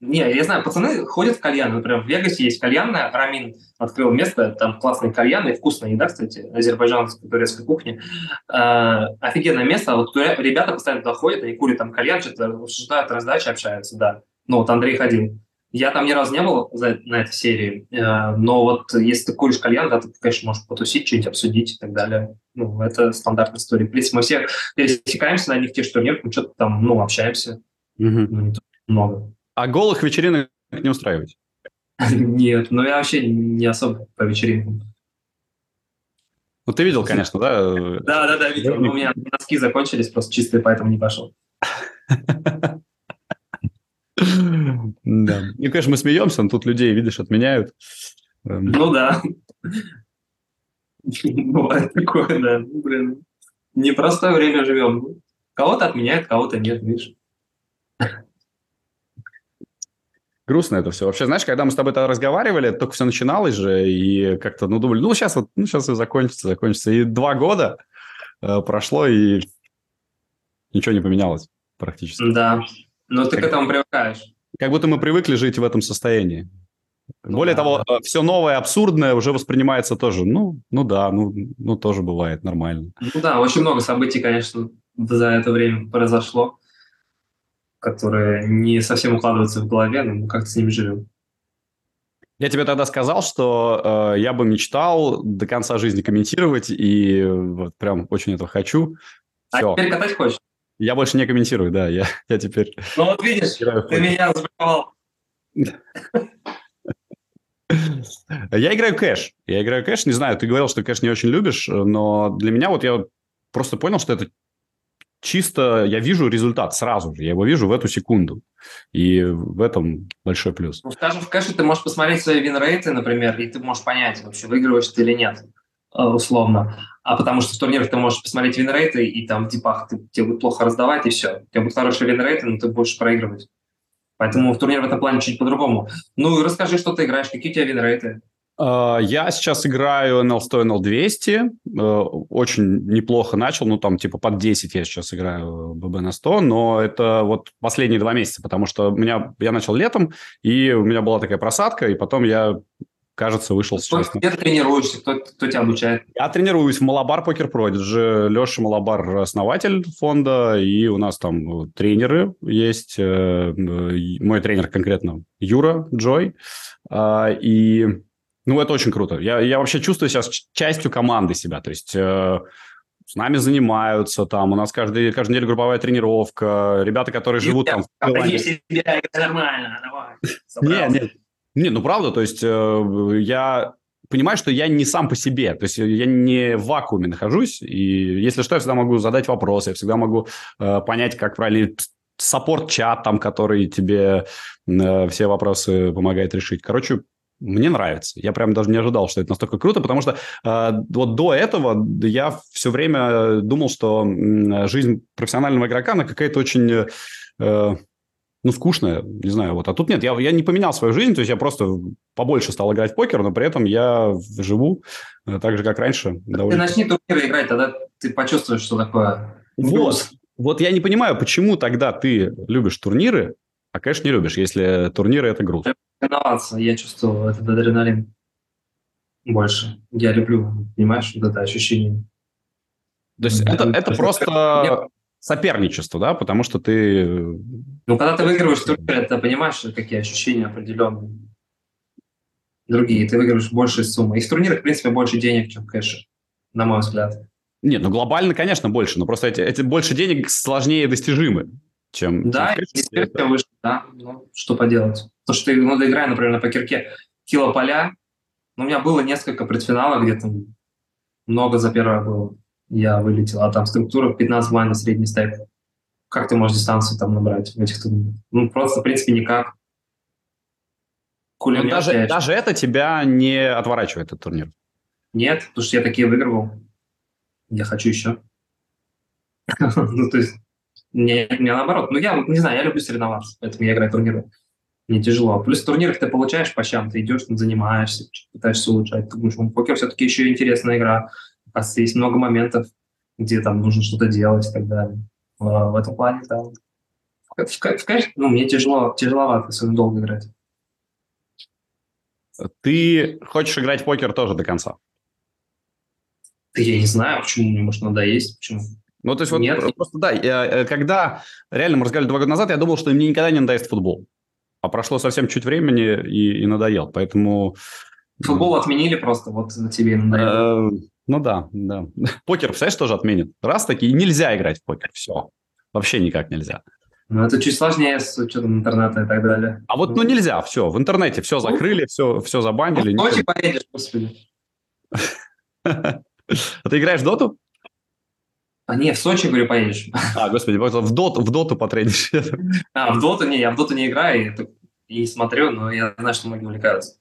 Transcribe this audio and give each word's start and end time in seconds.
Не, 0.00 0.32
я 0.32 0.44
знаю, 0.44 0.64
пацаны 0.64 1.04
ходят 1.04 1.36
в 1.36 1.40
кальян. 1.40 1.74
Например, 1.74 2.00
в 2.00 2.06
Вегасе 2.06 2.44
есть 2.44 2.58
кальянная. 2.58 3.12
Рамин 3.12 3.54
открыл 3.78 4.10
место, 4.10 4.52
там 4.58 4.80
классные 4.80 5.12
кальяны, 5.12 5.52
вкусная 5.52 5.90
еда, 5.90 6.06
кстати, 6.06 6.50
азербайджанской, 6.54 7.28
турецкой 7.28 7.66
кухни. 7.66 8.00
Э, 8.50 9.08
офигенное 9.20 9.64
место. 9.64 9.96
Вот 9.96 10.16
ребята 10.16 10.72
постоянно 10.72 11.02
туда 11.02 11.14
ходят, 11.14 11.44
они 11.44 11.54
курят 11.54 11.76
там 11.76 11.92
кальян, 11.92 12.22
что-то 12.22 12.46
обсуждают 12.46 13.10
раздачи, 13.10 13.48
общаются, 13.50 13.98
да. 13.98 14.22
Ну, 14.46 14.58
вот 14.58 14.70
Андрей 14.70 14.96
ходил. 14.96 15.38
Я 15.70 15.90
там 15.90 16.06
ни 16.06 16.12
разу 16.12 16.32
не 16.32 16.42
был 16.42 16.70
за, 16.72 16.98
на 17.04 17.20
этой 17.20 17.32
серии, 17.32 17.86
э, 17.90 18.36
но 18.36 18.64
вот 18.64 18.92
если 18.94 19.26
ты 19.26 19.32
куришь 19.34 19.58
кальян, 19.58 19.90
да, 19.90 20.00
ты, 20.00 20.08
конечно, 20.18 20.48
можешь 20.48 20.66
потусить, 20.66 21.06
что-нибудь 21.06 21.28
обсудить 21.28 21.74
и 21.74 21.78
так 21.78 21.92
далее. 21.92 22.38
Ну, 22.54 22.80
это 22.80 23.12
стандартная 23.12 23.58
история. 23.58 23.84
В 23.84 23.90
принципе, 23.90 24.16
мы 24.16 24.22
все 24.22 24.46
пересекаемся 24.74 25.50
на 25.50 25.58
них, 25.58 25.72
те, 25.72 25.82
что 25.82 26.00
нет, 26.00 26.24
мы 26.24 26.32
что-то 26.32 26.54
там, 26.56 26.82
ну, 26.82 27.02
общаемся. 27.02 27.60
Угу. 27.98 28.08
Ну, 28.08 28.40
не 28.46 28.54
много. 28.88 29.32
А 29.60 29.66
голых 29.66 30.02
вечеринок 30.02 30.48
не 30.72 30.88
устраивать? 30.88 31.36
Нет, 32.10 32.70
ну 32.70 32.82
я 32.82 32.96
вообще 32.96 33.28
не 33.28 33.66
особо 33.66 34.06
по 34.16 34.22
вечеринкам. 34.22 34.80
Ну, 36.66 36.72
ты 36.72 36.82
видел, 36.82 37.04
конечно, 37.04 37.38
да? 37.38 37.74
Да, 38.00 38.26
да, 38.26 38.38
да, 38.38 38.48
видел. 38.48 38.76
Но 38.76 38.90
у 38.90 38.94
меня 38.94 39.12
носки 39.14 39.58
закончились, 39.58 40.08
просто 40.08 40.32
чистые, 40.32 40.62
поэтому 40.62 40.90
не 40.90 40.96
пошел. 40.96 41.34
Да. 44.16 45.42
И, 45.58 45.68
конечно, 45.68 45.90
мы 45.90 45.96
смеемся, 45.98 46.42
но 46.42 46.48
тут 46.48 46.64
людей, 46.64 46.94
видишь, 46.94 47.20
отменяют. 47.20 47.74
Эм. 48.46 48.64
Ну 48.66 48.90
да. 48.92 49.20
Бывает 51.02 51.92
такое, 51.92 52.38
да. 52.38 52.60
Блин. 52.60 53.24
Непростое 53.74 54.34
время 54.34 54.64
живем. 54.64 55.20
Кого-то 55.52 55.86
отменяют, 55.86 56.28
кого-то 56.28 56.58
нет, 56.58 56.82
видишь. 56.82 57.14
Грустно 60.50 60.76
это 60.76 60.90
все. 60.90 61.06
Вообще, 61.06 61.26
знаешь, 61.26 61.44
когда 61.44 61.64
мы 61.64 61.70
с 61.70 61.76
тобой 61.76 61.92
тогда 61.92 62.08
разговаривали, 62.08 62.72
только 62.72 62.92
все 62.92 63.04
начиналось 63.04 63.54
же, 63.54 63.88
и 63.88 64.36
как-то, 64.36 64.66
ну, 64.66 64.80
думали, 64.80 65.00
ну, 65.00 65.14
сейчас 65.14 65.36
вот, 65.36 65.48
ну, 65.54 65.64
сейчас 65.66 65.88
и 65.88 65.94
закончится, 65.94 66.48
закончится. 66.48 66.90
И 66.90 67.04
два 67.04 67.34
года 67.34 67.76
э, 68.42 68.60
прошло, 68.60 69.06
и 69.06 69.42
ничего 70.72 70.92
не 70.92 71.00
поменялось 71.00 71.48
практически. 71.78 72.32
Да, 72.32 72.62
но 73.08 73.26
ты 73.26 73.36
как... 73.36 73.44
к 73.44 73.48
этому 73.48 73.68
привыкаешь. 73.68 74.22
Как 74.58 74.70
будто 74.70 74.88
мы 74.88 74.98
привыкли 74.98 75.36
жить 75.36 75.56
в 75.56 75.62
этом 75.62 75.82
состоянии. 75.82 76.48
Ну, 77.22 77.36
Более 77.36 77.54
да, 77.54 77.62
того, 77.62 77.84
да. 77.86 77.98
Э, 77.98 78.00
все 78.02 78.22
новое, 78.22 78.56
абсурдное 78.56 79.14
уже 79.14 79.32
воспринимается 79.32 79.94
тоже. 79.94 80.24
Ну, 80.24 80.60
ну 80.72 80.82
да, 80.82 81.12
ну, 81.12 81.32
ну 81.58 81.76
тоже 81.76 82.02
бывает 82.02 82.42
нормально. 82.42 82.90
Ну 83.00 83.20
да, 83.22 83.38
очень 83.38 83.60
много 83.60 83.80
событий, 83.80 84.18
конечно, 84.18 84.68
за 84.96 85.28
это 85.30 85.52
время 85.52 85.88
произошло 85.88 86.58
которые 87.80 88.46
не 88.46 88.80
совсем 88.80 89.16
укладываются 89.16 89.60
в 89.60 89.66
голове, 89.66 90.02
но 90.02 90.14
мы 90.14 90.28
как-то 90.28 90.48
с 90.48 90.56
ними 90.56 90.70
живем. 90.70 91.08
Я 92.38 92.48
тебе 92.48 92.64
тогда 92.64 92.86
сказал, 92.86 93.22
что 93.22 94.14
э, 94.14 94.20
я 94.20 94.32
бы 94.32 94.46
мечтал 94.46 95.22
до 95.22 95.46
конца 95.46 95.76
жизни 95.76 96.00
комментировать, 96.00 96.70
и 96.70 97.22
вот 97.22 97.76
прям 97.76 98.06
очень 98.08 98.34
этого 98.34 98.48
хочу. 98.48 98.96
Все. 99.54 99.72
А 99.72 99.74
теперь 99.74 99.90
катать 99.90 100.16
хочешь? 100.16 100.38
Я 100.78 100.94
больше 100.94 101.18
не 101.18 101.26
комментирую, 101.26 101.70
да, 101.70 101.88
я, 101.88 102.06
я 102.28 102.38
теперь... 102.38 102.74
Ну 102.96 103.04
вот 103.04 103.22
видишь, 103.22 103.56
ты 103.56 104.00
меня 104.00 104.32
забрал. 104.32 104.94
Я 108.50 108.74
играю 108.74 108.96
кэш. 108.96 109.32
Я 109.46 109.62
играю 109.62 109.84
кэш. 109.84 110.06
Не 110.06 110.12
знаю, 110.12 110.38
ты 110.38 110.46
говорил, 110.46 110.68
что 110.68 110.82
кэш 110.82 111.02
не 111.02 111.10
очень 111.10 111.28
любишь, 111.28 111.68
но 111.68 112.30
для 112.30 112.50
меня 112.50 112.70
вот 112.70 112.84
я 112.84 113.04
просто 113.52 113.76
понял, 113.76 113.98
что 113.98 114.14
это 114.14 114.30
чисто 115.20 115.84
я 115.84 116.00
вижу 116.00 116.28
результат 116.28 116.74
сразу 116.74 117.14
же, 117.14 117.22
я 117.22 117.30
его 117.30 117.44
вижу 117.44 117.66
в 117.68 117.72
эту 117.72 117.88
секунду. 117.88 118.40
И 118.92 119.22
в 119.22 119.60
этом 119.62 120.08
большой 120.24 120.52
плюс. 120.52 120.82
Ну, 120.84 120.90
скажем, 120.90 121.20
в 121.20 121.28
кэше 121.28 121.54
ты 121.54 121.62
можешь 121.62 121.82
посмотреть 121.82 122.22
свои 122.22 122.40
winrate 122.40 122.80
ы, 122.80 122.92
например, 122.92 123.38
и 123.40 123.46
ты 123.46 123.58
можешь 123.58 123.84
понять, 123.84 124.22
вообще 124.22 124.48
выигрываешь 124.48 124.88
ты 124.88 125.02
или 125.02 125.14
нет, 125.14 125.44
э, 125.94 126.02
условно. 126.02 126.76
А 127.02 127.16
потому 127.16 127.40
что 127.40 127.54
в 127.54 127.58
турнирах 127.58 127.90
ты 127.90 127.96
можешь 127.96 128.22
посмотреть 128.22 128.58
winrate 128.58 128.95
ы, 128.95 129.06
и 129.06 129.26
там 129.26 129.46
в 129.46 129.50
deep 129.50 129.72
ах 129.72 129.88
ты, 129.88 130.06
тебе 130.12 130.26
будет 130.26 130.40
плохо 130.40 130.64
раздавать, 130.64 131.06
и 131.06 131.10
все. 131.10 131.38
У 131.38 131.46
тебя 131.50 131.62
будут 131.62 131.74
хорошие 131.74 132.10
winrate 132.10 132.38
ы, 132.38 132.46
но 132.46 132.58
ты 132.58 132.68
будешь 132.68 132.98
проигрывать. 132.98 133.48
Поэтому 134.18 134.52
в 134.52 134.58
турнире 134.58 134.82
в 134.82 134.84
этом 134.84 135.00
плане 135.00 135.20
чуть 135.22 135.38
по-другому. 135.38 135.88
Ну 136.16 136.42
расскажи, 136.42 136.76
что 136.76 136.92
ты 136.92 137.06
играешь, 137.06 137.30
какие 137.30 137.52
у 137.52 137.54
тебя 137.54 137.64
винрейты? 137.64 138.20
А, 138.62 138.98
я 138.98 139.30
сейчас 139.30 139.64
играю 139.64 140.22
NL100, 140.22 140.64
NL200. 140.64 141.50
Э, 141.78 141.82
очень 142.28 142.84
неплохо 142.86 143.38
начал. 143.38 143.66
Ну, 143.66 143.78
там, 143.78 143.96
типа, 143.96 144.18
под 144.18 144.36
10 144.36 144.74
я 144.74 144.84
сейчас 144.84 145.14
играю 145.14 145.74
ББ 145.74 146.00
на 146.00 146.12
100. 146.12 146.40
Но 146.42 146.80
это 146.80 147.22
вот 147.24 147.48
последние 147.60 147.98
два 147.98 148.12
месяца, 148.12 148.42
потому 148.42 148.66
что 148.66 148.90
у 148.90 148.96
меня, 148.96 149.32
я 149.38 149.52
начал 149.52 149.74
летом, 149.74 150.12
и 150.42 150.72
у 150.72 150.84
меня 150.84 151.00
была 151.00 151.18
такая 151.20 151.38
просадка, 151.38 151.88
и 151.88 151.94
потом 151.94 152.24
я 152.24 152.60
кажется, 153.14 153.54
вышел 153.54 153.78
сейчас. 153.78 154.10
Где 154.14 154.30
ты 154.30 154.36
тренируешься? 154.38 155.00
Кто, 155.00 155.20
кто 155.20 155.46
тебя 155.46 155.60
обучает? 155.60 156.04
Я 156.14 156.28
тренируюсь 156.28 156.78
в 156.78 156.80
Малабар 156.82 157.22
Покер 157.22 157.48
Продиджи. 157.48 158.28
Леша 158.30 158.62
Малабар– 158.62 159.16
основатель 159.18 159.84
фонда, 159.98 160.58
и 160.58 160.86
у 160.86 160.96
нас 160.96 161.18
там 161.18 161.70
тренеры 161.72 162.34
есть. 162.42 162.96
Э, 162.98 163.52
мой 163.54 164.40
тренер 164.40 164.68
конкретно 164.68 165.22
Юра 165.38 165.86
Джой. 165.94 166.34
А, 166.88 167.28
и 167.30 167.86
ну, 168.46 168.60
это 168.60 168.72
очень 168.72 168.90
круто. 168.90 169.18
Я, 169.18 169.40
я 169.40 169.58
вообще 169.58 169.80
чувствую 169.80 170.08
себя 170.08 170.22
частью 170.52 170.90
команды 170.90 171.34
себя. 171.34 171.60
То 171.60 171.70
есть 171.70 171.94
э, 171.94 172.40
с 173.06 173.14
нами 173.14 173.36
занимаются 173.36 174.24
там. 174.26 174.52
У 174.52 174.56
нас 174.56 174.72
каждый, 174.72 175.12
каждую 175.12 175.36
неделю 175.36 175.48
групповая 175.48 175.78
тренировка. 175.78 176.82
Ребята, 176.84 177.12
которые 177.12 177.40
живут 177.40 177.66
там... 177.66 177.84
себя, 178.38 179.00
нормально, 179.14 179.80
давай. 179.82 180.16
Нет, 180.62 180.90
нет. 180.90 181.12
Не, 181.54 181.70
ну 181.70 181.82
правда, 181.82 182.12
то 182.12 182.20
есть 182.20 182.40
э, 182.42 183.18
я 183.20 183.74
понимаю, 184.08 184.36
что 184.36 184.50
я 184.50 184.68
не 184.68 184.84
сам 184.84 185.08
по 185.08 185.16
себе, 185.16 185.54
то 185.54 185.64
есть 185.64 185.78
я 185.78 186.06
не 186.06 186.56
в 186.56 186.66
вакууме 186.66 187.08
нахожусь, 187.08 187.60
и 187.62 188.20
если 188.20 188.42
что, 188.42 188.54
я 188.54 188.58
всегда 188.60 188.74
могу 188.74 188.98
задать 188.98 189.26
вопросы, 189.28 189.70
я 189.70 189.74
всегда 189.74 189.96
могу 189.96 190.28
э, 190.58 190.80
понять, 190.80 191.16
как 191.16 191.36
правильно 191.36 191.74
саппорт-чат 192.18 193.02
там, 193.02 193.18
который 193.18 193.66
тебе 193.66 194.26
э, 194.68 195.08
все 195.08 195.26
вопросы 195.26 195.92
помогает 195.92 196.34
решить. 196.34 196.62
Короче, 196.62 197.00
мне 197.40 197.70
нравится. 197.70 198.20
Я 198.20 198.32
прям 198.32 198.52
даже 198.52 198.70
не 198.70 198.78
ожидал, 198.78 199.08
что 199.08 199.20
это 199.20 199.30
настолько 199.30 199.58
круто, 199.58 199.80
потому 199.80 200.02
что 200.02 200.16
э, 200.44 200.72
вот 200.88 201.14
до 201.14 201.34
этого 201.34 201.86
я 202.02 202.38
все 202.52 202.70
время 202.70 203.40
думал, 203.40 203.68
что 203.68 204.06
жизнь 204.66 205.04
профессионального 205.16 205.66
игрока, 205.66 205.92
она 205.92 206.04
какая-то 206.04 206.38
очень, 206.38 206.86
э, 207.40 207.76
ну, 208.42 208.52
скучная, 208.52 209.02
не 209.02 209.30
знаю, 209.30 209.54
вот. 209.54 209.68
А 209.68 209.74
тут 209.74 209.88
нет, 209.88 210.02
я, 210.02 210.18
я 210.20 210.32
не 210.32 210.42
поменял 210.42 210.72
свою 210.72 210.92
жизнь, 210.92 211.14
то 211.14 211.20
есть 211.20 211.30
я 211.30 211.36
просто 211.36 211.66
побольше 212.14 212.52
стал 212.52 212.72
играть 212.72 212.92
в 212.92 212.94
покер, 212.94 213.22
но 213.22 213.32
при 213.32 213.46
этом 213.46 213.64
я 213.64 214.14
живу 214.38 214.82
э, 215.26 215.38
так 215.40 215.56
же, 215.56 215.64
как 215.64 215.78
раньше. 215.78 216.20
Довольно... 216.26 216.52
Ты 216.52 216.68
начни 216.68 216.84
турниры 216.84 217.26
играть, 217.26 217.48
тогда 217.48 217.74
ты 217.98 218.10
почувствуешь, 218.10 218.62
что 218.62 218.76
такое. 218.76 219.42
Вот. 219.56 220.10
Вот 220.36 220.60
я 220.62 220.70
не 220.70 220.80
понимаю, 220.80 221.18
почему 221.18 221.56
тогда 221.56 221.92
ты 221.92 222.34
любишь 222.48 222.78
турниры, 222.78 223.34
а, 223.72 223.80
конечно, 223.80 224.04
не 224.04 224.12
любишь, 224.12 224.36
если 224.36 224.90
турниры– 224.94 225.28
это 225.30 225.42
грустно 225.44 225.74
тренироваться, 226.00 226.58
я 226.58 226.76
чувствовал 226.76 227.28
этот 227.28 227.48
адреналин 227.48 228.12
больше. 229.24 229.80
Я 229.92 230.12
люблю, 230.12 230.66
понимаешь, 230.76 231.12
вот 231.14 231.30
это 231.30 231.40
ощущение. 231.40 232.04
То 233.20 233.28
есть 233.28 233.42
это, 233.42 233.68
это 233.68 233.94
просто 233.94 234.88
соперничество, 235.18 236.00
да, 236.00 236.14
потому 236.14 236.42
что 236.42 236.58
ты... 236.58 237.04
Ну, 237.86 237.98
когда 237.98 238.16
ты 238.16 238.24
выигрываешь 238.24 238.60
турнир, 238.60 239.06
ты 239.06 239.18
понимаешь, 239.18 239.60
какие 239.76 240.00
ощущения 240.00 240.46
определенные. 240.46 241.28
Другие, 242.66 243.08
ты 243.08 243.18
выигрываешь 243.18 243.52
больше 243.52 243.84
суммы. 243.84 244.18
И 244.18 244.20
в 244.20 244.28
турнирах, 244.28 244.60
в 244.60 244.62
принципе, 244.62 244.90
больше 244.90 245.20
денег, 245.20 245.50
чем 245.50 245.64
в 245.64 245.66
кэше, 245.66 246.06
на 246.54 246.64
мой 246.64 246.80
взгляд. 246.80 247.28
Нет, 247.62 247.82
ну 247.82 247.90
глобально, 247.90 248.32
конечно, 248.32 248.70
больше, 248.70 248.98
но 248.98 249.04
просто 249.04 249.26
эти, 249.26 249.42
эти 249.42 249.60
больше 249.60 249.94
денег 249.94 250.30
сложнее 250.30 250.88
достижимы, 250.88 251.50
чем... 251.92 252.30
Да, 252.30 252.56
чем 252.56 253.30
выше, 253.30 253.44
да, 253.62 253.84
ну, 253.92 254.28
что 254.32 254.56
поделать. 254.56 255.04
То, 255.26 255.32
что 255.32 255.50
я 255.50 255.56
ну, 255.56 255.76
играю, 255.84 256.10
например, 256.10 256.32
на 256.32 256.40
покерке 256.40 256.90
кило 257.24 257.52
поля, 257.52 257.94
ну, 258.56 258.64
у 258.64 258.66
меня 258.66 258.80
было 258.80 259.00
несколько 259.00 259.46
предфиналов, 259.46 260.02
где 260.02 260.14
там 260.14 260.54
много 261.26 261.58
за 261.58 261.72
первое 261.72 262.02
было. 262.02 262.36
Я 262.68 263.00
вылетел, 263.00 263.42
а 263.42 263.52
там 263.52 263.66
структура 263.66 264.14
15 264.14 264.50
блайндов 264.50 264.76
средний 264.76 265.06
стек. 265.06 265.40
Как 266.08 266.28
ты 266.28 266.36
можешь 266.36 266.56
дистанцию 266.56 266.98
там 266.98 267.14
набрать 267.14 267.54
в 267.54 267.60
этих 267.60 267.82
турнирах? 267.82 268.16
Ну, 268.30 268.50
просто, 268.50 268.80
в 268.80 268.82
принципе, 268.82 269.12
никак. 269.12 269.54
Кулемет, 271.38 271.70
даже, 271.70 272.06
даже 272.06 272.32
это 272.32 272.52
тебя 272.52 273.02
не 273.04 273.38
отворачивает 273.38 274.12
от 274.12 274.20
турнира? 274.20 274.52
Нет, 275.12 275.46
потому 275.48 275.64
что 275.64 275.76
я 275.78 275.82
такие 275.82 276.06
выигрывал. 276.06 276.50
Я 277.48 277.64
хочу 277.64 277.88
еще. 277.88 278.22
ну, 279.58 280.10
то 280.10 280.18
есть, 280.18 280.36
не, 280.92 281.26
не 281.38 281.52
наоборот. 281.52 281.90
Ну, 281.90 281.98
я 281.98 282.16
не 282.16 282.38
знаю, 282.38 282.58
я 282.58 282.64
люблю 282.64 282.80
соревноваться, 282.80 283.36
поэтому 283.40 283.64
я 283.64 283.74
играю 283.74 283.90
турниры 283.90 284.30
не 284.90 285.02
тяжело. 285.02 285.42
Плюс 285.42 285.62
в 285.62 285.64
турнирах 285.64 285.98
ты 285.98 286.08
получаешь 286.08 286.52
по 286.52 286.64
щам, 286.64 286.90
ты 286.90 287.00
идешь, 287.00 287.24
занимаешься, 287.28 288.10
пытаешься 288.32 288.72
улучшать. 288.72 289.08
Ты 289.08 289.16
думаешь, 289.16 289.54
покер 289.54 289.76
все-таки 289.76 290.04
еще 290.04 290.28
интересная 290.28 290.78
игра. 290.78 291.10
Оказывается, 291.48 291.80
есть 291.80 291.94
много 291.94 292.18
моментов, 292.18 292.66
где 293.16 293.40
там 293.40 293.60
нужно 293.60 293.82
что-то 293.82 294.08
делать 294.08 294.48
и 294.48 294.52
так 294.52 294.66
далее. 294.66 294.98
В 295.38 295.76
этом 295.76 295.94
плане, 295.94 296.22
да, 296.28 296.42
в 296.42 296.52
в, 297.36 297.58
кэш, 297.86 298.10
ну, 298.16 298.28
мне 298.28 298.48
тяжело, 298.48 298.92
тяжеловато, 298.98 299.48
особенно 299.48 299.76
долго 299.76 300.00
играть. 300.00 300.28
Ты 302.60 303.18
хочешь 303.24 303.56
играть 303.58 303.82
в 303.82 303.84
покер 303.84 304.12
тоже 304.12 304.34
до 304.34 304.44
конца? 304.44 304.76
Да 306.54 306.60
я 306.62 306.78
не 306.78 306.86
знаю, 306.86 307.22
почему 307.22 307.48
мне, 307.48 307.62
может, 307.62 307.82
надоесть, 307.82 308.38
почему. 308.38 308.60
Ну, 309.02 309.14
то 309.14 309.22
есть, 309.22 309.32
вот 309.32 309.38
Нет. 309.38 309.60
просто 309.76 309.98
да, 309.98 310.10
я, 310.10 310.44
э, 310.44 310.64
когда 310.64 311.22
реально 311.50 311.78
мы 311.78 311.84
разговаривали 311.84 312.08
два 312.08 312.18
года 312.18 312.30
назад, 312.30 312.50
я 312.50 312.56
думал, 312.56 312.76
что 312.76 312.90
мне 312.90 313.08
никогда 313.08 313.30
не 313.30 313.40
надоест 313.40 313.68
футбол. 313.68 314.06
А 314.62 314.68
прошло 314.68 314.98
совсем 314.98 315.26
чуть 315.26 315.44
времени 315.44 316.00
и, 316.06 316.42
и 316.42 316.46
надоел. 316.46 316.88
Поэтому. 316.88 317.56
Футбол 318.22 318.56
отменили 318.56 318.96
просто, 318.96 319.30
вот 319.30 319.56
на 319.56 319.70
тебе 319.70 319.96
надоело. 319.96 320.68
Э, 320.68 320.70
Ну 321.06 321.20
да, 321.20 321.48
да. 321.52 321.86
Покер, 322.26 322.48
представляешь, 322.48 322.76
тоже 322.76 322.94
отменят. 322.94 323.28
Раз 323.42 323.64
такие, 323.64 323.92
нельзя 323.92 324.36
играть 324.36 324.60
в 324.60 324.64
покер. 324.64 324.90
Все. 324.92 325.30
Вообще 325.72 326.00
никак 326.00 326.30
нельзя. 326.30 326.62
Но 327.08 327.26
это 327.26 327.40
чуть 327.40 327.56
сложнее 327.56 327.98
с 327.98 328.16
учетом 328.18 328.58
интернета 328.58 329.02
и 329.02 329.06
так 329.06 329.22
далее. 329.22 329.64
А 329.66 329.76
вот, 329.76 329.96
ну, 329.96 330.02
нельзя, 330.04 330.40
все. 330.42 330.70
В 330.70 330.78
интернете 330.78 331.22
все 331.22 331.40
закрыли, 331.40 331.86
все, 331.86 332.20
все 332.20 332.40
забанили. 332.40 332.96
Сочи 332.96 333.24
поедешь, 333.24 333.66
господи. 333.72 334.16
А 336.62 336.68
ты 336.68 336.78
играешь 336.78 337.00
в 337.00 337.04
доту? 337.04 337.36
А 338.70 338.76
не, 338.76 338.92
в 338.92 338.98
Сочи, 338.98 339.26
говорю, 339.26 339.48
поедешь. 339.48 339.88
А, 340.14 340.28
господи, 340.28 340.56
в 340.56 340.90
доту, 340.92 341.22
в 341.22 341.30
доту 341.30 341.56
потренишь. 341.56 342.12
А, 342.72 342.92
в 342.94 343.00
доту 343.00 343.26
не, 343.26 343.40
я 343.40 343.50
в 343.50 343.56
доту 343.56 343.74
не 343.74 343.88
играю 343.88 344.36
и, 344.86 345.02
и 345.02 345.06
смотрю, 345.06 345.50
но 345.50 345.72
я 345.72 345.92
знаю, 345.98 346.14
что 346.14 346.28
многие 346.28 346.44
увлекаются. 346.44 346.94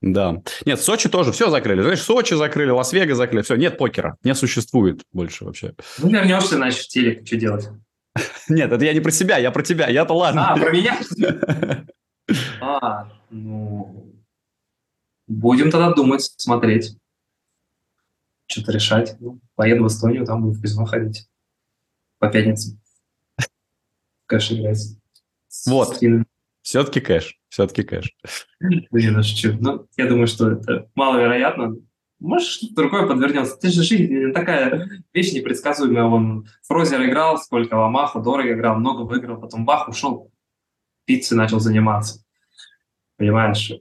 Да. 0.00 0.40
Нет, 0.64 0.80
Сочи 0.80 1.08
тоже 1.08 1.32
все 1.32 1.50
закрыли. 1.50 1.82
Знаешь, 1.82 2.00
Сочи 2.00 2.34
закрыли, 2.34 2.70
Лас-Вегас 2.70 3.16
закрыли. 3.16 3.42
Все, 3.42 3.56
нет 3.56 3.76
покера. 3.76 4.16
Не 4.22 4.36
существует 4.36 5.02
больше 5.12 5.44
вообще. 5.44 5.74
Ну, 5.98 6.10
вернешься, 6.10 6.54
значит, 6.54 6.84
в 6.84 6.88
телек, 6.88 7.26
что 7.26 7.36
делать? 7.36 7.68
Нет, 8.48 8.70
это 8.72 8.84
я 8.84 8.92
не 8.94 9.00
про 9.00 9.10
себя, 9.10 9.38
я 9.38 9.50
про 9.50 9.62
тебя. 9.62 9.88
Я-то 9.88 10.14
ладно. 10.14 10.52
А, 10.52 10.56
про 10.56 10.70
меня? 10.70 10.98
А, 12.60 13.08
ну... 13.30 14.14
Будем 15.26 15.70
тогда 15.70 15.92
думать, 15.92 16.30
смотреть. 16.36 16.96
Что-то 18.48 18.72
решать. 18.72 19.16
Ну, 19.20 19.40
поеду 19.54 19.84
в 19.84 19.88
Эстонию, 19.88 20.24
там 20.24 20.42
буду 20.42 20.54
в 20.54 20.62
казино 20.62 20.86
ходить. 20.86 21.28
По 22.18 22.28
пятницам. 22.28 22.80
Кэш 24.26 24.52
играть. 24.52 24.78
Вот. 25.66 25.98
Все-таки 26.62 27.00
кэш. 27.00 27.38
Все-таки 27.48 27.82
кэш. 27.82 28.16
Да 28.60 29.00
не, 29.00 29.10
ну 29.10 29.22
шучу. 29.22 29.56
Ну, 29.60 29.86
я 29.96 30.08
думаю, 30.08 30.26
что 30.26 30.50
это 30.50 30.90
маловероятно. 30.94 31.76
Может, 32.20 32.48
что-то 32.48 32.74
другое 32.74 33.06
подвернется. 33.06 33.56
Ты 33.56 33.68
же 33.68 33.82
жизнь 33.82 34.32
такая 34.32 34.88
вещь 35.12 35.32
непредсказуемая. 35.32 36.04
Он 36.04 36.48
Фрозер 36.62 37.04
играл, 37.04 37.38
сколько 37.38 37.74
Ламаху, 37.74 38.20
дорого 38.20 38.52
играл, 38.52 38.76
много 38.76 39.02
выиграл, 39.02 39.40
потом 39.40 39.64
бах, 39.64 39.88
ушел, 39.88 40.32
пиццей 41.04 41.36
начал 41.36 41.60
заниматься. 41.60 42.24
Понимаешь? 43.16 43.72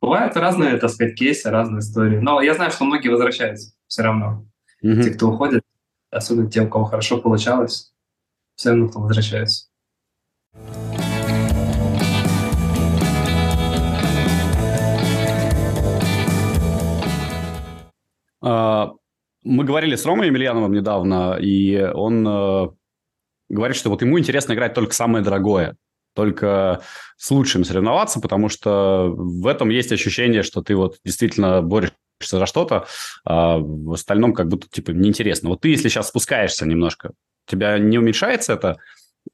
Бывают 0.00 0.34
разные, 0.34 0.78
так 0.78 0.88
сказать, 0.90 1.14
кейсы, 1.14 1.50
разные 1.50 1.80
истории. 1.80 2.18
Но 2.18 2.40
я 2.40 2.54
знаю, 2.54 2.70
что 2.70 2.84
многие 2.86 3.10
возвращаются 3.10 3.74
все 3.86 4.02
равно. 4.02 4.46
Мгм. 4.82 5.02
Те, 5.02 5.10
кто 5.10 5.28
уходит, 5.28 5.62
особенно 6.10 6.50
те, 6.50 6.62
у 6.62 6.68
кого 6.68 6.86
хорошо 6.86 7.18
получалось, 7.18 7.92
все 8.54 8.70
равно 8.70 8.88
кто 8.88 9.00
возвращается. 9.00 9.66
А, 18.42 18.92
Мы 19.42 19.64
говорили 19.64 19.96
с 19.96 20.06
Ромой 20.06 20.28
Емельяновым 20.28 20.72
недавно, 20.72 21.36
и 21.38 21.78
он 21.78 22.26
э, 22.26 22.68
говорит, 23.50 23.76
что 23.76 23.90
вот 23.90 24.00
ему 24.00 24.18
интересно 24.18 24.54
играть 24.54 24.72
только 24.72 24.94
самое 24.94 25.22
дорогое, 25.22 25.76
только 26.14 26.82
с 27.16 27.30
лучшим 27.30 27.64
соревноваться, 27.64 28.20
потому 28.20 28.48
что 28.48 29.12
в 29.14 29.46
этом 29.46 29.68
есть 29.70 29.92
ощущение, 29.92 30.42
что 30.42 30.62
ты 30.62 30.74
вот 30.74 30.98
действительно 31.04 31.62
борешься 31.62 31.96
за 32.22 32.46
что-то, 32.46 32.86
а 33.24 33.58
в 33.58 33.92
остальном 33.92 34.34
как 34.34 34.48
будто 34.48 34.68
типа 34.68 34.90
неинтересно. 34.90 35.48
Вот 35.48 35.60
ты, 35.60 35.68
если 35.68 35.88
сейчас 35.88 36.08
спускаешься 36.08 36.66
немножко, 36.66 37.12
тебя 37.46 37.78
не 37.78 37.98
уменьшается 37.98 38.54
это 38.54 38.78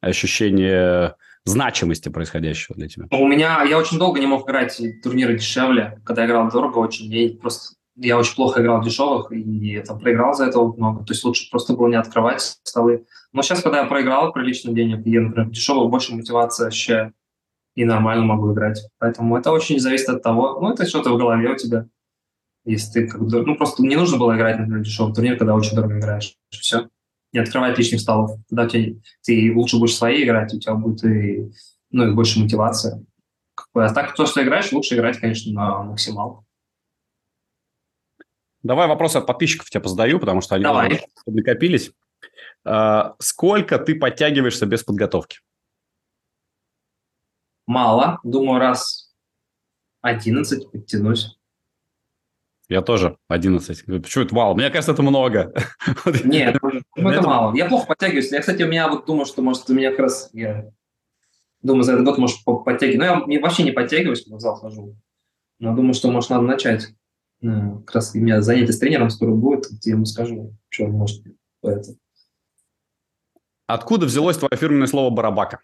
ощущение 0.00 1.14
значимости 1.44 2.08
происходящего 2.08 2.74
для 2.76 2.88
тебя? 2.88 3.06
У 3.10 3.26
меня, 3.26 3.62
я 3.62 3.78
очень 3.78 3.98
долго 3.98 4.20
не 4.20 4.26
мог 4.26 4.48
играть 4.48 4.80
турниры 5.02 5.36
дешевле. 5.36 6.00
Когда 6.04 6.22
я 6.22 6.28
играл 6.28 6.50
дорого 6.50 6.78
очень, 6.78 7.06
я 7.06 7.36
просто 7.38 7.75
я 7.96 8.18
очень 8.18 8.34
плохо 8.34 8.60
играл 8.60 8.80
в 8.80 8.84
дешевых 8.84 9.32
и 9.32 9.82
там 9.86 9.98
проиграл 9.98 10.34
за 10.34 10.46
это 10.46 10.60
много. 10.60 11.04
То 11.04 11.12
есть 11.12 11.24
лучше 11.24 11.50
просто 11.50 11.74
было 11.74 11.88
не 11.88 11.96
открывать 11.96 12.58
столы. 12.62 13.06
Но 13.32 13.42
сейчас, 13.42 13.62
когда 13.62 13.80
я 13.80 13.86
проиграл 13.86 14.32
прилично 14.32 14.72
денег, 14.72 15.06
я, 15.06 15.22
например, 15.22 15.48
в 15.48 15.52
дешевых 15.52 15.90
больше 15.90 16.14
мотивации 16.14 16.66
ощущаю 16.66 17.14
и 17.74 17.84
нормально 17.84 18.24
могу 18.24 18.52
играть. 18.52 18.80
Поэтому 18.98 19.36
это 19.36 19.50
очень 19.50 19.78
зависит 19.78 20.08
от 20.08 20.22
того, 20.22 20.58
ну, 20.60 20.72
это 20.72 20.86
что-то 20.86 21.12
в 21.12 21.18
голове 21.18 21.52
у 21.52 21.56
тебя. 21.56 21.86
Если 22.64 22.92
ты 22.92 23.08
как 23.08 23.22
бы, 23.22 23.46
ну, 23.46 23.54
просто 23.56 23.82
не 23.82 23.96
нужно 23.96 24.18
было 24.18 24.34
играть, 24.36 24.58
например, 24.58 24.82
дешевый 24.82 25.14
турнир, 25.14 25.38
когда 25.38 25.54
очень 25.54 25.76
дорого 25.76 25.98
играешь. 25.98 26.36
Все. 26.50 26.88
Не 27.32 27.40
открывать 27.40 27.78
лишних 27.78 28.00
столов. 28.00 28.32
Тогда 28.48 28.64
у 28.64 28.68
тебя, 28.68 28.94
ты 29.22 29.52
лучше 29.54 29.78
будешь 29.78 29.94
свои 29.94 30.24
играть, 30.24 30.52
у 30.52 30.58
тебя 30.58 30.74
будет 30.74 31.04
и, 31.04 31.50
ну, 31.90 32.08
и 32.08 32.14
больше 32.14 32.40
мотивация. 32.40 33.04
А 33.74 33.92
так, 33.92 34.14
то, 34.14 34.26
что 34.26 34.42
играешь, 34.42 34.72
лучше 34.72 34.96
играть, 34.96 35.18
конечно, 35.18 35.52
на 35.52 35.82
максимал. 35.82 36.45
Давай 38.66 38.88
вопросы 38.88 39.18
от 39.18 39.26
подписчиков 39.26 39.70
тебе 39.70 39.80
позадаю, 39.80 40.18
потому 40.18 40.40
что 40.40 40.56
они 40.56 40.64
Давай. 40.64 41.00
накопились. 41.26 41.92
А, 42.64 43.14
Сколько 43.20 43.78
ты 43.78 43.94
подтягиваешься 43.94 44.66
без 44.66 44.82
подготовки? 44.82 45.38
Мало. 47.66 48.18
Думаю, 48.24 48.58
раз 48.60 49.14
11 50.02 50.70
подтянусь. 50.70 51.38
Я 52.68 52.82
тоже 52.82 53.16
11. 53.28 53.84
Говорю, 53.86 54.02
Почему 54.02 54.24
это 54.24 54.34
мало? 54.34 54.54
Мне 54.54 54.70
кажется, 54.70 54.90
это 54.92 55.02
много. 55.02 55.52
Нет, 56.24 56.58
ну, 56.60 56.70
это 57.10 57.18
Это- 57.20 57.28
мало. 57.28 57.54
Я 57.56 57.66
плохо 57.66 57.86
подтягиваюсь. 57.86 58.32
Я, 58.32 58.40
кстати, 58.40 58.64
у 58.64 58.68
меня 58.68 58.88
вот 58.88 59.06
думаю, 59.06 59.26
что, 59.26 59.42
может, 59.42 59.70
у 59.70 59.74
меня 59.74 59.90
как 59.90 60.00
раз... 60.00 60.30
Я 60.32 60.68
думаю, 61.62 61.84
за 61.84 61.92
этот 61.92 62.04
год, 62.04 62.18
может, 62.18 62.42
по- 62.44 62.58
подтягивать. 62.58 62.98
Но 63.26 63.32
я 63.32 63.40
вообще 63.40 63.62
не 63.62 63.70
подтягиваюсь, 63.70 64.24
когда 64.24 64.36
в 64.38 64.40
зал 64.40 64.56
хожу. 64.56 64.96
Но 65.60 65.74
думаю, 65.76 65.94
что, 65.94 66.10
может, 66.10 66.30
надо 66.30 66.42
начать. 66.42 66.88
Как 67.40 67.94
раз 67.94 68.14
у 68.14 68.18
меня 68.18 68.40
занятие 68.40 68.72
с 68.72 68.78
тренером 68.78 69.10
скоро 69.10 69.32
будет, 69.32 69.66
я 69.84 69.92
ему 69.92 70.04
скажу, 70.04 70.54
что 70.68 70.84
он 70.84 70.92
может. 70.92 71.22
Поэтому. 71.60 71.96
Откуда 73.66 74.06
взялось 74.06 74.38
твое 74.38 74.56
фирменное 74.56 74.86
слово 74.86 75.10
«барабака»? 75.14 75.60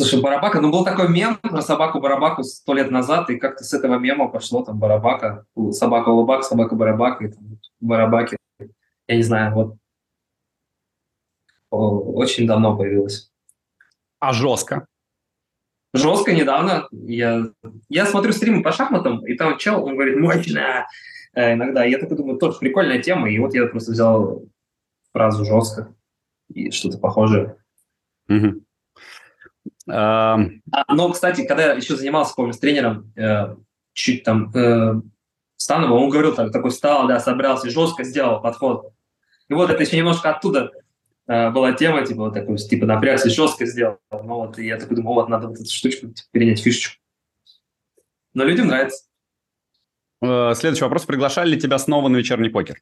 Слушай, 0.00 0.22
Барабака, 0.22 0.60
ну 0.60 0.70
был 0.70 0.84
такой 0.84 1.08
мем 1.08 1.38
про 1.38 1.60
собаку 1.60 1.98
Барабаку 1.98 2.44
сто 2.44 2.72
лет 2.72 2.88
назад, 2.92 3.30
и 3.30 3.36
как-то 3.36 3.64
с 3.64 3.74
этого 3.74 3.98
мема 3.98 4.28
пошло 4.28 4.62
там 4.64 4.78
Барабака, 4.78 5.44
у- 5.56 5.72
собака 5.72 6.10
Улыбак, 6.10 6.44
собака 6.44 6.76
Барабака, 6.76 7.24
и 7.24 7.32
там 7.32 7.58
Барабаки. 7.80 8.36
Я 9.08 9.16
не 9.16 9.24
знаю, 9.24 9.52
вот 9.54 9.76
очень 11.70 12.46
давно 12.46 12.76
появилось. 12.76 13.32
А 14.20 14.32
жестко? 14.32 14.86
Жестко 15.98 16.32
недавно. 16.32 16.88
Я, 16.92 17.48
я 17.88 18.06
смотрю 18.06 18.32
стримы 18.32 18.62
по 18.62 18.72
шахматам, 18.72 19.24
и 19.26 19.34
там 19.34 19.58
чел, 19.58 19.84
он 19.84 19.94
говорит, 19.94 20.16
мощно 20.18 20.86
э, 21.34 21.54
иногда. 21.54 21.84
Я 21.84 21.98
такой 21.98 22.16
думаю, 22.16 22.38
тоже 22.38 22.58
прикольная 22.58 23.02
тема, 23.02 23.30
и 23.30 23.38
вот 23.38 23.54
я 23.54 23.66
просто 23.66 23.92
взял 23.92 24.44
фразу 25.12 25.44
жестко 25.44 25.94
и 26.52 26.70
что-то 26.70 26.98
похожее. 26.98 27.56
А, 29.90 30.38
но, 30.88 31.10
кстати, 31.10 31.46
когда 31.46 31.66
я 31.66 31.72
еще 31.72 31.96
занимался, 31.96 32.34
помню, 32.34 32.52
с 32.52 32.58
тренером, 32.58 33.12
э, 33.16 33.56
чуть 33.94 34.22
там 34.22 34.50
э, 34.54 35.00
Становым, 35.58 35.92
он 35.92 36.08
говорил, 36.08 36.34
так, 36.34 36.52
такой 36.52 36.70
встал, 36.70 37.08
да, 37.08 37.18
собрался, 37.18 37.68
жестко 37.68 38.04
сделал 38.04 38.40
подход. 38.40 38.92
И 39.48 39.54
вот 39.54 39.70
это 39.70 39.82
еще 39.82 39.96
немножко 39.96 40.30
оттуда 40.30 40.70
была 41.28 41.72
тема, 41.72 42.04
типа, 42.04 42.22
вот 42.22 42.34
такой, 42.34 42.56
типа, 42.56 42.86
напрягся, 42.86 43.28
жестко 43.28 43.66
сделал. 43.66 43.98
Ну 44.10 44.34
вот, 44.34 44.58
и 44.58 44.66
я 44.66 44.78
такой 44.78 44.96
думал, 44.96 45.14
вот, 45.14 45.28
надо 45.28 45.48
вот 45.48 45.56
эту 45.56 45.70
штучку 45.70 46.08
типа, 46.08 46.28
перенять, 46.32 46.60
фишечку. 46.60 46.96
Но 48.34 48.44
людям 48.44 48.68
нравится. 48.68 49.04
э, 50.22 50.54
Следующий 50.54 50.84
вопрос. 50.84 51.04
Приглашали 51.04 51.50
ли 51.50 51.60
тебя 51.60 51.78
снова 51.78 52.08
на 52.08 52.16
вечерний 52.16 52.48
покер? 52.48 52.80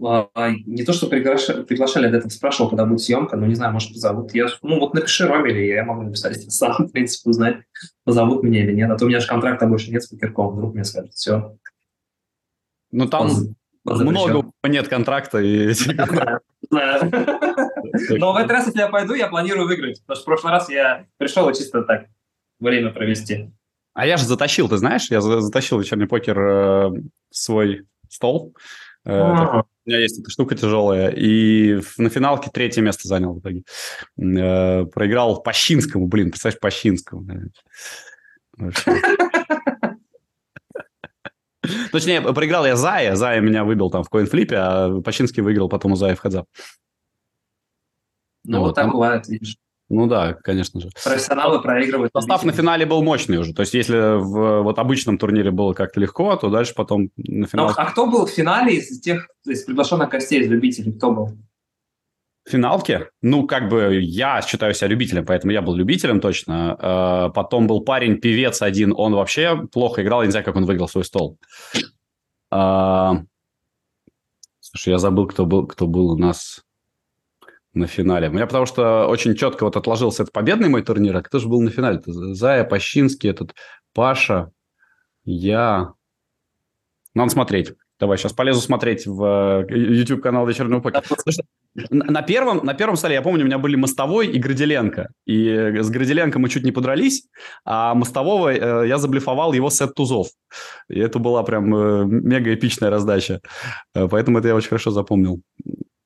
А, 0.00 0.28
не 0.64 0.84
то, 0.84 0.92
что 0.92 1.08
приглашали, 1.08 1.64
приглашали, 1.64 2.04
я 2.04 2.12
до 2.12 2.18
этого 2.18 2.30
спрашивал, 2.30 2.70
когда 2.70 2.86
будет 2.86 3.00
съемка, 3.00 3.36
но 3.36 3.46
не 3.46 3.56
знаю, 3.56 3.72
может, 3.72 3.92
позовут. 3.92 4.32
Я, 4.32 4.46
ну, 4.62 4.78
вот 4.78 4.94
напиши 4.94 5.26
Роме, 5.26 5.50
или 5.50 5.66
я 5.66 5.84
могу 5.84 6.02
написать 6.02 6.40
сам, 6.52 6.76
в 6.86 6.92
принципе, 6.92 7.30
узнать, 7.30 7.56
позовут 8.04 8.44
меня 8.44 8.62
или 8.62 8.72
нет. 8.74 8.90
А 8.90 8.96
то 8.96 9.06
у 9.06 9.08
меня 9.08 9.18
же 9.20 9.26
контракта 9.26 9.66
больше 9.66 9.90
нет 9.90 10.04
с 10.04 10.06
покерком, 10.06 10.54
вдруг 10.54 10.74
мне 10.74 10.84
скажут, 10.84 11.14
все. 11.14 11.56
Ну, 12.92 13.08
там 13.08 13.28
много 13.84 14.52
нет 14.64 14.86
контракта. 14.88 15.38
И... 15.38 15.72
Знаю. 16.70 17.10
Но 18.10 18.32
в 18.32 18.36
этот 18.36 18.50
раз, 18.50 18.66
если 18.66 18.80
я 18.80 18.88
пойду, 18.88 19.14
я 19.14 19.28
планирую 19.28 19.66
выиграть. 19.66 20.00
Потому 20.02 20.16
что 20.16 20.22
в 20.22 20.26
прошлый 20.26 20.52
раз 20.52 20.68
я 20.68 21.06
пришел 21.16 21.48
и 21.48 21.54
чисто 21.54 21.82
так 21.82 22.06
время 22.60 22.90
провести. 22.90 23.50
А 23.94 24.06
я 24.06 24.16
же 24.16 24.24
затащил, 24.24 24.68
ты 24.68 24.76
знаешь, 24.76 25.10
я 25.10 25.20
за- 25.20 25.40
затащил 25.40 25.80
вечерний 25.80 26.06
покер 26.06 26.38
э, 26.38 26.90
свой 27.30 27.86
стол. 28.08 28.54
А. 29.04 29.62
У 29.62 29.90
меня 29.90 30.00
есть 30.00 30.20
эта 30.20 30.30
штука 30.30 30.54
тяжелая. 30.54 31.08
И 31.08 31.80
на 31.96 32.10
финалке 32.10 32.50
третье 32.52 32.82
место 32.82 33.08
занял 33.08 33.32
в 33.32 33.40
итоге. 33.40 33.62
Проиграл 34.16 35.42
Пащинскому, 35.42 36.06
блин, 36.06 36.30
представляешь, 36.30 36.60
Пащинскому. 36.60 37.26
Точнее, 41.92 42.20
проиграл 42.20 42.66
я 42.66 42.76
Зая. 42.76 43.14
Зая 43.14 43.40
меня 43.40 43.64
выбил 43.64 43.90
там 43.90 44.02
в 44.04 44.08
коинфлипе, 44.08 44.56
а 44.56 45.00
Пащинский 45.00 45.42
выиграл 45.42 45.68
потом 45.68 45.92
у 45.92 45.96
Зая 45.96 46.14
в 46.14 46.20
хедзап. 46.20 46.46
Ну, 48.44 48.60
вот 48.60 48.74
так 48.74 48.90
бывает, 48.90 49.28
видишь. 49.28 49.56
Ну 49.90 50.06
да, 50.06 50.34
конечно 50.34 50.80
же. 50.80 50.90
Профессионалы 51.02 51.62
проигрывают. 51.62 52.12
Состав 52.12 52.44
на 52.44 52.52
финале 52.52 52.84
был 52.84 53.02
мощный 53.02 53.38
уже. 53.38 53.54
То 53.54 53.62
есть, 53.62 53.72
если 53.72 54.18
в 54.18 54.62
вот 54.62 54.78
обычном 54.78 55.16
турнире 55.16 55.50
было 55.50 55.72
как-то 55.72 55.98
легко, 55.98 56.36
то 56.36 56.50
дальше 56.50 56.74
потом 56.74 57.10
на 57.16 57.46
финале... 57.46 57.72
а 57.74 57.84
кто 57.86 58.06
был 58.06 58.26
в 58.26 58.30
финале 58.30 58.76
из 58.76 59.00
тех, 59.00 59.28
из 59.46 59.64
приглашенных 59.64 60.10
гостей, 60.10 60.42
из 60.42 60.48
любителей, 60.48 60.92
кто 60.92 61.10
был? 61.10 61.38
В 62.48 62.50
финалке? 62.50 63.10
Ну, 63.20 63.46
как 63.46 63.68
бы 63.68 64.00
я 64.00 64.40
считаю 64.40 64.72
себя 64.72 64.88
любителем, 64.88 65.26
поэтому 65.26 65.52
я 65.52 65.60
был 65.60 65.74
любителем 65.74 66.18
точно. 66.18 66.76
А, 66.80 67.28
потом 67.28 67.66
был 67.66 67.82
парень, 67.82 68.16
певец 68.16 68.62
один, 68.62 68.94
он 68.96 69.14
вообще 69.14 69.66
плохо 69.70 70.02
играл, 70.02 70.22
я 70.22 70.26
не 70.28 70.30
знаю, 70.30 70.46
как 70.46 70.56
он 70.56 70.64
выиграл 70.64 70.88
свой 70.88 71.04
стол. 71.04 71.38
А, 72.50 73.22
слушай, 74.60 74.88
я 74.88 74.98
забыл, 74.98 75.26
кто 75.26 75.44
был, 75.44 75.66
кто 75.66 75.86
был 75.86 76.12
у 76.12 76.16
нас 76.16 76.64
на 77.74 77.86
финале. 77.86 78.30
У 78.30 78.32
меня 78.32 78.46
потому 78.46 78.64
что 78.64 79.08
очень 79.08 79.34
четко 79.34 79.64
вот 79.64 79.76
отложился 79.76 80.22
этот 80.22 80.32
победный 80.32 80.70
мой 80.70 80.82
турнир. 80.82 81.14
А 81.18 81.22
кто 81.22 81.40
же 81.40 81.48
был 81.48 81.60
на 81.60 81.70
финале? 81.70 81.98
-то? 81.98 82.32
Зая, 82.32 82.64
Пащинский, 82.64 83.28
этот 83.28 83.54
Паша, 83.92 84.50
я. 85.24 85.92
Надо 87.12 87.30
смотреть. 87.30 87.74
Давай, 88.00 88.16
сейчас 88.16 88.32
полезу 88.32 88.62
смотреть 88.62 89.06
в 89.06 89.66
э, 89.68 89.76
YouTube-канал 89.76 90.46
«Вечернего 90.46 90.80
покера». 90.80 91.02
На 91.90 92.22
первом, 92.22 92.64
на 92.64 92.74
первом 92.74 92.96
столе, 92.96 93.14
я 93.14 93.22
помню, 93.22 93.42
у 93.42 93.46
меня 93.46 93.58
были 93.58 93.76
Мостовой 93.76 94.26
и 94.26 94.38
Градиленко. 94.38 95.08
И 95.26 95.48
с 95.80 95.90
Градиленко 95.90 96.38
мы 96.38 96.48
чуть 96.48 96.64
не 96.64 96.72
подрались, 96.72 97.26
а 97.64 97.94
Мостового 97.94 98.52
э, 98.52 98.88
я 98.88 98.98
заблефовал 98.98 99.52
его 99.52 99.70
сет 99.70 99.94
тузов. 99.94 100.28
И 100.88 100.98
это 100.98 101.18
была 101.18 101.42
прям 101.42 101.74
э, 101.74 102.04
мега 102.06 102.54
эпичная 102.54 102.90
раздача. 102.90 103.40
Поэтому 103.94 104.38
это 104.38 104.48
я 104.48 104.54
очень 104.54 104.68
хорошо 104.68 104.90
запомнил. 104.90 105.40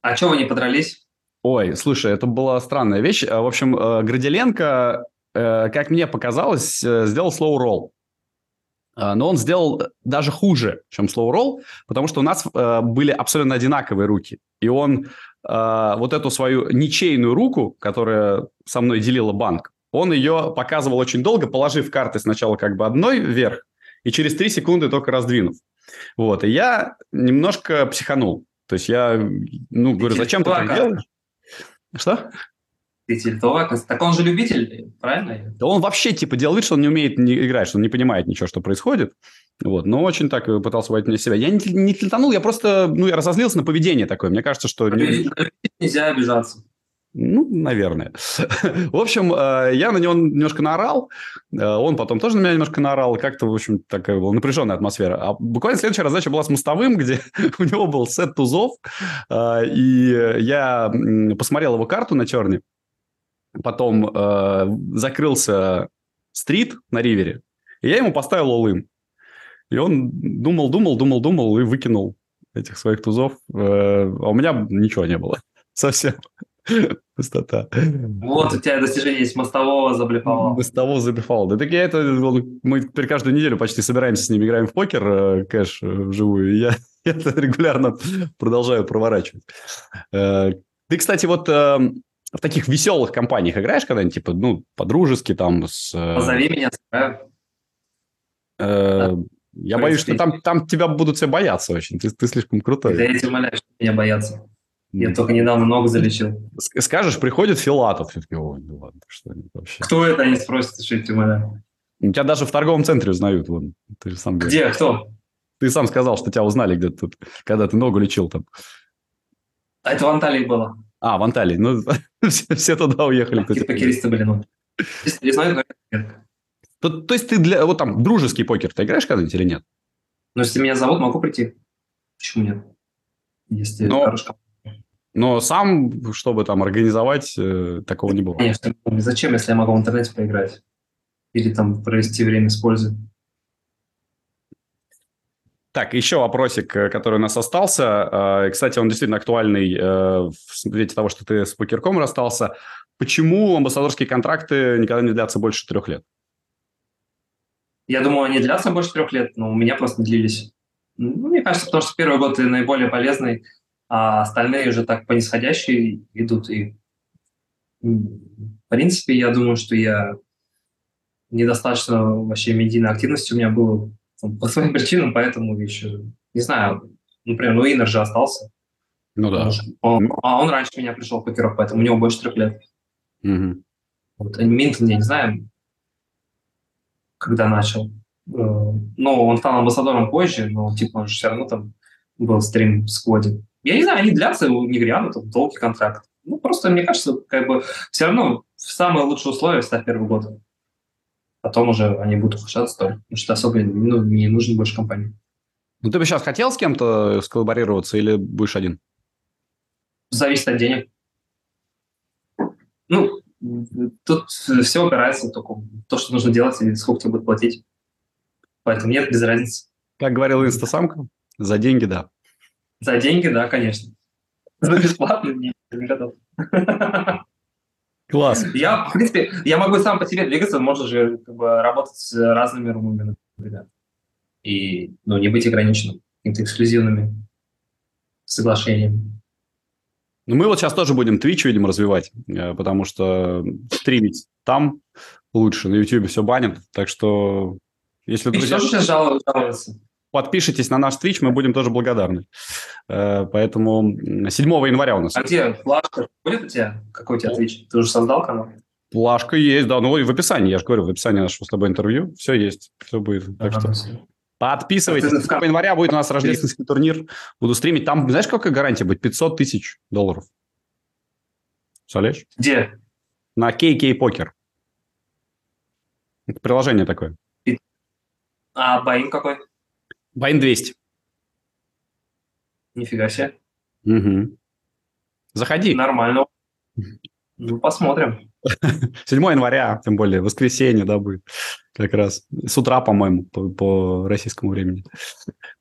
А 0.02 0.16
что 0.16 0.28
вы 0.28 0.36
не 0.36 0.44
подрались? 0.44 1.06
Ой, 1.42 1.74
слушай, 1.76 2.12
это 2.12 2.26
была 2.26 2.60
странная 2.60 3.00
вещь. 3.00 3.24
В 3.24 3.46
общем, 3.46 3.76
э, 3.76 4.02
Градиленко, 4.02 5.04
э, 5.34 5.68
как 5.70 5.90
мне 5.90 6.06
показалось, 6.06 6.84
э, 6.84 7.06
сделал 7.06 7.30
roll. 7.30 7.90
Но 8.94 9.30
он 9.30 9.38
сделал 9.38 9.82
даже 10.04 10.30
хуже, 10.30 10.82
чем 10.90 11.06
slow 11.06 11.32
roll, 11.32 11.62
потому 11.86 12.08
что 12.08 12.20
у 12.20 12.22
нас 12.22 12.46
были 12.82 13.10
абсолютно 13.10 13.54
одинаковые 13.54 14.06
руки. 14.06 14.38
И 14.60 14.68
он 14.68 15.06
вот 15.44 16.12
эту 16.12 16.30
свою 16.30 16.70
ничейную 16.70 17.34
руку, 17.34 17.76
которая 17.80 18.46
со 18.64 18.80
мной 18.80 19.00
делила 19.00 19.32
банк, 19.32 19.72
он 19.90 20.12
ее 20.12 20.52
показывал 20.56 20.98
очень 20.98 21.22
долго, 21.22 21.46
положив 21.46 21.90
карты 21.90 22.18
сначала 22.18 22.56
как 22.56 22.76
бы 22.76 22.86
одной 22.86 23.18
вверх, 23.18 23.64
и 24.04 24.10
через 24.10 24.36
три 24.36 24.48
секунды 24.48 24.88
только 24.88 25.10
раздвинув. 25.10 25.56
Вот, 26.16 26.44
и 26.44 26.48
я 26.48 26.96
немножко 27.12 27.86
психанул. 27.86 28.46
То 28.66 28.74
есть 28.74 28.88
я, 28.88 29.20
ну, 29.70 29.94
говорю, 29.96 30.14
зачем 30.14 30.44
ты 30.44 30.50
так 30.50 30.74
делаешь? 30.74 31.02
Что? 31.94 32.30
Ты 33.06 33.16
тильтовак. 33.16 33.72
Так 33.86 34.00
он 34.02 34.12
же 34.12 34.22
любитель, 34.22 34.92
правильно? 35.00 35.52
Да 35.58 35.66
он 35.66 35.80
вообще 35.80 36.12
типа 36.12 36.36
делал 36.36 36.54
вид, 36.54 36.64
что 36.64 36.74
он 36.74 36.80
не 36.80 36.88
умеет 36.88 37.18
не 37.18 37.34
играть, 37.46 37.68
что 37.68 37.78
он 37.78 37.82
не 37.82 37.88
понимает 37.88 38.26
ничего, 38.26 38.46
что 38.46 38.60
происходит. 38.60 39.12
Вот, 39.62 39.86
но 39.86 40.02
очень 40.02 40.28
так 40.28 40.46
пытался 40.46 40.92
войти 40.92 41.10
на 41.10 41.18
себя. 41.18 41.34
Я 41.34 41.50
не, 41.50 41.58
не 41.72 41.94
тильтанул, 41.94 42.32
я 42.32 42.40
просто, 42.40 42.88
ну, 42.88 43.06
я 43.06 43.16
разозлился 43.16 43.58
на 43.58 43.64
поведение 43.64 44.06
такое. 44.06 44.30
Мне 44.30 44.42
кажется, 44.42 44.68
что... 44.68 44.88
Нельзя 44.88 46.06
обижаться. 46.06 46.64
Ну, 47.14 47.46
наверное. 47.50 48.12
В 48.90 48.96
общем, 48.96 49.34
э, 49.34 49.72
я 49.74 49.92
на 49.92 49.98
него 49.98 50.14
немножко 50.14 50.62
наорал. 50.62 51.10
Э, 51.52 51.74
он 51.76 51.96
потом 51.96 52.18
тоже 52.18 52.36
на 52.36 52.40
меня 52.40 52.52
немножко 52.52 52.80
наорал. 52.80 53.16
Как-то, 53.16 53.46
в 53.46 53.52
общем, 53.52 53.80
такая 53.80 54.18
была 54.18 54.32
напряженная 54.32 54.76
атмосфера. 54.76 55.16
А 55.16 55.34
буквально 55.38 55.78
следующая 55.78 56.02
раздача 56.02 56.30
была 56.30 56.42
с 56.42 56.48
Мостовым, 56.48 56.96
где 56.96 57.20
у 57.58 57.64
него 57.64 57.86
был 57.86 58.06
сет 58.06 58.34
тузов. 58.34 58.72
Э, 59.28 59.62
и 59.66 60.38
я 60.40 60.90
посмотрел 61.38 61.74
его 61.74 61.84
карту 61.84 62.14
на 62.14 62.26
черне. 62.26 62.62
Потом 63.62 64.10
закрылся 64.96 65.88
стрит 66.32 66.74
на 66.90 67.02
ривере. 67.02 67.42
И 67.82 67.88
я 67.88 67.96
ему 67.96 68.12
поставил 68.12 68.50
олым. 68.50 68.88
И 69.70 69.76
он 69.76 70.10
думал, 70.12 70.70
думал, 70.70 70.96
думал, 70.96 71.20
думал 71.20 71.58
и 71.58 71.64
выкинул 71.64 72.16
этих 72.54 72.78
своих 72.78 73.02
тузов. 73.02 73.34
А 73.52 74.06
у 74.06 74.34
меня 74.34 74.66
ничего 74.70 75.04
не 75.04 75.18
было 75.18 75.40
совсем. 75.74 76.14
Пустота. 77.16 77.68
Вот 78.22 78.52
у 78.54 78.60
тебя 78.60 78.80
достижение 78.80 79.20
есть 79.20 79.36
мостового 79.36 79.94
заблефовал. 79.94 80.54
Мостового 80.54 81.00
заблефовал. 81.00 81.46
Да 81.48 81.56
так 81.56 81.70
я 81.70 81.82
это... 81.84 82.02
Мы 82.62 82.82
теперь 82.82 83.06
каждую 83.06 83.34
неделю 83.34 83.56
почти 83.56 83.82
собираемся 83.82 84.24
с 84.24 84.30
ними, 84.30 84.44
играем 84.44 84.66
в 84.66 84.72
покер, 84.72 85.06
э, 85.06 85.44
кэш 85.44 85.82
э, 85.82 85.86
вживую. 85.86 86.54
И 86.54 86.58
я 86.58 86.76
это 87.04 87.38
регулярно 87.40 87.96
продолжаю 88.38 88.84
проворачивать. 88.84 89.44
Э, 90.12 90.52
ты, 90.88 90.96
кстати, 90.96 91.26
вот 91.26 91.48
в 92.32 92.40
таких 92.40 92.66
веселых 92.66 93.12
компаниях 93.12 93.58
играешь 93.58 93.84
когда-нибудь, 93.84 94.14
типа, 94.14 94.32
ну, 94.32 94.64
по-дружески 94.74 95.34
там 95.34 95.66
с... 95.68 95.92
Позови 95.92 96.48
меня, 96.48 96.70
сыграю. 96.90 97.28
Я 99.54 99.78
боюсь, 99.78 100.00
что 100.00 100.16
там, 100.16 100.40
там 100.40 100.66
тебя 100.66 100.88
будут 100.88 101.16
все 101.16 101.26
бояться 101.26 101.74
очень. 101.74 101.98
Ты, 101.98 102.10
ты 102.10 102.26
слишком 102.26 102.62
крутой. 102.62 102.96
Да 102.96 103.04
я 103.04 103.18
тебя 103.18 103.28
умоляю, 103.28 103.56
что 103.56 103.66
меня 103.78 103.92
боятся. 103.92 104.48
Я 104.92 105.14
только 105.14 105.32
недавно 105.32 105.66
ногу 105.66 105.88
залечил. 105.88 106.50
Скажешь, 106.58 107.18
приходит 107.20 107.58
Филатов. 107.58 108.10
Все-таки, 108.10 108.34
ой, 108.34 108.60
ну 108.60 108.78
ладно, 108.78 109.00
что 109.06 109.32
вообще. 109.52 109.82
Кто 109.82 110.06
это, 110.06 110.22
они 110.22 110.36
спросят, 110.36 110.82
что 110.82 110.98
ты 111.02 111.14
моя? 111.14 111.62
Тебя 112.00 112.24
даже 112.24 112.46
в 112.46 112.50
торговом 112.50 112.84
центре 112.84 113.10
узнают. 113.10 113.48
Вон. 113.48 113.74
Ты 114.00 114.10
же 114.10 114.16
сам 114.16 114.38
Где? 114.38 114.58
Говоришь. 114.58 114.76
Кто? 114.76 115.08
Ты 115.60 115.70
сам 115.70 115.86
сказал, 115.86 116.16
что 116.16 116.30
тебя 116.30 116.44
узнали 116.44 116.76
где-то 116.76 116.96
тут, 116.96 117.16
когда 117.44 117.68
ты 117.68 117.76
ногу 117.76 117.98
лечил 117.98 118.28
там. 118.28 118.44
А 119.82 119.92
это 119.92 120.04
в 120.04 120.08
Анталии 120.08 120.44
было. 120.44 120.76
А, 121.02 121.18
в 121.18 121.22
Анталии. 121.24 121.56
Ну, 121.56 121.82
все, 122.28 122.54
все 122.54 122.76
туда 122.76 123.04
уехали. 123.04 123.42
Какие 123.44 123.64
покеристы 123.64 124.08
были, 124.08 124.22
ну. 124.22 124.44
Я 125.20 125.32
знаю, 125.32 125.64
то, 126.80 127.00
то 127.00 127.14
есть 127.14 127.28
ты 127.28 127.38
для... 127.38 127.64
Вот 127.66 127.78
там 127.78 128.02
дружеский 128.02 128.44
покер 128.44 128.72
ты 128.72 128.84
играешь 128.84 129.06
когда-нибудь 129.06 129.34
или 129.34 129.44
нет? 129.44 129.62
Ну, 130.34 130.42
если 130.42 130.60
меня 130.60 130.74
зовут, 130.74 131.00
могу 131.00 131.20
прийти. 131.20 131.54
Почему 132.16 132.44
нет? 132.44 132.64
Если 133.48 133.86
Но... 133.86 134.04
хорошая 134.04 134.36
но 135.14 135.40
сам, 135.40 136.12
чтобы 136.14 136.44
там 136.44 136.62
организовать, 136.62 137.34
э, 137.36 137.82
такого 137.86 138.12
не 138.12 138.22
было. 138.22 138.34
Конечно. 138.34 138.74
Зачем, 138.96 139.34
если 139.34 139.50
я 139.50 139.56
могу 139.56 139.74
в 139.74 139.78
интернете 139.78 140.14
поиграть? 140.14 140.62
Или 141.34 141.52
там 141.52 141.82
провести 141.82 142.24
время 142.24 142.48
с 142.48 142.56
пользой? 142.56 142.96
Так, 145.72 145.94
еще 145.94 146.18
вопросик, 146.18 146.76
э, 146.76 146.90
который 146.90 147.16
у 147.16 147.22
нас 147.22 147.36
остался. 147.36 148.08
Э, 148.46 148.50
кстати, 148.50 148.78
он 148.78 148.88
действительно 148.88 149.16
актуальный 149.16 149.74
в 149.74 150.34
свете 150.36 150.94
того, 150.94 151.08
что 151.08 151.24
ты 151.24 151.46
с 151.46 151.54
покерком 151.54 151.98
расстался. 151.98 152.54
Почему 152.98 153.56
амбассадорские 153.56 154.06
контракты 154.06 154.76
никогда 154.78 155.02
не 155.02 155.12
длятся 155.12 155.38
больше 155.38 155.66
трех 155.66 155.88
лет? 155.88 156.04
Я 157.88 158.02
думаю, 158.02 158.24
они 158.24 158.38
длятся 158.38 158.70
больше 158.70 158.92
трех 158.92 159.12
лет, 159.12 159.36
но 159.36 159.50
у 159.50 159.54
меня 159.54 159.74
просто 159.74 160.02
длились. 160.02 160.52
Ну, 160.96 161.28
мне 161.28 161.42
кажется, 161.42 161.66
потому 161.66 161.82
что 161.82 161.94
первый 161.96 162.18
год 162.18 162.36
ты 162.36 162.44
наиболее 162.44 162.88
полезный, 162.88 163.44
а 163.88 164.22
остальные 164.22 164.68
уже 164.68 164.84
так 164.84 165.06
по 165.06 165.12
нисходящей 165.12 166.06
идут. 166.14 166.48
И, 166.48 166.76
в 167.80 168.68
принципе, 168.68 169.14
я 169.14 169.30
думаю, 169.30 169.56
что 169.56 169.74
я 169.74 170.14
недостаточно 171.30 172.04
вообще 172.04 172.54
медийной 172.54 172.90
активности 172.90 173.32
у 173.32 173.36
меня 173.36 173.50
было 173.50 173.90
по 174.40 174.48
своим 174.48 174.72
причинам, 174.72 175.12
поэтому 175.12 175.58
еще, 175.58 176.04
не 176.34 176.40
знаю, 176.40 176.96
например, 177.24 177.54
ну, 177.54 177.66
Иннер 177.66 177.86
же 177.86 178.00
остался. 178.00 178.50
Ну 179.14 179.30
да. 179.30 179.50
Он, 179.80 180.10
а 180.22 180.40
он 180.40 180.48
раньше 180.48 180.70
меня 180.78 180.92
пришел 180.92 181.20
в 181.20 181.24
покеров, 181.24 181.56
поэтому 181.56 181.80
у 181.80 181.84
него 181.84 181.98
больше 181.98 182.20
трех 182.20 182.36
лет. 182.36 182.62
Угу. 183.22 183.62
Вот, 184.18 184.38
Минтон, 184.38 184.88
я 184.88 184.96
не 184.96 185.02
знаю, 185.02 185.48
когда 187.18 187.48
начал. 187.48 187.90
Но 188.24 189.26
он 189.26 189.36
стал 189.38 189.58
амбассадором 189.58 190.10
позже, 190.10 190.48
но 190.48 190.74
типа 190.74 190.98
он 190.98 191.08
же 191.08 191.14
все 191.16 191.28
равно 191.28 191.46
там 191.46 191.74
был 192.18 192.40
стрим 192.40 192.84
в 192.84 192.88
скводе. 192.88 193.42
Я 193.64 193.76
не 193.76 193.82
знаю, 193.82 194.00
они 194.00 194.12
длятся 194.12 194.50
у 194.50 194.68
Негриана, 194.68 195.12
там 195.12 195.28
долгий 195.28 195.58
контракт. 195.58 196.04
Ну, 196.24 196.38
просто, 196.38 196.70
мне 196.70 196.84
кажется, 196.84 197.14
как 197.28 197.48
бы 197.48 197.64
все 197.90 198.06
равно 198.06 198.44
в 198.56 198.60
самые 198.60 199.04
лучшие 199.04 199.32
условия 199.32 199.62
ставь 199.62 199.84
первый 199.84 200.06
год. 200.06 200.24
Потом 201.42 201.68
уже 201.68 201.98
они 201.98 202.16
будут 202.16 202.40
ухудшаться 202.40 202.78
тоже, 202.78 202.94
потому 202.94 203.16
что 203.16 203.32
особо 203.32 203.58
ну, 203.58 204.02
не 204.04 204.28
нужен 204.28 204.56
больше 204.56 204.76
компании. 204.76 205.12
Ну, 205.80 205.90
ты 205.90 205.98
бы 205.98 206.04
сейчас 206.04 206.22
хотел 206.22 206.52
с 206.52 206.56
кем-то 206.56 207.20
сколлаборироваться 207.20 207.98
или 207.98 208.14
будешь 208.14 208.54
один? 208.54 208.78
Зависит 210.10 210.46
от 210.46 210.56
денег. 210.58 210.88
Ну, 212.88 213.22
тут 214.04 214.30
все 214.30 214.86
опирается 214.86 215.30
только 215.30 215.54
то, 215.88 215.98
что 215.98 216.12
нужно 216.12 216.32
делать 216.32 216.60
и 216.62 216.74
сколько 216.76 217.02
тебе 217.02 217.10
будут 217.10 217.26
платить. 217.26 217.64
Поэтому 218.62 218.92
нет, 218.92 219.10
без 219.10 219.22
разницы. 219.22 219.66
Как 219.98 220.12
говорил 220.12 220.44
инстасамка, 220.44 221.06
за 221.38 221.58
деньги– 221.58 221.84
да. 221.86 222.08
За 222.80 222.98
деньги, 222.98 223.28
да, 223.28 223.48
конечно. 223.48 223.92
За 224.60 224.78
бесплатно 224.78 225.30
не, 225.30 225.52
не 225.72 225.86
готов. 225.86 226.14
Класс. 228.12 228.44
Я, 228.54 228.84
в 228.84 228.92
принципе, 228.92 229.32
я 229.46 229.56
могу 229.56 229.78
сам 229.78 229.98
по 229.98 230.06
себе 230.06 230.26
двигаться, 230.26 230.60
можно 230.60 230.86
же 230.86 231.16
как 231.18 231.34
бы, 231.34 231.46
работать 231.62 231.96
с 231.96 232.14
разными 232.14 232.68
румами, 232.68 233.16
например. 233.38 233.66
И 234.44 234.92
ну, 235.06 235.16
не 235.16 235.28
быть 235.28 235.46
ограниченным 235.46 236.02
какими-то 236.18 236.42
эксклюзивными 236.42 237.14
соглашениями. 238.26 239.20
Ну, 240.26 240.36
мы 240.36 240.46
вот 240.46 240.60
сейчас 240.60 240.74
тоже 240.74 240.94
будем 240.94 241.16
Twitch, 241.16 241.44
видимо, 241.44 241.68
развивать, 241.68 242.12
э, 242.28 242.54
потому 242.54 242.84
что 242.84 243.44
стримить 243.72 244.26
там 244.44 244.80
лучше, 245.32 245.68
на 245.68 245.76
YouTube 245.76 246.06
все 246.08 246.22
банят, 246.22 246.58
так 246.72 246.88
что 246.88 247.56
если 248.06 248.30
Twitch 248.30 248.38
друзья... 248.38 248.58
тоже 248.58 248.68
сейчас 248.68 248.86
жалуются? 248.86 249.80
Подпишитесь 250.12 250.70
на 250.70 250.78
наш 250.78 250.94
Twitch, 250.94 251.18
мы 251.22 251.32
будем 251.32 251.52
тоже 251.52 251.70
благодарны. 251.70 252.26
Э, 252.88 253.26
поэтому 253.26 254.30
7 254.30 254.48
января 254.66 254.96
у 254.96 255.00
нас. 255.00 255.16
А 255.16 255.22
где 255.22 255.54
флажка? 255.54 256.06
Будет 256.24 256.42
у 256.42 256.46
тебя? 256.46 256.80
Какой 256.92 257.16
у 257.16 257.20
тебя 257.20 257.32
Twitch? 257.32 257.66
Ты 257.68 257.78
уже 257.78 257.90
создал 257.90 258.22
канал? 258.22 258.50
Плашка 258.92 259.36
есть, 259.36 259.66
да. 259.66 259.80
Ну, 259.80 259.96
и 259.96 260.04
в 260.04 260.10
описании, 260.10 260.50
я 260.50 260.58
же 260.58 260.64
говорю, 260.64 260.84
в 260.84 260.90
описании 260.90 261.20
нашего 261.20 261.44
с 261.44 261.48
тобой 261.48 261.70
интервью 261.70 262.14
все 262.14 262.34
есть, 262.34 262.72
все 262.78 263.00
будет. 263.00 263.36
Так 263.38 263.52
что 263.52 263.72
подписывайтесь. 264.38 265.12
А 265.12 265.16
ты 265.16 265.22
7 265.22 265.44
января 265.44 265.74
будет 265.74 265.92
у 265.92 265.96
нас 265.96 266.10
рождественский 266.10 266.64
турнир. 266.64 267.06
Буду 267.40 267.54
стримить. 267.54 267.86
Там, 267.86 268.08
знаешь, 268.08 268.28
какая 268.28 268.52
гарантия 268.52 268.84
будет? 268.84 269.00
500 269.00 269.38
тысяч 269.38 269.78
долларов. 269.90 270.24
Представляешь? 271.84 272.24
Где? 272.36 272.78
На 273.34 273.50
KK 273.50 273.98
Poker. 273.98 274.28
Это 276.26 276.40
приложение 276.40 276.84
такое. 276.84 277.16
А 278.54 278.82
Баин 278.82 279.10
какой? 279.10 279.38
Байн 280.14 280.40
200. 280.40 280.74
Нифига 282.74 283.08
себе. 283.08 283.38
Угу. 283.84 284.36
Заходи. 285.34 285.74
Нормально. 285.74 286.26
Ну, 287.38 287.58
посмотрим. 287.58 288.30
7 289.06 289.22
января, 289.24 289.80
тем 289.84 289.96
более, 289.96 290.20
воскресенье, 290.20 290.84
да, 290.84 290.98
будет 290.98 291.22
как 291.74 291.92
раз. 291.94 292.26
С 292.46 292.58
утра, 292.58 292.80
по-моему, 292.80 293.24
по, 293.24 293.48
по 293.48 294.08
российскому 294.08 294.52
времени. 294.52 294.84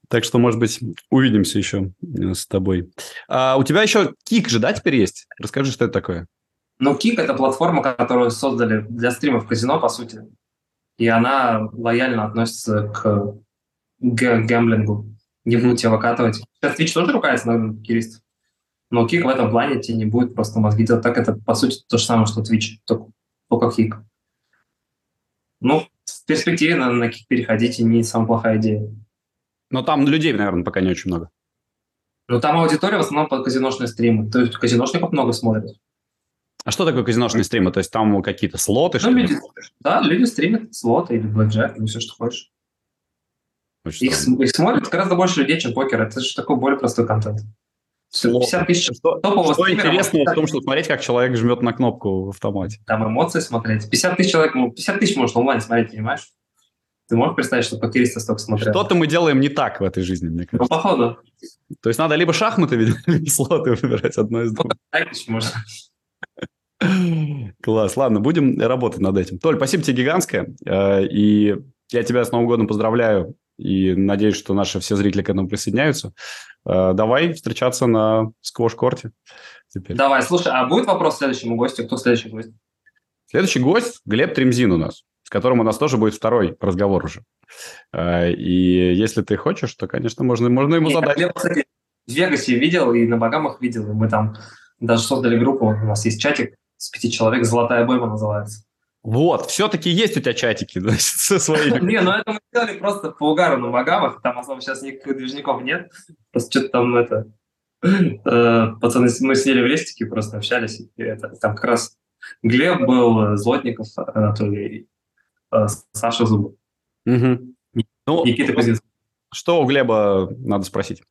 Так 0.10 0.24
что, 0.24 0.40
может 0.40 0.60
быть, 0.60 0.80
увидимся 1.10 1.58
еще 1.58 1.94
э, 2.04 2.34
с 2.34 2.46
тобой. 2.46 2.92
А, 3.30 3.56
у 3.58 3.64
тебя 3.64 3.82
еще 3.82 4.14
Кик 4.26 4.50
же, 4.50 4.60
да, 4.60 4.74
теперь 4.74 4.96
есть? 4.96 5.26
Расскажи, 5.40 5.72
что 5.72 5.86
это 5.86 5.94
такое. 5.94 6.28
Ну, 6.80 6.96
Кик– 6.96 7.20
это 7.20 7.34
платформа, 7.34 7.82
которую 7.82 8.32
создали 8.32 8.82
для 8.82 9.12
стримов 9.12 9.48
казино, 9.48 9.80
по 9.80 9.88
сути. 9.88 10.22
И 10.98 11.08
она 11.08 11.70
лояльно 11.72 12.26
относится 12.26 12.90
к 12.90 13.36
гэмблингу. 14.02 15.06
Не 15.46 15.58
будут 15.58 15.80
тебя 15.80 15.92
выкатывать. 15.92 16.44
Сейчас 16.60 16.80
Twitch 16.80 16.94
тоже 16.94 17.12
ругается 17.12 17.52
на 17.52 17.82
киристов. 17.82 18.22
Но 18.90 19.08
Кик 19.08 19.24
в 19.24 19.30
этом 19.30 19.50
плане 19.50 19.82
тебе 19.82 19.98
не 19.98 20.06
будет 20.06 20.36
просто 20.36 20.60
мозги 20.60 20.86
делать. 20.86 21.02
Так 21.02 21.18
это, 21.18 21.34
по 21.34 21.56
сути, 21.56 21.78
то 21.88 21.98
же 21.98 22.04
самое, 22.04 22.28
что 22.28 22.42
Twitch, 22.42 22.80
только, 22.86 23.12
только 23.50 23.72
Кик. 23.72 23.96
Ну, 25.62 25.88
в 26.06 26.26
перспективе 26.26 26.76
на, 26.76 26.92
на 26.92 27.10
Кик 27.10 27.28
переходите 27.28 27.84
не 27.84 28.04
самая 28.04 28.28
плохая 28.28 28.58
идея. 28.58 28.94
Но 29.70 29.82
там 29.82 30.06
людей, 30.06 30.34
наверное, 30.34 30.66
пока 30.66 30.82
не 30.82 30.90
очень 30.90 31.10
много. 31.10 31.30
Но 32.28 32.40
там 32.40 32.58
аудитория 32.58 32.98
в 32.98 33.02
основном 33.02 33.30
под 33.30 33.46
казиношные 33.46 33.88
стримы. 33.88 34.30
То 34.30 34.42
есть 34.42 34.56
казиношников 34.58 35.12
много 35.12 35.32
смотрят. 35.32 35.78
А 36.64 36.72
что 36.72 36.86
такое 36.86 37.04
казиношные 37.04 37.44
стримы? 37.44 37.72
То 37.72 37.80
есть 37.80 37.92
там 37.92 38.22
какие-то 38.22 38.58
слоты? 38.58 39.00
Ну, 39.02 39.12
люди, 39.12 39.36
да, 39.80 40.02
люди 40.02 40.26
стримят 40.26 40.76
слоты 40.76 41.16
или 41.16 41.28
блэкджек, 41.28 41.78
или 41.78 41.86
все, 41.86 42.00
что 42.00 42.14
хочешь. 42.14 42.52
Очень 43.86 44.08
Их, 44.08 44.16
странно. 44.16 44.44
их 44.44 44.50
смотрит 44.52 44.88
гораздо 44.90 45.16
больше 45.16 45.42
людей, 45.42 45.60
чем 45.60 45.74
покер. 45.74 46.02
Это 46.02 46.20
же 46.22 46.36
такой 46.36 46.56
более 46.58 46.78
простой 46.80 47.08
контент. 47.08 47.42
Всё, 48.10 48.30
Слоты. 48.30 48.46
50 48.46 48.68
тысяч 48.68 48.98
Что, 48.98 49.16
топового 49.20 49.54
что 49.54 49.72
интересного 49.72 50.26
в 50.30 50.36
том, 50.36 50.46
что 50.48 50.62
смотреть, 50.62 50.88
как 50.88 51.02
человек 51.02 51.38
жмет 51.38 51.62
на 51.62 51.72
кнопку 51.74 52.26
в 52.26 52.30
автомате? 52.30 52.80
там 52.86 53.08
эмоции 53.08 53.40
смотреть. 53.40 53.90
50 53.90 54.18
тысяч 54.18 54.32
человек, 54.32 54.54
ну, 54.54 54.70
50 54.72 55.00
тысяч 55.00 55.16
может 55.16 55.36
онлайн 55.38 55.62
смотреть, 55.62 55.92
понимаешь? 55.92 56.28
Ты 57.08 57.16
можешь 57.16 57.36
представить, 57.36 57.66
что 57.66 57.78
покеристы 57.78 58.20
столько 58.20 58.40
смотрят? 58.42 58.70
Что-то 58.70 58.96
мы 58.96 59.08
делаем 59.08 59.40
не 59.40 59.50
так 59.50 59.80
в 59.82 59.84
этой 59.84 60.04
жизни, 60.04 60.28
мне 60.30 60.48
Ну, 60.52 60.58
кажется. 60.60 60.70
походу. 60.70 61.18
То 61.82 61.90
есть 61.90 62.00
надо 62.00 62.16
либо 62.16 62.34
шахматы, 62.34 62.76
видимо, 62.76 62.98
либо 63.08 63.30
слоты 63.30 63.72
выбирать 63.76 64.18
одно 64.18 64.44
из 64.44 64.52
двух. 64.52 64.72
Можно. 65.28 65.50
Класс, 67.62 67.96
ладно, 67.96 68.20
будем 68.20 68.60
работать 68.60 69.02
над 69.02 69.18
этим. 69.18 69.40
Толь, 69.40 69.56
спасибо 69.58 69.84
тебе 69.84 70.04
гигантское. 70.04 70.54
Э, 70.66 71.06
И 71.06 71.56
я 71.92 72.04
тебя 72.04 72.26
с 72.26 72.32
Новым 72.32 72.48
годом 72.48 72.68
поздравляю. 72.68 73.36
И 73.62 73.94
надеюсь, 73.96 74.36
что 74.36 74.54
наши 74.54 74.80
все 74.80 74.96
зрители 74.96 75.22
к 75.22 75.30
этому 75.30 75.48
присоединяются. 75.48 76.14
Э, 76.66 76.94
Давай 76.94 77.34
встречаться 77.34 77.86
на 77.88 78.32
сквош-корте 78.42 79.12
теперь. 79.70 79.96
Давай, 79.96 80.22
слушай, 80.24 80.52
а 80.52 80.66
будет 80.66 80.88
вопрос 80.88 81.18
следующему 81.18 81.56
гостю? 81.56 81.86
Кто 81.86 81.98
следующий 81.98 82.30
гость? 82.30 82.52
Следующий 83.28 83.60
гость 83.60 84.02
Глеб 84.06 84.34
Тремзин 84.34 84.72
у 84.72 84.78
нас, 84.78 85.04
с 85.24 85.30
которым 85.30 85.60
у 85.60 85.64
нас 85.64 85.78
тоже 85.78 85.98
будет 85.98 86.16
второй 86.16 86.58
разговор 86.60 87.06
уже. 87.06 87.24
Э, 87.94 88.32
И 88.32 88.94
если 88.94 89.22
ты 89.22 89.38
хочешь, 89.38 89.74
то, 89.76 89.88
конечно, 89.88 90.24
можно, 90.24 90.50
можно 90.50 90.76
ему 90.76 90.88
Не, 90.90 90.94
задать. 90.96 91.18
Я, 91.18 91.30
кстати, 91.32 91.66
в 92.08 92.12
Вегасе 92.12 92.58
видел 92.58 92.94
и 92.94 93.06
на 93.08 93.18
Багамах 93.18 93.62
видел. 93.62 93.90
И 93.90 93.94
мы 93.94 94.10
там 94.10 94.36
даже 94.80 95.04
создали 95.04 95.38
группу. 95.38 95.68
У 95.68 95.86
нас 95.86 96.04
есть 96.06 96.20
чатик 96.20 96.56
с 96.78 96.90
пяти 96.90 97.12
человек. 97.12 97.46
«Золотая 97.46 97.86
бойма» 97.86 98.08
называется. 98.08 98.64
Вот, 99.04 99.50
все-таки 99.50 99.90
есть 99.90 100.16
у 100.16 100.22
тебя 100.22 100.34
чатики 100.34 100.80
значит, 100.80 101.02
со 101.02 101.40
своими. 101.40 101.80
Не, 101.80 102.02
ну 102.02 102.12
это 102.12 102.34
мы 102.34 102.40
сделали 102.52 102.78
просто 102.78 103.12
по 103.12 103.32
угару 103.32 103.58
на 103.58 103.70
Багамах. 103.70 104.22
Там 104.22 104.38
особо 104.38 104.62
сейчас 104.62 104.82
никаких 104.82 105.18
движников 105.18 105.64
нет. 105.64 105.92
Просто 106.32 106.52
что-то 106.52 106.70
там 106.70 106.96
это... 106.96 107.32
э, 107.82 108.68
Пацаны, 108.80 109.10
мы 109.22 109.36
сидели 109.36 109.62
в 109.62 109.66
рестике, 109.66 110.06
просто 110.06 110.38
общались. 110.38 110.80
И 110.80 111.02
это, 111.02 111.30
там 111.30 111.56
как 111.56 111.66
раз 111.66 111.98
Глеб 112.44 112.82
был, 112.82 113.34
э, 113.34 113.38
Злотников 113.38 113.88
Анатолий, 113.98 114.88
э, 115.52 115.68
Саша 115.94 116.26
Зубов. 116.26 116.54
Ну, 117.06 118.26
Никита 118.26 118.54
Кузнецов. 118.54 118.84
что 119.34 119.62
у 119.62 119.66
Глеба 119.66 120.30
надо 120.40 120.64
спросить? 120.66 121.04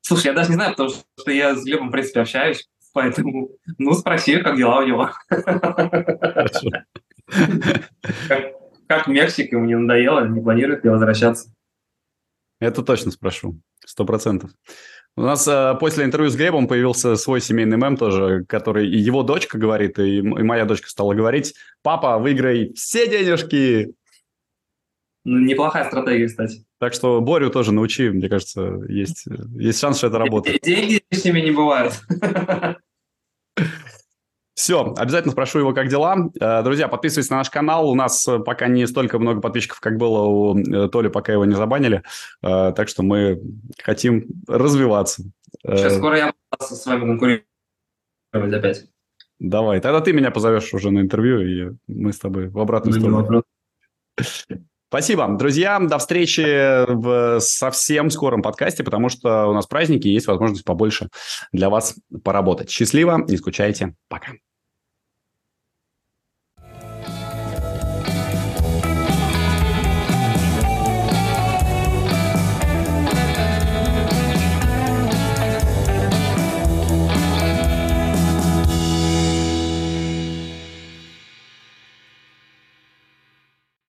Слушай, 0.00 0.26
я 0.28 0.32
даже 0.34 0.50
не 0.50 0.56
знаю, 0.56 0.72
потому 0.72 0.90
что 0.90 1.30
я 1.30 1.54
с 1.54 1.64
Глебом, 1.64 1.88
в 1.88 1.92
принципе, 1.92 2.20
общаюсь. 2.20 2.68
Поэтому, 2.94 3.50
ну, 3.76 3.92
спроси, 3.92 4.38
как 4.38 4.56
дела 4.56 4.78
у 4.78 4.86
него. 4.86 5.10
Как, 8.28 8.52
как 8.86 9.08
Мексика 9.08 9.56
ему 9.56 9.66
не 9.66 9.76
надоело, 9.76 10.28
не 10.28 10.40
планирует 10.40 10.84
ли 10.84 10.90
возвращаться. 10.90 11.52
Это 12.60 12.82
точно 12.82 13.10
спрошу, 13.10 13.60
сто 13.84 14.04
процентов. 14.04 14.50
У 15.16 15.22
нас 15.22 15.46
э, 15.48 15.74
после 15.80 16.04
интервью 16.04 16.30
с 16.30 16.36
Глебом 16.36 16.68
появился 16.68 17.16
свой 17.16 17.40
семейный 17.40 17.76
мем 17.76 17.96
тоже, 17.96 18.44
который 18.44 18.88
и 18.88 18.96
его 18.96 19.22
дочка 19.22 19.58
говорит, 19.58 19.98
и, 19.98 20.18
и 20.18 20.22
моя 20.22 20.64
дочка 20.64 20.88
стала 20.88 21.14
говорить, 21.14 21.54
папа, 21.82 22.18
выиграй 22.18 22.72
все 22.74 23.08
денежки. 23.08 23.94
Ну, 25.24 25.38
неплохая 25.40 25.88
стратегия, 25.88 26.26
кстати. 26.26 26.63
Так 26.78 26.92
что 26.92 27.20
Борю 27.20 27.50
тоже 27.50 27.72
научи, 27.72 28.10
мне 28.10 28.28
кажется, 28.28 28.80
есть, 28.88 29.26
есть 29.56 29.78
шанс, 29.78 29.98
что 29.98 30.08
это 30.08 30.18
работает. 30.18 30.60
Деньги 30.62 31.02
лишними 31.10 31.40
не 31.40 31.50
бывают. 31.50 31.94
Все, 34.54 34.94
обязательно 34.96 35.32
спрошу 35.32 35.58
его, 35.58 35.74
как 35.74 35.88
дела. 35.88 36.30
Э, 36.40 36.62
Друзья, 36.62 36.86
подписывайтесь 36.86 37.30
на 37.30 37.38
наш 37.38 37.50
канал. 37.50 37.90
У 37.90 37.94
нас 37.96 38.26
э, 38.28 38.38
пока 38.38 38.68
не 38.68 38.86
столько 38.86 39.18
много 39.18 39.40
подписчиков, 39.40 39.80
как 39.80 39.96
было 39.96 40.22
у 40.22 40.56
э, 40.56 40.88
Толи, 40.88 41.08
пока 41.08 41.32
его 41.32 41.44
не 41.44 41.56
забанили. 41.56 42.02
Так 42.40 42.88
что 42.88 43.02
мы 43.02 43.40
хотим 43.82 44.26
развиваться. 44.46 45.24
Сейчас 45.66 45.96
скоро 45.96 46.16
я 46.16 46.26
буду 46.26 46.74
со 46.74 46.90
вами 46.90 47.00
конкурировать 47.00 47.44
опять. 48.32 48.86
Давай, 49.40 49.80
тогда 49.80 50.00
ты 50.00 50.12
меня 50.12 50.30
позовешь 50.30 50.72
уже 50.72 50.90
на 50.90 51.00
интервью, 51.00 51.40
и 51.40 51.76
мы 51.88 52.12
с 52.12 52.18
тобой 52.20 52.48
в 52.48 52.58
обратную 52.58 53.00
Ну, 53.00 53.22
сторону. 53.22 53.44
Спасибо. 54.94 55.26
Друзья, 55.26 55.80
до 55.80 55.98
встречи 55.98 56.86
в 56.88 57.40
совсем 57.40 58.10
скором 58.10 58.42
подкасте, 58.42 58.84
потому 58.84 59.08
что 59.08 59.46
у 59.46 59.52
нас 59.52 59.66
праздники, 59.66 60.06
и 60.06 60.12
есть 60.12 60.28
возможность 60.28 60.64
побольше 60.64 61.08
для 61.50 61.68
вас 61.68 61.96
поработать. 62.22 62.70
Счастливо, 62.70 63.24
не 63.26 63.36
скучайте. 63.36 63.96
Пока. 64.08 64.34